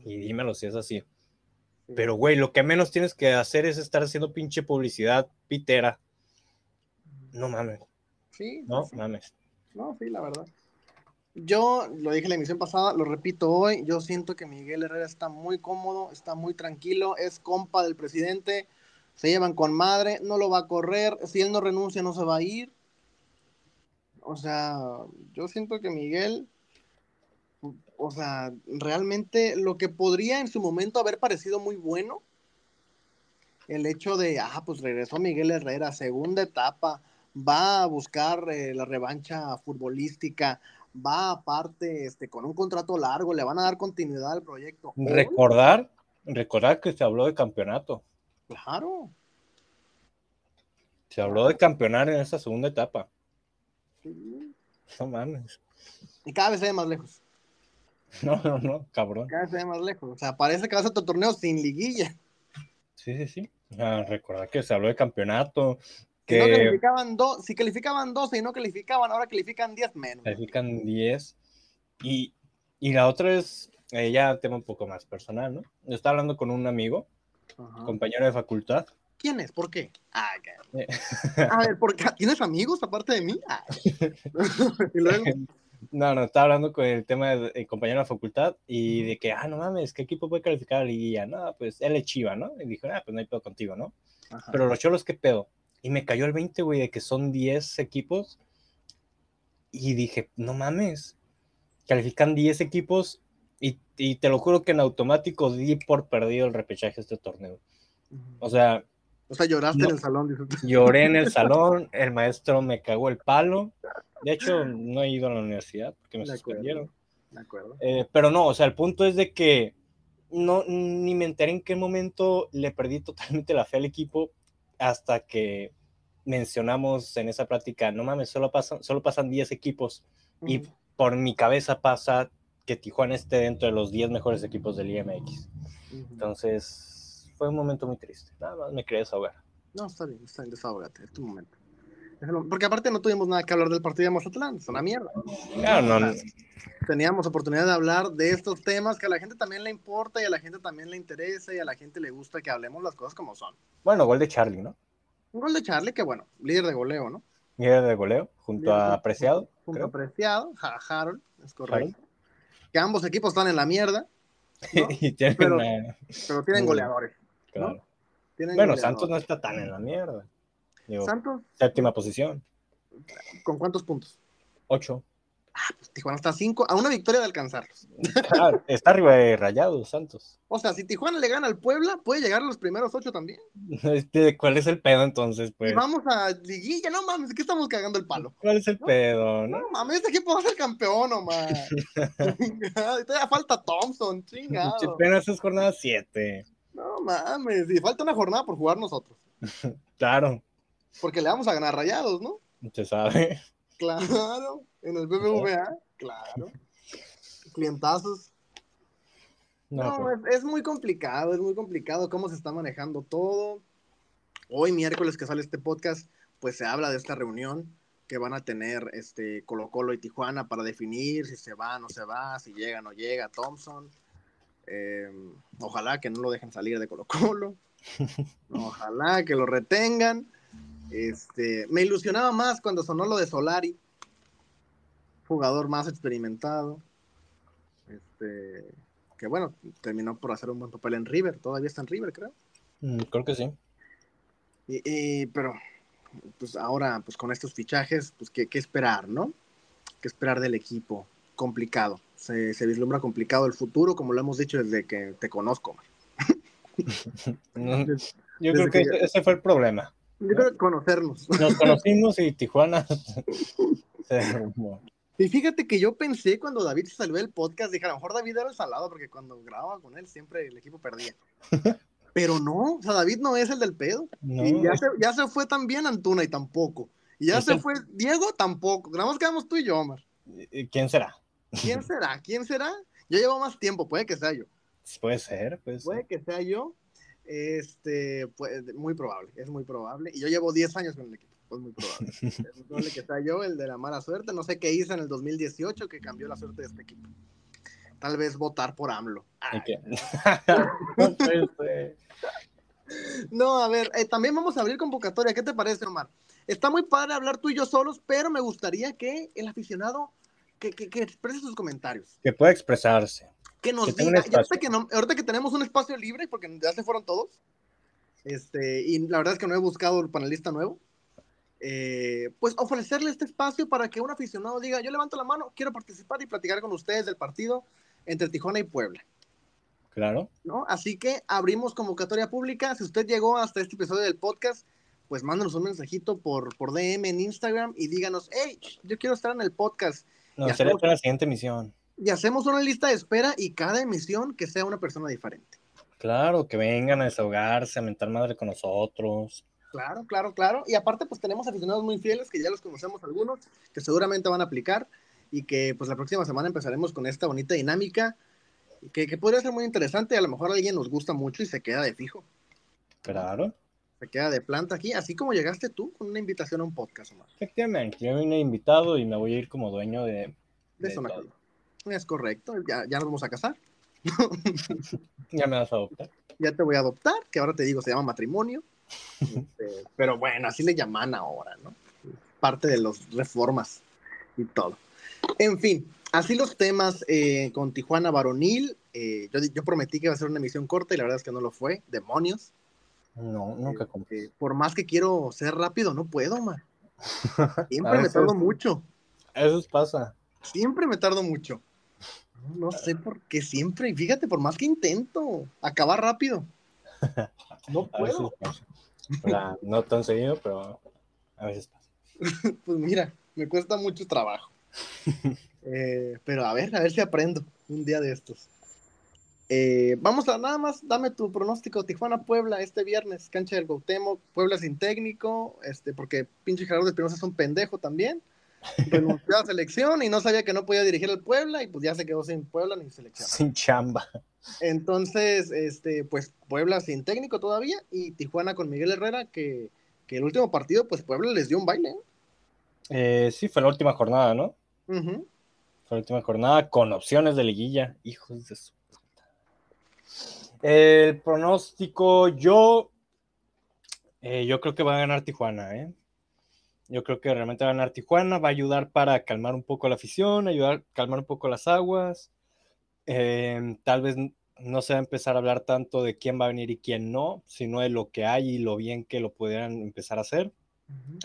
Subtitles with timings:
[0.04, 1.04] Y dímelo si es así.
[1.94, 6.00] Pero, güey, lo que menos tienes que hacer es estar haciendo pinche publicidad pitera.
[7.32, 7.80] No mames,
[8.38, 9.34] Sí, no sí, mames.
[9.74, 10.46] no, sí, la verdad.
[11.34, 15.06] Yo lo dije en la emisión pasada, lo repito hoy, yo siento que Miguel Herrera
[15.06, 18.68] está muy cómodo, está muy tranquilo, es compa del presidente,
[19.16, 22.24] se llevan con madre, no lo va a correr, si él no renuncia no se
[22.24, 22.72] va a ir.
[24.20, 24.78] O sea,
[25.32, 26.48] yo siento que Miguel,
[27.96, 32.22] o sea, realmente lo que podría en su momento haber parecido muy bueno,
[33.66, 37.02] el hecho de, ah, pues regresó Miguel Herrera, segunda etapa,
[37.36, 40.60] va a buscar eh, la revancha futbolística,
[40.94, 44.92] va aparte este, con un contrato largo, le van a dar continuidad al proyecto.
[44.96, 45.90] Recordar,
[46.24, 48.02] recordar que se habló de campeonato.
[48.46, 49.10] claro.
[51.10, 53.08] Se habló de campeonar en esa segunda etapa.
[54.02, 54.54] sí.
[55.00, 55.60] No mames.
[56.24, 57.22] Y cada vez se ve más lejos,
[58.22, 59.26] No, no, no, cabrón.
[59.28, 60.10] cada vez se ve más lejos.
[60.10, 62.14] O sea, parece que va a tu torneo sin liguilla.
[62.94, 63.50] Sí, sí, sí.
[63.78, 65.78] Ah, recordar que se habló de campeonato,
[66.36, 70.24] No que calificaban dos, si calificaban 12 y no calificaban, ahora califican 10 menos.
[70.24, 71.36] califican 10.
[72.02, 72.34] Y,
[72.80, 75.62] y la otra es, eh, ya tema un poco más personal, ¿no?
[75.84, 77.06] Yo estaba hablando con un amigo,
[77.56, 77.84] Ajá.
[77.84, 78.86] compañero de facultad.
[79.16, 79.50] ¿Quién es?
[79.52, 79.90] ¿Por qué?
[80.12, 80.28] Ah.
[80.74, 80.86] Eh.
[81.50, 82.04] A ver, ¿por qué?
[82.16, 83.40] ¿tienes amigos aparte de mí?
[83.48, 83.64] Ah.
[84.94, 85.24] luego,
[85.90, 89.18] No, no, estaba hablando con el tema de, de compañero de la facultad y de
[89.18, 91.26] que, ah, no mames, ¿qué equipo puede calificar a la liguilla?
[91.26, 92.52] No, pues él es Chiva, ¿no?
[92.60, 93.92] Y dijo, ah, pues no hay pedo contigo, ¿no?
[94.30, 94.52] Ajá.
[94.52, 95.48] Pero los cholos, ¿qué pedo?
[95.82, 98.38] Y me cayó el 20, güey, de que son 10 equipos.
[99.70, 101.16] Y dije, no mames,
[101.86, 103.20] califican 10 equipos
[103.60, 107.16] y, y te lo juro que en automático di por perdido el repechaje de este
[107.18, 107.58] torneo.
[108.38, 108.84] O sea,
[109.28, 109.88] O sea, lloraste No.
[109.90, 110.28] en el salón.
[110.48, 110.62] dices.
[110.62, 113.72] lloré en el salón, el maestro me cagó el palo.
[114.22, 116.38] De hecho, no he ido a la universidad porque me De acuerdo.
[116.62, 116.90] suspendieron.
[117.30, 117.76] De acuerdo.
[117.80, 119.74] Eh, pero no, o sea, el punto es de que
[120.30, 124.30] no, ni me enteré en qué momento le perdí totalmente la fe al equipo
[124.78, 125.72] hasta que
[126.24, 130.04] mencionamos en esa práctica, no mames, solo pasan, solo pasan 10 equipos
[130.46, 130.62] y
[130.96, 132.30] por mi cabeza pasa
[132.66, 135.48] que Tijuana esté dentro de los 10 mejores equipos del IMX.
[135.90, 138.32] Entonces, fue un momento muy triste.
[138.40, 139.34] Nada más me quería desahogar.
[139.74, 141.57] No, está bien, está bien, desahógate, es tu momento.
[142.48, 145.10] Porque aparte no tuvimos nada que hablar del partido de Mazatlán, es una mierda.
[145.54, 146.12] Claro, no, no,
[146.86, 150.24] Teníamos oportunidad de hablar de estos temas que a la gente también le importa y
[150.24, 152.94] a la gente también le interesa y a la gente le gusta que hablemos las
[152.94, 153.54] cosas como son.
[153.84, 154.74] bueno, gol de Charlie, ¿no?
[155.32, 157.22] Un gol de Charlie, que bueno, líder de goleo, ¿no?
[157.58, 159.48] Líder de goleo, junto a Apreciado.
[159.64, 159.86] Junto creo.
[159.88, 161.98] a Preciado, Ja- Harold, es correcto.
[162.72, 164.06] Que ambos equipos están en la mierda,
[164.72, 164.88] ¿no?
[165.00, 165.96] y tienen Pero- una-
[166.26, 167.12] pero tienen goleadores.
[167.52, 167.84] claro.
[168.36, 168.80] Tienen Bueno, goleadores.
[168.80, 170.24] Santos no está tan en la mierda.
[170.88, 172.42] Digo, Santos, séptima posición,
[173.44, 174.18] ¿con cuántos puntos?
[174.66, 175.04] ocho.
[175.76, 177.88] Pues Tijuana está a cinco, a una victoria de alcanzarlos.
[178.38, 180.38] Ah, está arriba de Rayados, Santos.
[180.46, 183.40] O sea, si Tijuana le gana al Puebla, puede llegar a los primeros ocho también.
[183.82, 185.72] Este, ¿Cuál es el pedo entonces, pues?
[185.72, 188.34] Y vamos a liguilla, no mames, ¿qué estamos cagando el palo?
[188.38, 189.58] ¿Cuál es el pedo, no?
[189.58, 191.68] No mames, este equipo va a ser campeón, nomás.
[192.24, 194.76] Todavía falta Thompson, chingado.
[194.92, 196.46] Apenas es jornada 7.
[196.74, 199.18] No mames, y falta una jornada por jugar nosotros.
[199.98, 200.40] Claro,
[201.00, 202.40] Porque le vamos a ganar rayados, ¿no?
[202.72, 203.40] se sabe.
[203.78, 206.50] Claro, en el BBVA, claro.
[207.54, 208.32] Clientazos.
[209.70, 213.62] No, No, pues, es, es muy complicado, es muy complicado cómo se está manejando todo.
[214.48, 216.10] Hoy, miércoles que sale este podcast,
[216.40, 217.72] pues se habla de esta reunión
[218.08, 221.78] que van a tener este Colo Colo y Tijuana para definir si se va o
[221.78, 223.90] no se va, si llega o no llega Thompson.
[224.66, 225.12] Eh,
[225.60, 227.54] ojalá que no lo dejen salir de Colo Colo.
[228.50, 230.26] Ojalá que lo retengan.
[230.90, 233.76] Este, me ilusionaba más cuando sonó lo de Solari,
[235.26, 236.80] jugador más experimentado.
[237.86, 238.64] Este,
[239.16, 242.32] que bueno, terminó por hacer un buen papel en River, todavía está en River, creo.
[242.80, 243.50] mm, creo que sí.
[244.66, 245.54] Y, y- pero,
[246.38, 249.32] pues ahora, pues con estos fichajes, pues qué, qué esperar, ¿no?
[250.00, 251.06] ¿Qué esperar del equipo?
[251.34, 252.00] Complicado.
[252.16, 255.76] Se, se vislumbra complicado el futuro, como lo hemos dicho desde que te conozco.
[257.54, 257.96] Desde-
[258.40, 259.92] yo creo que ese fue el problema.
[260.20, 261.38] Yo creo que.
[261.40, 262.86] Nos conocimos y Tijuana.
[265.20, 268.14] Y fíjate que yo pensé cuando David se salió del podcast, dije, a lo mejor
[268.14, 271.12] David era el salado, porque cuando grababa con él siempre el equipo perdía.
[272.12, 274.08] Pero no, o sea, David no es el del pedo.
[274.20, 276.88] No, y ya se, ya se fue también Antuna y tampoco.
[277.18, 278.90] Y ya se fue Diego tampoco.
[278.92, 280.04] Nada más quedamos tú y yo, Omar.
[280.52, 281.16] ¿y ¿Quién será?
[281.50, 282.20] ¿Quién será?
[282.22, 282.72] ¿Quién será?
[283.08, 284.44] Yo llevo más tiempo, puede que sea yo.
[285.00, 286.74] Puede ser, puede Puede que sea yo.
[287.28, 290.10] Este, pues, muy probable, es muy probable.
[290.14, 292.10] Y yo llevo 10 años con el equipo, pues muy probable.
[292.22, 294.32] es muy probable que sea yo el de la mala suerte.
[294.32, 297.06] No sé qué hice en el 2018 que cambió la suerte de este equipo.
[297.98, 299.26] Tal vez votar por AMLO.
[303.30, 305.34] No a ver, eh, también vamos a abrir convocatoria.
[305.34, 306.08] ¿Qué te parece, Omar?
[306.46, 310.14] Está muy padre hablar tú y yo solos, pero me gustaría que el aficionado
[310.58, 312.18] que, que, que exprese sus comentarios.
[312.22, 313.28] que pueda expresarse.
[313.60, 316.72] Que nos Que diga, ahorita que, no- ahorita que tenemos un espacio libre, porque ya
[316.72, 317.28] se fueron todos,
[318.24, 320.78] este, y la verdad es que no he buscado el panelista nuevo,
[321.60, 325.72] eh, pues ofrecerle este espacio para que un aficionado diga, yo levanto la mano, quiero
[325.72, 327.64] participar y platicar con ustedes del partido
[328.06, 329.04] entre Tijuana y Puebla.
[329.90, 330.28] Claro.
[330.44, 330.64] ¿no?
[330.68, 332.76] Así que abrimos convocatoria pública.
[332.76, 334.64] Si usted llegó hasta este episodio del podcast,
[335.08, 339.32] pues mándanos un mensajito por, por DM en Instagram y díganos, hey, yo quiero estar
[339.32, 340.06] en el podcast.
[340.36, 340.80] No, Ya sería estamos.
[340.82, 341.74] para la siguiente emisión.
[341.98, 345.58] Y hacemos una lista de espera y cada emisión que sea una persona diferente.
[345.98, 349.44] Claro, que vengan a desahogarse, a mentar madre con nosotros.
[349.72, 350.62] Claro, claro, claro.
[350.66, 353.40] Y aparte, pues tenemos aficionados muy fieles que ya los conocemos algunos,
[353.72, 354.86] que seguramente van a aplicar
[355.30, 358.16] y que pues la próxima semana empezaremos con esta bonita dinámica
[358.92, 360.16] que, que podría ser muy interesante.
[360.16, 362.22] A lo mejor a alguien nos gusta mucho y se queda de fijo,
[363.02, 363.52] Claro.
[363.98, 367.12] se queda de planta aquí, así como llegaste tú con una invitación a un podcast,
[367.12, 367.26] Omar.
[367.34, 371.08] Efectivamente, yo vine invitado y me voy a ir como dueño de, De de zona
[371.10, 371.26] todo.
[371.86, 373.56] Es correcto, ya, ya nos vamos a casar.
[375.30, 376.10] Ya me vas a adoptar.
[376.38, 378.62] Ya te voy a adoptar, que ahora te digo, se llama matrimonio.
[379.20, 381.74] Este, pero bueno, así le llaman ahora, ¿no?
[382.40, 383.82] Parte de las reformas
[384.36, 384.78] y todo.
[385.38, 388.76] En fin, así los temas eh, con Tijuana Varonil.
[388.94, 391.24] eh, yo, yo prometí que iba a ser una emisión corta y la verdad es
[391.24, 391.82] que no lo fue.
[391.88, 392.52] Demonios.
[393.16, 394.24] No, nunca Eh, compré.
[394.24, 396.62] eh, por más que quiero ser rápido, no puedo, man.
[397.68, 398.82] Siempre me tardo mucho.
[399.34, 400.14] Eso pasa.
[400.42, 401.60] Siempre me tardo mucho.
[402.56, 403.90] No sé por qué siempre.
[403.90, 406.44] Y fíjate, por más que intento acabar rápido.
[407.68, 408.32] No puedo.
[409.60, 410.80] no tan seguido, pero
[411.36, 411.88] a veces pasa.
[412.64, 414.50] Pues mira, me cuesta mucho trabajo.
[415.70, 418.48] Eh, pero a ver, a ver si aprendo un día de estos.
[419.50, 421.84] Eh, vamos a nada más, dame tu pronóstico.
[421.84, 427.16] Tijuana Puebla este viernes, cancha del Gautemo, Puebla sin técnico, este, porque pinche Gerardo Espinosa
[427.16, 428.22] es un pendejo también.
[428.90, 431.84] Renunció a la selección y no sabía que no podía dirigir al Puebla y pues
[431.84, 433.28] ya se quedó sin Puebla ni selección.
[433.28, 434.08] Sin chamba.
[434.60, 439.70] Entonces, este, pues Puebla sin técnico todavía y Tijuana con Miguel Herrera, que,
[440.06, 441.90] que el último partido, pues Puebla les dio un baile.
[441.90, 441.96] ¿eh?
[442.90, 444.54] Eh, sí, fue la última jornada, ¿no?
[444.86, 444.96] Fue
[445.90, 447.94] la última jornada con opciones de liguilla.
[448.04, 449.28] Hijos de su puta.
[450.62, 452.90] El pronóstico, yo.
[454.22, 455.92] eh, yo creo que va a ganar Tijuana, ¿eh?
[456.88, 458.38] Yo creo que realmente va a ganar Tijuana.
[458.38, 461.68] Va a ayudar para calmar un poco la afición, ayudar a calmar un poco las
[461.68, 462.30] aguas.
[463.06, 464.16] Eh, tal vez
[464.58, 467.12] no se va a empezar a hablar tanto de quién va a venir y quién
[467.12, 470.52] no, sino de lo que hay y lo bien que lo pudieran empezar a hacer.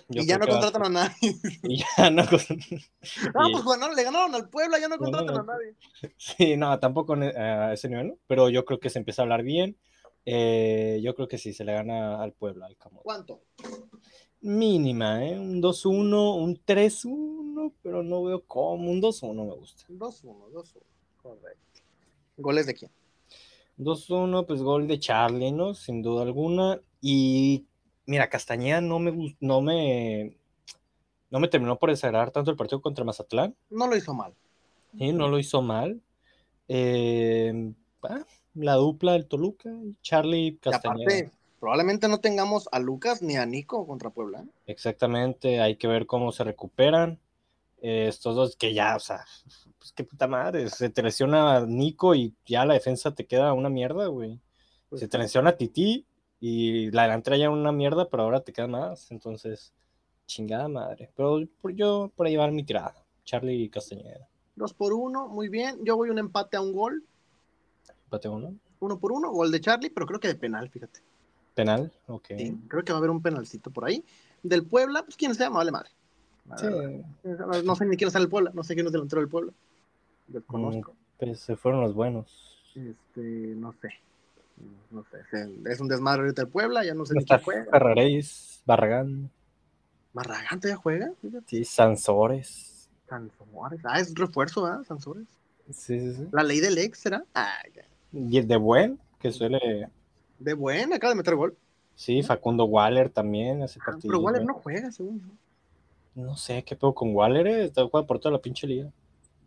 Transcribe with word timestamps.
Yo 0.10 0.22
y 0.24 0.28
ya 0.28 0.38
no 0.38 0.46
va 0.46 0.58
a 0.58 0.60
contratan 0.60 0.86
a 0.86 0.90
nadie. 0.90 1.36
Y 1.64 1.78
ya 1.98 2.10
no. 2.10 2.24
Y- 2.24 3.54
pues 3.54 3.66
ganaron, 3.66 3.96
le 3.96 4.04
ganaron 4.04 4.36
al 4.36 4.50
Puebla, 4.50 4.78
ya 4.80 4.90
no 4.90 4.98
No, 4.98 5.06
no, 5.06 5.12
contratan 5.12 5.36
a 5.36 5.38
no. 5.40 5.44
nadie. 5.46 5.76
Sí, 6.18 6.58
no, 6.58 6.78
tampoco 6.80 7.14
en- 7.16 7.24
a 7.38 7.72
ese 7.74 7.88
nivel, 7.88 8.10
¿no? 8.10 8.18
pero 8.28 8.50
yo 8.50 8.66
creo 8.66 8.80
que 8.80 8.90
se 8.90 9.00
empieza 9.00 9.22
a 9.22 9.24
hablar 9.24 9.44
bien. 9.44 9.78
Eh, 10.26 11.00
yo 11.04 11.16
creo 11.16 11.28
que 11.28 11.38
sí, 11.38 11.54
se 11.54 11.64
le 11.66 11.74
gana 11.74 12.22
al 12.22 12.34
Puebla, 12.34 12.66
al 12.66 12.78
Camote. 12.78 13.04
¿Cuánto? 13.04 13.42
Mínima, 14.44 15.26
¿eh? 15.26 15.40
Un 15.40 15.62
2-1, 15.62 16.36
un 16.36 16.60
3-1, 16.66 17.72
pero 17.82 18.04
no 18.04 18.24
veo 18.24 18.44
cómo. 18.46 18.92
Un 18.92 19.02
2-1 19.02 19.46
me 19.46 19.56
gusta. 19.56 19.86
2-1, 19.88 20.52
2-1. 20.52 20.82
Correcto. 21.22 21.82
¿Goles 22.36 22.66
de 22.66 22.74
quién? 22.74 22.92
2-1, 23.78 24.46
pues 24.46 24.62
gol 24.62 24.86
de 24.88 25.00
Charlie, 25.00 25.54
¿no? 25.54 25.74
Sin 25.74 26.02
duda 26.02 26.24
alguna. 26.24 26.82
Y 27.00 27.66
mira, 28.06 28.30
Castañeda 28.30 28.82
no 28.82 29.00
me 29.00 29.36
no 29.40 29.62
me 29.62 30.36
no 31.32 31.40
me 31.40 31.48
terminó 31.48 31.80
por 31.80 31.90
desagradar 31.90 32.32
tanto 32.32 32.52
el 32.52 32.58
partido 32.58 32.82
contra 32.82 33.06
Mazatlán. 33.06 33.56
No 33.70 33.88
lo 33.88 33.96
hizo 33.96 34.14
mal. 34.14 34.34
¿sí? 34.98 35.14
No 35.14 35.30
lo 35.30 35.40
hizo 35.40 35.62
mal. 35.62 36.02
Eh, 36.68 37.74
ah, 38.04 38.26
la 38.56 38.76
dupla 38.76 39.14
del 39.14 39.26
Toluca, 39.28 39.70
Charlie 40.02 40.48
Y 40.48 40.58
Castañeda. 40.58 41.04
aparte, 41.06 41.32
probablemente 41.64 42.10
no 42.10 42.20
tengamos 42.20 42.68
a 42.74 42.80
Lucas 42.80 43.22
ni 43.22 43.38
a 43.38 43.46
Nico 43.46 43.88
contra 43.88 44.10
Puebla. 44.10 44.44
Exactamente, 44.66 45.62
hay 45.62 45.78
que 45.78 45.88
ver 45.88 46.06
cómo 46.06 46.34
se 46.34 46.44
recuperan. 46.44 47.22
Eh, 47.82 48.08
estos 48.10 48.36
dos 48.36 48.58
que 48.58 48.74
ya, 48.74 48.98
o 48.98 49.00
sea, 49.00 49.24
pues 49.78 49.94
qué 49.94 50.04
puta 50.04 50.28
madre, 50.28 50.70
se 50.70 50.90
te 50.90 51.02
lesiona 51.02 51.66
Nico 51.66 52.16
y 52.16 52.36
ya 52.46 52.66
la 52.66 52.74
defensa 52.74 53.16
te 53.16 53.26
queda 53.26 53.54
una 53.54 53.70
mierda, 53.70 54.08
güey. 54.08 54.42
Pues 54.90 55.00
se 55.00 55.08
te 55.08 55.18
lesiona 55.18 55.56
Titi 55.56 56.06
y 56.42 56.92
la 56.92 57.04
delantera 57.04 57.38
ya 57.38 57.50
una 57.50 57.72
mierda, 57.72 58.10
pero 58.10 58.24
ahora 58.24 58.42
te 58.42 58.52
queda 58.52 58.68
más, 58.68 59.10
entonces, 59.12 59.72
chingada 60.26 60.68
madre. 60.68 61.12
Pero 61.16 61.48
por, 61.62 61.74
yo 61.74 62.12
por 62.14 62.28
ahí 62.28 62.36
va 62.36 62.52
mi 62.52 62.66
tirada, 62.66 63.06
Charlie 63.24 63.70
Castañeda. 63.70 64.28
Dos 64.58 64.74
por 64.74 64.92
uno, 64.92 65.30
muy 65.30 65.48
bien. 65.48 65.78
Yo 65.86 65.96
voy 65.96 66.10
un 66.10 66.20
empate 66.20 66.58
a 66.58 66.62
un 66.62 66.74
gol. 66.74 67.06
Empate 68.04 68.28
uno. 68.28 68.54
Uno 68.82 69.00
por 69.00 69.14
uno, 69.14 69.32
gol 69.32 69.50
de 69.50 69.62
Charlie, 69.62 69.92
pero 69.92 70.06
creo 70.06 70.20
que 70.20 70.28
de 70.28 70.36
penal, 70.36 70.70
fíjate. 70.70 71.13
Penal, 71.54 71.92
ok. 72.08 72.26
Sí, 72.38 72.58
creo 72.68 72.84
que 72.84 72.92
va 72.94 72.98
a 72.98 73.00
haber 73.00 73.12
un 73.12 73.22
penalcito 73.22 73.70
por 73.72 73.86
ahí. 73.86 74.04
Del 74.42 74.66
Puebla, 74.66 75.04
pues 75.04 75.16
quién 75.16 75.36
sea, 75.36 75.50
me 75.50 75.58
vale 75.58 75.72
madre. 75.72 75.90
Sí, 76.58 76.66
verdad. 76.66 77.48
No, 77.48 77.64
no 77.64 77.76
sé 77.76 77.86
ni 77.86 77.96
quién 77.96 78.08
es 78.10 78.16
el 78.16 78.28
Puebla, 78.30 78.52
no 78.54 78.64
sé 78.64 78.74
quién 78.74 78.86
es 78.88 78.92
delantero 78.92 79.22
del 79.22 79.30
Puebla. 79.30 79.54
Desconozco. 80.28 80.96
pues 81.20 81.40
se 81.40 81.56
fueron 81.56 81.82
los 81.82 81.94
buenos. 81.94 82.58
Este, 82.76 83.22
no 83.22 83.74
sé. 83.82 83.90
No 84.92 85.06
sé. 85.12 85.20
Es- 85.70 85.80
un 85.80 85.88
desmadre 85.88 86.22
ahorita 86.24 86.42
el 86.44 86.48
Puebla, 86.48 86.84
ya 86.84 86.94
no 86.94 87.06
sé 87.06 87.14
ni 87.14 87.20
Está 87.22 87.36
quién 87.38 87.46
juega. 87.46 87.66
Ferraréis, 87.72 88.62
Barragán, 88.66 89.30
Barragán 90.14 90.60
todavía 90.60 90.78
juega. 90.78 91.12
Fíjate. 91.22 91.46
sí, 91.48 91.64
Sansores. 91.66 92.90
Sansores. 93.08 93.80
Ah, 93.84 94.00
es 94.00 94.14
refuerzo, 94.16 94.66
¿ah? 94.66 94.84
Sansores. 94.88 95.26
Sí, 95.72 96.00
sí, 96.00 96.14
sí. 96.14 96.28
La 96.32 96.44
ley 96.44 96.60
del 96.60 96.78
ex, 96.78 97.00
¿será? 97.00 97.24
Ah, 97.34 97.54
ya. 97.76 97.86
Y 98.12 98.38
el 98.38 98.48
de 98.48 98.58
buen, 98.58 99.00
que 99.20 99.32
suele. 99.32 99.90
De 100.40 100.54
buena, 100.54 100.96
acaba 100.98 101.12
de 101.14 101.18
meter 101.18 101.36
gol. 101.36 101.58
Sí, 101.96 102.24
Facundo 102.24 102.66
Waller 102.66 103.10
también, 103.10 103.62
ese 103.62 103.80
Ah, 103.82 103.86
partido. 103.88 104.12
pero 104.14 104.20
Waller 104.24 104.46
no 104.46 104.54
juega, 104.56 104.92
según 104.92 105.20
yo. 105.22 105.28
No 106.16 106.36
sé 106.38 106.64
qué 106.64 106.76
pedo 106.76 106.94
con 106.94 107.16
Waller, 107.16 107.48
eh, 107.48 107.64
está 107.66 107.84
jugando 107.86 108.08
por 108.08 108.20
toda 108.20 108.34
la 108.34 108.42
pinche 108.42 108.68
liga. 108.68 108.92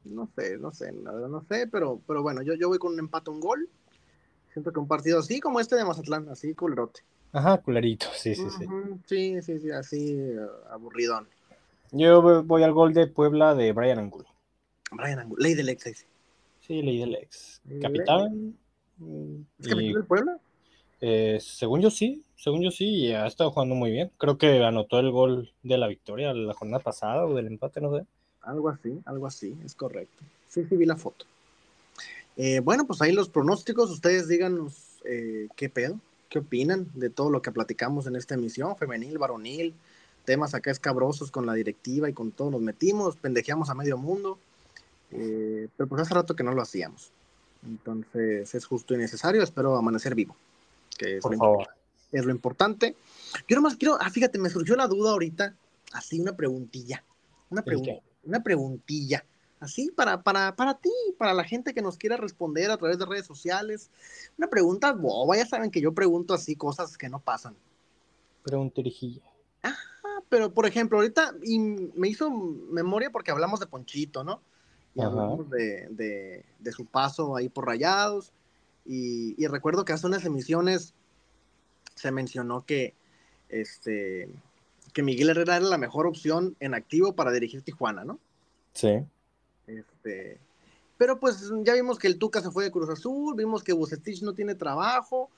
No 0.04 0.28
sé, 0.36 0.56
no 0.58 0.72
sé, 0.72 0.92
la 0.92 1.12
verdad 1.12 1.28
no 1.28 1.44
sé, 1.48 1.66
pero, 1.66 2.00
pero 2.06 2.22
bueno, 2.22 2.42
yo, 2.42 2.54
yo 2.54 2.68
voy 2.68 2.78
con 2.78 2.92
un 2.92 2.98
empate, 3.00 3.30
un 3.30 3.40
gol. 3.40 3.68
Siento 4.52 4.72
que 4.72 4.78
un 4.80 4.88
partido 4.88 5.18
así 5.18 5.40
como 5.40 5.60
este 5.60 5.76
de 5.76 5.84
Mazatlán, 5.84 6.28
así 6.28 6.54
culerote. 6.54 7.00
Ajá, 7.32 7.58
culerito, 7.58 8.06
sí, 8.14 8.34
sí, 8.34 8.48
sí. 8.50 8.66
Sí, 9.06 9.42
sí, 9.42 9.58
sí, 9.60 9.70
así 9.70 10.12
eh, 10.18 10.38
aburridón. 10.70 11.28
Yo 11.92 12.42
voy- 12.42 12.62
al 12.62 12.72
gol 12.72 12.94
de 12.94 13.06
Puebla 13.06 13.54
de 13.54 13.72
Brian 13.72 13.98
Angulo. 13.98 14.26
Brian 14.92 15.18
Angulo, 15.18 15.42
ley 15.42 15.54
del 15.54 15.68
ex, 15.68 15.84
dice. 15.84 16.06
Sí, 16.60 16.82
leí 16.82 16.98
del 17.00 17.14
ex. 17.16 17.60
Ley 17.64 17.80
Capitán. 17.80 18.56
¿Es 19.58 19.68
capitán 19.68 19.92
del 19.92 20.04
Puebla? 20.04 20.38
Eh, 21.00 21.38
según 21.40 21.80
yo 21.80 21.90
sí, 21.90 22.22
según 22.36 22.62
yo 22.62 22.70
sí, 22.70 22.86
y 22.86 23.12
ha 23.12 23.26
estado 23.26 23.50
jugando 23.50 23.74
muy 23.74 23.90
bien. 23.90 24.10
Creo 24.18 24.38
que 24.38 24.62
anotó 24.64 24.98
el 24.98 25.10
gol 25.10 25.52
de 25.62 25.78
la 25.78 25.86
victoria 25.86 26.32
la 26.32 26.54
jornada 26.54 26.82
pasada 26.82 27.24
o 27.24 27.34
del 27.34 27.46
empate, 27.46 27.80
no 27.80 27.96
sé. 27.96 28.06
Algo 28.42 28.68
así, 28.68 29.00
algo 29.04 29.26
así, 29.26 29.56
es 29.64 29.74
correcto. 29.74 30.24
Sí, 30.48 30.64
sí, 30.68 30.76
vi 30.76 30.86
la 30.86 30.96
foto. 30.96 31.26
Eh, 32.36 32.60
bueno, 32.60 32.86
pues 32.86 33.00
ahí 33.00 33.12
los 33.12 33.28
pronósticos, 33.28 33.90
ustedes 33.90 34.28
díganos 34.28 35.00
eh, 35.04 35.48
qué 35.56 35.68
pedo, 35.68 35.98
qué 36.28 36.40
opinan 36.40 36.86
de 36.94 37.08
todo 37.08 37.30
lo 37.30 37.40
que 37.40 37.50
platicamos 37.50 38.06
en 38.06 38.16
esta 38.16 38.34
emisión, 38.34 38.76
femenil, 38.76 39.18
varonil, 39.18 39.74
temas 40.24 40.54
acá 40.54 40.70
escabrosos 40.70 41.30
con 41.30 41.46
la 41.46 41.54
directiva 41.54 42.10
y 42.10 42.12
con 42.12 42.32
todos 42.32 42.52
nos 42.52 42.60
metimos, 42.60 43.16
pendejeamos 43.16 43.70
a 43.70 43.74
medio 43.74 43.96
mundo, 43.96 44.38
eh, 45.12 45.68
pero 45.76 45.88
pues 45.88 46.02
hace 46.02 46.14
rato 46.14 46.36
que 46.36 46.44
no 46.44 46.52
lo 46.52 46.60
hacíamos. 46.60 47.10
Entonces 47.64 48.54
es 48.54 48.66
justo 48.66 48.94
y 48.94 48.98
necesario, 48.98 49.42
espero 49.42 49.76
amanecer 49.76 50.14
vivo, 50.14 50.36
que 50.96 51.16
es 51.16 51.22
Por 51.22 51.32
lo 51.32 51.38
favor. 51.38 51.68
es 52.12 52.24
lo 52.24 52.30
importante. 52.30 52.96
Yo 53.48 53.56
nomás 53.56 53.76
quiero, 53.76 53.96
ah, 54.00 54.10
fíjate, 54.10 54.38
me 54.38 54.50
surgió 54.50 54.76
la 54.76 54.86
duda 54.86 55.10
ahorita, 55.12 55.54
así 55.92 56.20
una 56.20 56.36
preguntilla, 56.36 57.04
una, 57.50 57.60
¿El 57.60 57.64
pregunta, 57.64 57.92
qué? 57.92 58.02
una 58.24 58.42
preguntilla, 58.42 59.24
así 59.60 59.90
para, 59.90 60.22
para, 60.22 60.54
para 60.56 60.78
ti, 60.78 60.90
para 61.18 61.34
la 61.34 61.44
gente 61.44 61.74
que 61.74 61.82
nos 61.82 61.96
quiera 61.96 62.16
responder 62.16 62.70
a 62.70 62.76
través 62.76 62.98
de 62.98 63.06
redes 63.06 63.26
sociales, 63.26 63.90
una 64.38 64.48
pregunta 64.48 64.92
boba, 64.92 65.36
ya 65.36 65.46
saben 65.46 65.70
que 65.70 65.80
yo 65.80 65.92
pregunto 65.92 66.34
así 66.34 66.56
cosas 66.56 66.96
que 66.96 67.08
no 67.08 67.18
pasan. 67.20 67.56
Preguntirijilla. 68.42 69.22
Ah, 69.62 69.74
pero 70.28 70.52
por 70.52 70.66
ejemplo, 70.66 70.98
ahorita 70.98 71.34
y 71.42 71.58
me 71.58 72.08
hizo 72.08 72.30
memoria 72.30 73.10
porque 73.10 73.30
hablamos 73.30 73.60
de 73.60 73.66
Ponchito, 73.66 74.22
¿no? 74.24 74.40
Y 74.94 75.00
Ajá. 75.00 75.08
hablamos 75.10 75.50
de, 75.50 75.88
de- 75.90 76.44
de 76.58 76.72
su 76.72 76.86
paso 76.86 77.36
ahí 77.36 77.48
por 77.48 77.66
Rayados. 77.66 78.32
Y, 78.86 79.34
y 79.42 79.46
recuerdo 79.46 79.84
que 79.84 79.92
hace 79.92 80.06
unas 80.06 80.24
emisiones 80.24 80.94
se 81.94 82.12
mencionó 82.12 82.64
que, 82.64 82.94
este, 83.48 84.28
que 84.92 85.02
Miguel 85.02 85.30
Herrera 85.30 85.56
era 85.56 85.66
la 85.66 85.78
mejor 85.78 86.06
opción 86.06 86.56
en 86.60 86.74
activo 86.74 87.14
para 87.14 87.32
dirigir 87.32 87.62
Tijuana, 87.62 88.04
¿no? 88.04 88.18
Sí. 88.72 89.04
Este, 89.66 90.38
pero 90.98 91.18
pues 91.18 91.52
ya 91.64 91.74
vimos 91.74 91.98
que 91.98 92.06
el 92.06 92.18
Tuca 92.18 92.40
se 92.40 92.50
fue 92.50 92.64
de 92.64 92.70
Cruz 92.70 92.88
Azul, 92.88 93.34
vimos 93.36 93.62
que 93.62 93.72
Bucetich 93.72 94.22
no 94.22 94.34
tiene 94.34 94.54
trabajo. 94.54 95.30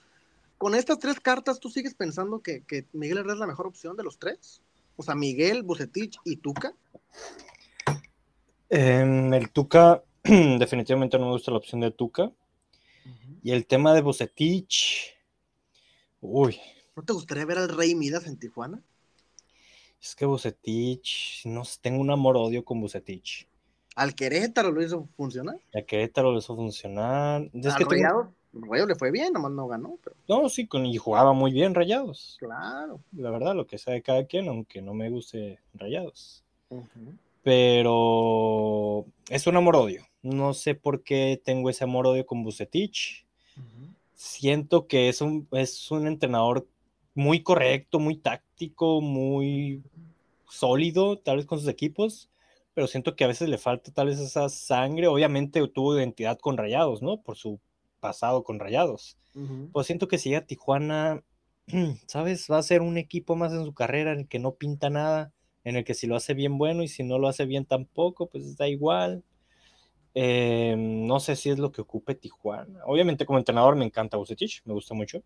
Con 0.58 0.74
estas 0.74 0.98
tres 0.98 1.20
cartas, 1.20 1.60
¿tú 1.60 1.70
sigues 1.70 1.94
pensando 1.94 2.40
que, 2.40 2.62
que 2.62 2.84
Miguel 2.92 3.18
Herrera 3.18 3.34
es 3.34 3.40
la 3.40 3.46
mejor 3.46 3.66
opción 3.66 3.96
de 3.96 4.02
los 4.02 4.18
tres? 4.18 4.60
O 4.96 5.02
sea, 5.02 5.14
Miguel, 5.14 5.62
Bucetich 5.62 6.18
y 6.24 6.36
Tuca. 6.36 6.74
El 8.68 9.50
Tuca, 9.50 10.02
definitivamente 10.24 11.18
no 11.18 11.26
me 11.26 11.32
gusta 11.32 11.52
la 11.52 11.58
opción 11.58 11.80
de 11.80 11.92
Tuca. 11.92 12.32
Y 13.42 13.52
el 13.52 13.66
tema 13.66 13.94
de 13.94 14.02
Bucetich, 14.02 15.14
uy, 16.20 16.58
¿No 16.96 17.02
te 17.04 17.12
gustaría 17.12 17.44
ver 17.44 17.58
al 17.58 17.68
Rey 17.68 17.94
Midas 17.94 18.26
en 18.26 18.38
Tijuana? 18.38 18.82
es 20.00 20.14
que 20.14 20.26
Bucetich, 20.26 21.44
no 21.46 21.64
sé, 21.64 21.78
tengo 21.80 22.00
un 22.00 22.10
amor-odio 22.10 22.64
con 22.64 22.80
Bucetich. 22.80 23.48
Al 23.96 24.14
Querétaro 24.14 24.70
lo 24.70 24.82
hizo 24.82 25.08
funcionar. 25.16 25.56
A 25.74 25.82
Querétaro 25.82 26.30
lo 26.32 26.38
hizo 26.38 26.54
funcionar. 26.54 27.42
Es 27.52 27.66
al 27.66 27.78
que 27.78 27.84
tengo- 27.84 28.32
Rayados 28.52 28.88
le 28.88 28.94
fue 28.94 29.10
bien, 29.10 29.32
nomás 29.32 29.52
no 29.52 29.66
ganó, 29.68 29.98
pero 30.02 30.16
No, 30.28 30.48
sí, 30.48 30.66
con, 30.66 30.86
y 30.86 30.96
jugaba 30.96 31.32
muy 31.32 31.52
bien 31.52 31.74
Rayados. 31.74 32.36
claro. 32.40 33.00
La 33.12 33.30
verdad, 33.30 33.54
lo 33.54 33.66
que 33.66 33.76
sea 33.78 33.92
de 33.94 34.02
cada 34.02 34.24
quien, 34.26 34.48
aunque 34.48 34.80
no 34.82 34.94
me 34.94 35.10
guste 35.10 35.58
Rayados. 35.74 36.44
Pero 37.42 39.04
es 39.28 39.46
un 39.46 39.56
amor-odio. 39.56 40.04
No 40.22 40.54
sé 40.54 40.74
por 40.74 41.02
qué 41.02 41.40
tengo 41.42 41.70
ese 41.70 41.84
amor-odio 41.84 42.26
con 42.26 42.42
Bucetich. 42.42 43.24
Siento 44.14 44.86
que 44.86 45.08
es 45.08 45.20
un, 45.20 45.46
es 45.52 45.90
un 45.90 46.06
entrenador 46.06 46.66
muy 47.14 47.42
correcto, 47.42 47.98
muy 47.98 48.16
táctico, 48.16 49.00
muy 49.00 49.82
sólido, 50.48 51.18
tal 51.18 51.36
vez 51.36 51.46
con 51.46 51.58
sus 51.58 51.68
equipos, 51.68 52.28
pero 52.74 52.86
siento 52.86 53.16
que 53.16 53.24
a 53.24 53.28
veces 53.28 53.48
le 53.48 53.58
falta 53.58 53.92
tal 53.92 54.08
vez 54.08 54.18
esa 54.18 54.48
sangre. 54.48 55.08
Obviamente 55.08 55.66
tuvo 55.68 55.96
identidad 55.96 56.38
con 56.38 56.56
Rayados, 56.56 57.02
¿no? 57.02 57.20
Por 57.20 57.36
su 57.36 57.60
pasado 58.00 58.44
con 58.44 58.58
Rayados. 58.58 59.16
Pues 59.72 59.86
siento 59.86 60.08
que 60.08 60.18
si 60.18 60.30
llega 60.30 60.40
a 60.40 60.46
Tijuana, 60.46 61.22
¿sabes? 62.06 62.48
Va 62.50 62.58
a 62.58 62.62
ser 62.62 62.82
un 62.82 62.98
equipo 62.98 63.36
más 63.36 63.52
en 63.52 63.64
su 63.64 63.72
carrera 63.72 64.12
en 64.12 64.20
el 64.20 64.28
que 64.28 64.38
no 64.38 64.54
pinta 64.54 64.90
nada, 64.90 65.32
en 65.64 65.76
el 65.76 65.84
que 65.84 65.94
si 65.94 66.06
lo 66.06 66.16
hace 66.16 66.34
bien 66.34 66.58
bueno 66.58 66.82
y 66.82 66.88
si 66.88 67.04
no 67.04 67.18
lo 67.18 67.28
hace 67.28 67.46
bien 67.46 67.64
tampoco, 67.64 68.28
pues 68.28 68.56
da 68.56 68.68
igual. 68.68 69.22
Eh, 70.14 70.74
no 70.76 71.20
sé 71.20 71.36
si 71.36 71.50
es 71.50 71.58
lo 71.58 71.70
que 71.70 71.80
ocupe 71.82 72.14
Tijuana. 72.14 72.80
Obviamente 72.86 73.26
como 73.26 73.38
entrenador 73.38 73.76
me 73.76 73.84
encanta 73.84 74.16
Bucetich, 74.16 74.62
me 74.64 74.72
gusta 74.74 74.94
mucho, 74.94 75.22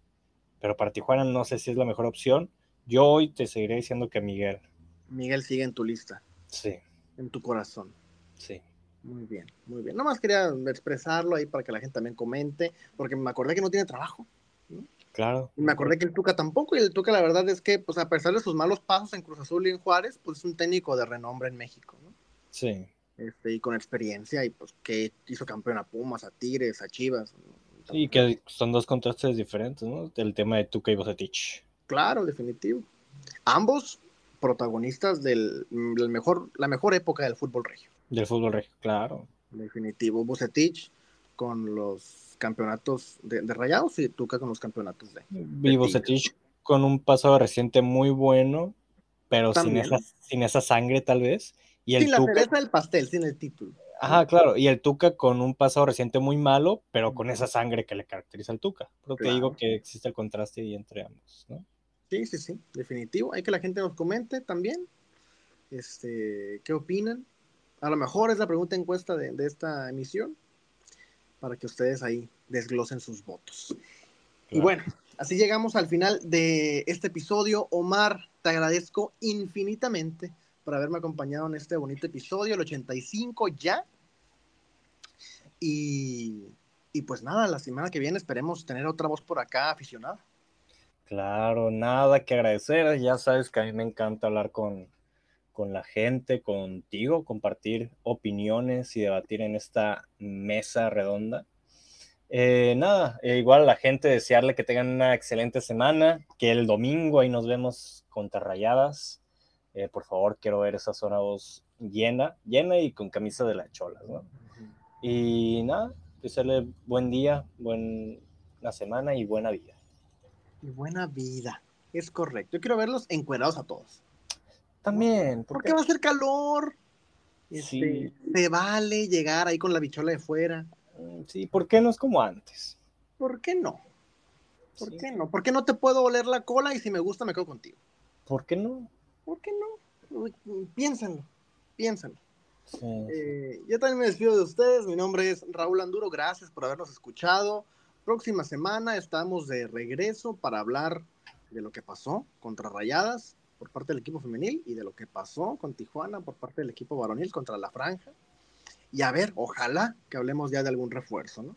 pero 0.61 0.77
para 0.77 0.93
Tijuana 0.93 1.25
no 1.25 1.45
sé 1.45 1.59
si 1.59 1.71
es 1.71 1.77
la 1.77 1.85
mejor 1.85 2.07
opción. 2.07 2.51
Yo 2.87 3.07
hoy 3.07 3.29
te 3.29 3.47
seguiré 3.47 3.77
diciendo 3.77 4.09
que 4.11 4.21
Miguel. 4.21 4.61
Miguel 5.09 5.43
sigue 5.43 5.63
en 5.63 5.73
tu 5.73 5.85
lista, 5.85 6.23
Sí, 6.47 6.75
en 7.17 7.31
tu 7.31 7.41
corazón. 7.43 7.93
sí. 8.37 8.61
Muy 9.05 9.27
bien, 9.27 9.47
muy 9.67 9.83
bien. 9.83 9.97
Nomás 9.97 10.21
quería 10.21 10.51
expresarlo 10.69 11.35
ahí 11.35 11.45
para 11.45 11.65
que 11.65 11.73
la 11.73 11.81
gente 11.81 11.95
también 11.95 12.15
comente, 12.15 12.73
porque 12.97 13.17
me 13.17 13.29
acordé 13.31 13.57
que 13.57 13.61
no 13.61 13.69
tiene 13.69 13.85
trabajo. 13.85 14.29
Claro. 15.11 15.51
Y 15.57 15.61
me 15.63 15.73
acordé 15.73 15.99
que 15.99 16.05
el 16.05 16.13
Tuca 16.15 16.37
tampoco, 16.37 16.77
y 16.77 16.79
el 16.79 16.93
Tuca 16.93 17.11
la 17.11 17.21
verdad 17.21 17.49
es 17.49 17.61
que, 17.61 17.81
pues 17.81 17.99
a 17.99 18.09
pesar 18.09 18.33
de 18.33 18.39
sus 18.39 18.55
malos 18.55 18.79
pasos 18.79 19.13
en 19.15 19.23
Cruz 19.23 19.41
Azul 19.41 19.67
y 19.67 19.71
en 19.71 19.79
Juárez, 19.79 20.21
pues 20.23 20.39
es 20.39 20.45
un 20.45 20.57
técnico 20.57 20.97
de 20.97 21.05
renombre 21.05 21.49
en 21.49 21.57
México, 21.57 21.99
¿no? 22.01 22.15
Sí. 22.51 22.87
Este, 23.23 23.53
y 23.53 23.61
con 23.61 23.75
experiencia, 23.75 24.45
y 24.45 24.51
pues 24.51 24.75
que 24.83 25.13
hizo 25.29 25.47
campeón 25.47 25.79
a 25.79 25.85
Pumas, 25.85 26.25
a 26.25 26.31
Tigres, 26.31 26.83
a 26.83 26.89
Chivas. 26.89 27.35
Y 27.93 28.09
que 28.09 28.41
son 28.47 28.73
dos 28.73 28.87
contrastes 28.87 29.37
diferentes, 29.37 29.89
¿no? 29.89 30.11
El 30.17 30.35
tema 30.35 30.57
de 30.57 30.65
Tuca 30.65 30.91
y 30.91 30.97
Bucetich. 30.97 31.65
Claro, 31.87 32.25
definitivo. 32.25 32.83
Ambos 33.45 34.01
protagonistas 34.41 35.23
del, 35.23 35.67
del 35.71 36.09
mejor, 36.09 36.51
la 36.57 36.67
mejor 36.67 36.95
época 36.95 37.25
del 37.25 37.37
fútbol 37.37 37.65
regio. 37.65 37.91
Del 38.11 38.27
fútbol 38.27 38.53
regio, 38.55 38.73
claro. 38.81 39.27
Definitivo. 39.51 40.25
Bucetich 40.25 40.91
con 41.37 41.75
los 41.75 42.35
campeonatos 42.39 43.19
de, 43.23 43.43
de 43.43 43.55
Rayados 43.55 43.99
y 43.99 44.09
Tuca 44.09 44.39
con 44.39 44.49
los 44.49 44.59
campeonatos 44.59 45.15
de. 45.15 45.23
Y 45.31 45.77
Bucetich 45.77 46.35
con 46.63 46.85
un 46.85 46.99
pasado 46.99 47.39
reciente 47.39 47.83
muy 47.83 48.11
bueno, 48.11 48.75
pero 49.29 49.55
sin 49.55 49.77
esa, 49.77 49.99
sin 50.21 50.43
esa 50.43 50.61
sangre 50.61 51.01
tal 51.01 51.23
vez. 51.23 51.55
Y 51.85 51.97
el 51.97 52.03
Sin 52.03 52.11
la 52.13 52.17
Tuca, 52.19 52.35
cereza 52.35 52.57
del 52.57 52.71
pastel, 52.71 53.09
sin 53.09 53.25
el 53.25 53.37
título. 53.37 53.73
ajá, 54.01 54.27
claro, 54.27 54.57
y 54.57 54.69
el 54.69 54.81
Tuca 54.81 55.17
con 55.17 55.41
un 55.41 55.55
pasado 55.55 55.87
reciente 55.87 56.19
muy 56.21 56.37
malo, 56.37 56.83
pero 56.93 57.15
con 57.15 57.29
esa 57.31 57.47
sangre 57.47 57.85
que 57.87 57.95
le 57.95 58.05
caracteriza 58.05 58.53
al 58.53 58.61
Tuca. 58.61 58.89
Te 59.07 59.15
Claro. 59.17 59.35
digo 59.35 59.57
que 59.57 59.75
existe 59.75 60.09
el 60.09 60.15
contraste 60.15 60.61
ahí 60.61 60.75
entre 60.75 61.05
ambos, 61.05 61.47
¿no? 61.49 61.65
Sí, 62.11 62.27
sí, 62.27 62.39
sí, 62.39 62.59
definitivo. 62.75 63.33
Hay 63.35 63.43
que 63.43 63.51
la 63.51 63.59
gente 63.61 63.81
nos 63.81 63.95
comente 63.95 64.41
también. 64.41 64.87
Este, 65.71 66.61
¿qué 66.65 66.73
opinan? 66.73 67.25
A 67.81 67.89
lo 67.91 67.97
mejor 67.97 68.31
es 68.31 68.39
la 68.39 68.47
pregunta 68.47 68.77
encuesta 68.77 69.17
de, 69.17 69.33
de 69.33 69.47
esta 69.47 69.89
emisión 69.89 70.37
para 71.41 71.57
que 71.57 71.67
ustedes 71.67 72.03
ahí 72.03 72.29
desglosen 72.49 73.01
sus 73.01 73.25
votos. 73.25 73.75
Y 74.51 74.61
bueno, 74.61 74.85
así 75.17 75.37
llegamos 75.37 75.75
al 75.75 75.89
final 75.89 76.21
de 76.23 76.85
este 76.87 77.07
episodio. 77.09 77.67
Omar, 77.71 78.29
te 78.43 78.51
agradezco 78.51 79.13
infinitamente 79.21 80.31
por 80.65 80.75
haberme 80.75 80.99
acompañado 80.99 81.47
en 81.47 81.55
este 81.55 81.77
bonito 81.77 82.07
episodio, 82.07 82.55
el 82.55 82.61
85 82.61 83.49
ya. 83.49 83.85
Y, 85.61 86.49
y 86.93 87.03
pues 87.03 87.23
nada, 87.23 87.47
la 87.47 87.59
semana 87.59 87.91
que 87.91 87.99
viene 87.99 88.19
esperemos 88.19 88.67
tener 88.67 88.87
otra 88.87 89.09
voz 89.09 89.21
por 89.21 89.39
acá 89.39 89.71
aficionada. 89.71 90.19
Claro, 91.05 91.71
nada 91.71 92.25
que 92.25 92.35
agradecer. 92.35 92.99
Ya 93.01 93.19
sabes 93.19 93.51
que 93.51 93.61
a 93.61 93.65
mí 93.65 93.73
me 93.73 93.83
encanta 93.83 94.29
hablar 94.29 94.51
con, 94.51 94.89
con 95.53 95.73
la 95.73 95.85
gente, 95.85 96.43
contigo, 96.43 97.25
compartir 97.25 97.91
opiniones 98.03 98.97
y 98.97 99.03
debatir 99.03 99.43
en 99.43 99.55
esta 99.55 100.09
mesa 100.19 100.91
redonda. 100.91 101.47
Eh, 102.31 102.75
nada, 102.79 103.19
eh, 103.23 103.37
igual 103.37 103.63
a 103.63 103.67
la 103.67 103.77
gente 103.77 104.09
desearle 104.09 104.55
que 104.55 104.65
tengan 104.65 104.89
una 104.89 105.15
excelente 105.15 105.61
semana, 105.61 106.27
que 106.39 106.51
el 106.51 106.67
domingo 106.67 107.21
ahí 107.21 107.29
nos 107.29 107.47
vemos 107.47 108.07
contra 108.09 108.41
Rayadas. 108.41 109.22
Eh, 109.75 109.89
por 109.89 110.05
favor, 110.05 110.37
quiero 110.41 110.61
ver 110.61 110.75
esas 110.75 110.97
zona 110.97 111.17
2 111.17 111.65
llena, 111.79 112.37
llena 112.45 112.79
y 112.79 112.93
con 112.93 113.11
camisa 113.11 113.45
de 113.45 113.55
la 113.55 113.71
chola, 113.73 114.01
¿no? 114.07 114.25
Y 115.03 115.63
nada, 115.65 115.93
desearle 116.23 116.67
buen 116.87 117.11
día, 117.11 117.45
buena 117.59 118.21
semana 118.71 119.15
y 119.15 119.25
buena 119.25 119.51
vida. 119.51 119.75
Y 120.61 120.69
buena 120.69 121.07
vida, 121.07 121.63
es 121.93 122.11
correcto. 122.11 122.57
Yo 122.57 122.61
quiero 122.61 122.77
verlos 122.77 123.07
encuerados 123.09 123.59
a 123.59 123.65
todos. 123.65 124.03
También, 124.83 125.45
porque 125.45 125.73
va 125.73 125.81
a 125.81 125.85
ser 125.85 126.01
calor. 126.01 126.77
Sí. 127.51 127.83
Este, 127.83 128.13
te 128.33 128.49
vale 128.49 129.09
llegar 129.09 129.49
ahí 129.49 129.59
con 129.59 129.73
la 129.73 129.81
bichola 129.81 130.13
de 130.13 130.19
fuera. 130.19 130.67
Mm, 130.99 131.23
sí, 131.27 131.47
¿por 131.47 131.67
qué 131.67 131.81
no 131.81 131.91
es 131.91 131.97
como 131.97 132.21
antes? 132.21 132.79
¿Por 133.19 133.41
qué 133.41 133.55
no? 133.55 133.81
¿Por 134.79 134.97
qué 134.97 135.13
no? 135.13 135.31
¿Por 135.31 135.43
qué 135.43 135.53
no 135.53 135.65
te 135.65 135.75
puedo 135.75 136.03
oler 136.03 136.27
la 136.27 136.43
cola 136.43 136.75
y 136.75 136.79
si 136.79 136.91
me 136.91 136.99
gusta 136.99 137.25
me 137.25 137.35
quedo 137.35 137.47
contigo? 137.47 137.77
¿Por 138.25 138.47
qué 138.47 138.57
no? 138.57 138.89
¿Por 139.25 139.41
qué 139.41 139.51
no? 139.53 140.27
Piénsenlo, 140.75 141.25
piénsenlo. 141.77 142.19
Sí. 142.65 142.79
Eh, 142.83 143.61
yo 143.69 143.79
también 143.79 143.99
me 143.99 144.07
despido 144.07 144.37
de 144.37 144.43
ustedes. 144.43 144.87
Mi 144.87 144.97
nombre 144.97 145.31
es 145.31 145.45
Raúl 145.51 145.81
Anduro. 145.81 146.11
Gracias 146.11 146.51
por 146.51 146.65
habernos 146.65 146.91
escuchado. 146.91 147.65
Próxima 148.05 148.45
semana 148.45 148.97
estamos 148.97 149.47
de 149.47 149.67
regreso 149.67 150.35
para 150.35 150.61
hablar 150.61 151.03
de 151.51 151.63
lo 151.63 151.71
que 151.71 151.83
pasó 151.83 152.27
contra 152.41 152.69
Rayadas 152.71 153.37
por 153.59 153.71
parte 153.71 153.93
del 153.93 154.01
equipo 154.01 154.21
femenil 154.21 154.63
y 154.67 154.75
de 154.75 154.83
lo 154.83 154.93
que 154.93 155.07
pasó 155.07 155.57
con 155.57 155.75
Tijuana 155.75 156.21
por 156.21 156.35
parte 156.35 156.63
del 156.63 156.71
equipo 156.71 156.97
varonil 156.97 157.31
contra 157.31 157.57
la 157.59 157.71
franja. 157.71 158.11
Y 158.91 159.03
a 159.03 159.13
ver, 159.13 159.33
ojalá 159.37 159.95
que 160.11 160.17
hablemos 160.17 160.51
ya 160.51 160.63
de 160.63 160.69
algún 160.69 160.91
refuerzo, 160.91 161.43
¿no? 161.43 161.57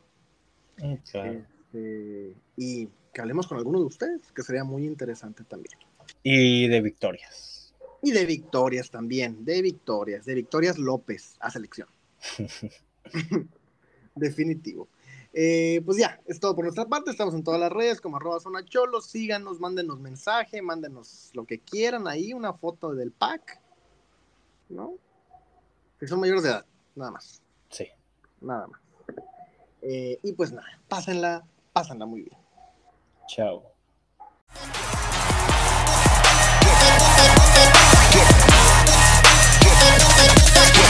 Este, 0.78 2.36
y 2.56 2.88
que 3.12 3.22
hablemos 3.22 3.48
con 3.48 3.58
alguno 3.58 3.80
de 3.80 3.86
ustedes, 3.86 4.32
que 4.34 4.44
sería 4.44 4.64
muy 4.64 4.86
interesante 4.86 5.44
también. 5.44 5.78
Y 6.22 6.68
de 6.68 6.82
victorias. 6.82 7.55
Y 8.06 8.12
de 8.12 8.24
victorias 8.28 8.92
también, 8.92 9.44
de 9.44 9.64
victorias, 9.64 10.26
de 10.26 10.36
victorias 10.36 10.78
López 10.78 11.38
a 11.40 11.50
selección. 11.50 11.88
Definitivo. 14.16 14.88
Eh, 15.34 15.82
pues 15.84 15.98
ya, 15.98 16.22
es 16.28 16.40
todo 16.40 16.54
por 16.56 16.66
nuestra 16.66 16.86
parte. 16.86 17.10
Estamos 17.10 17.34
en 17.34 17.44
todas 17.44 17.60
las 17.60 17.72
redes 17.72 18.00
como 18.00 18.18
arroba 18.18 18.40
zona 18.40 18.64
cholo. 18.64 19.02
Síganos, 19.02 19.60
mándenos 19.60 20.00
mensaje, 20.00 20.62
mándenos 20.62 21.32
lo 21.34 21.48
que 21.48 21.62
quieran 21.62 22.08
ahí, 22.08 22.32
una 22.32 22.54
foto 22.54 22.94
del 22.94 23.12
pack. 23.12 23.60
¿No? 24.70 25.00
Si 26.00 26.06
son 26.06 26.20
mayores 26.20 26.44
de 26.44 26.50
edad, 26.50 26.66
nada 26.94 27.10
más. 27.10 27.42
Sí. 27.72 27.88
Nada 28.40 28.68
más. 28.68 28.82
Eh, 29.82 30.20
y 30.22 30.32
pues 30.34 30.52
nada, 30.52 30.80
pásenla, 30.88 31.44
pásenla 31.74 32.06
muy 32.06 32.22
bien. 32.22 32.38
Chao. 33.28 33.64
Música 39.82 40.85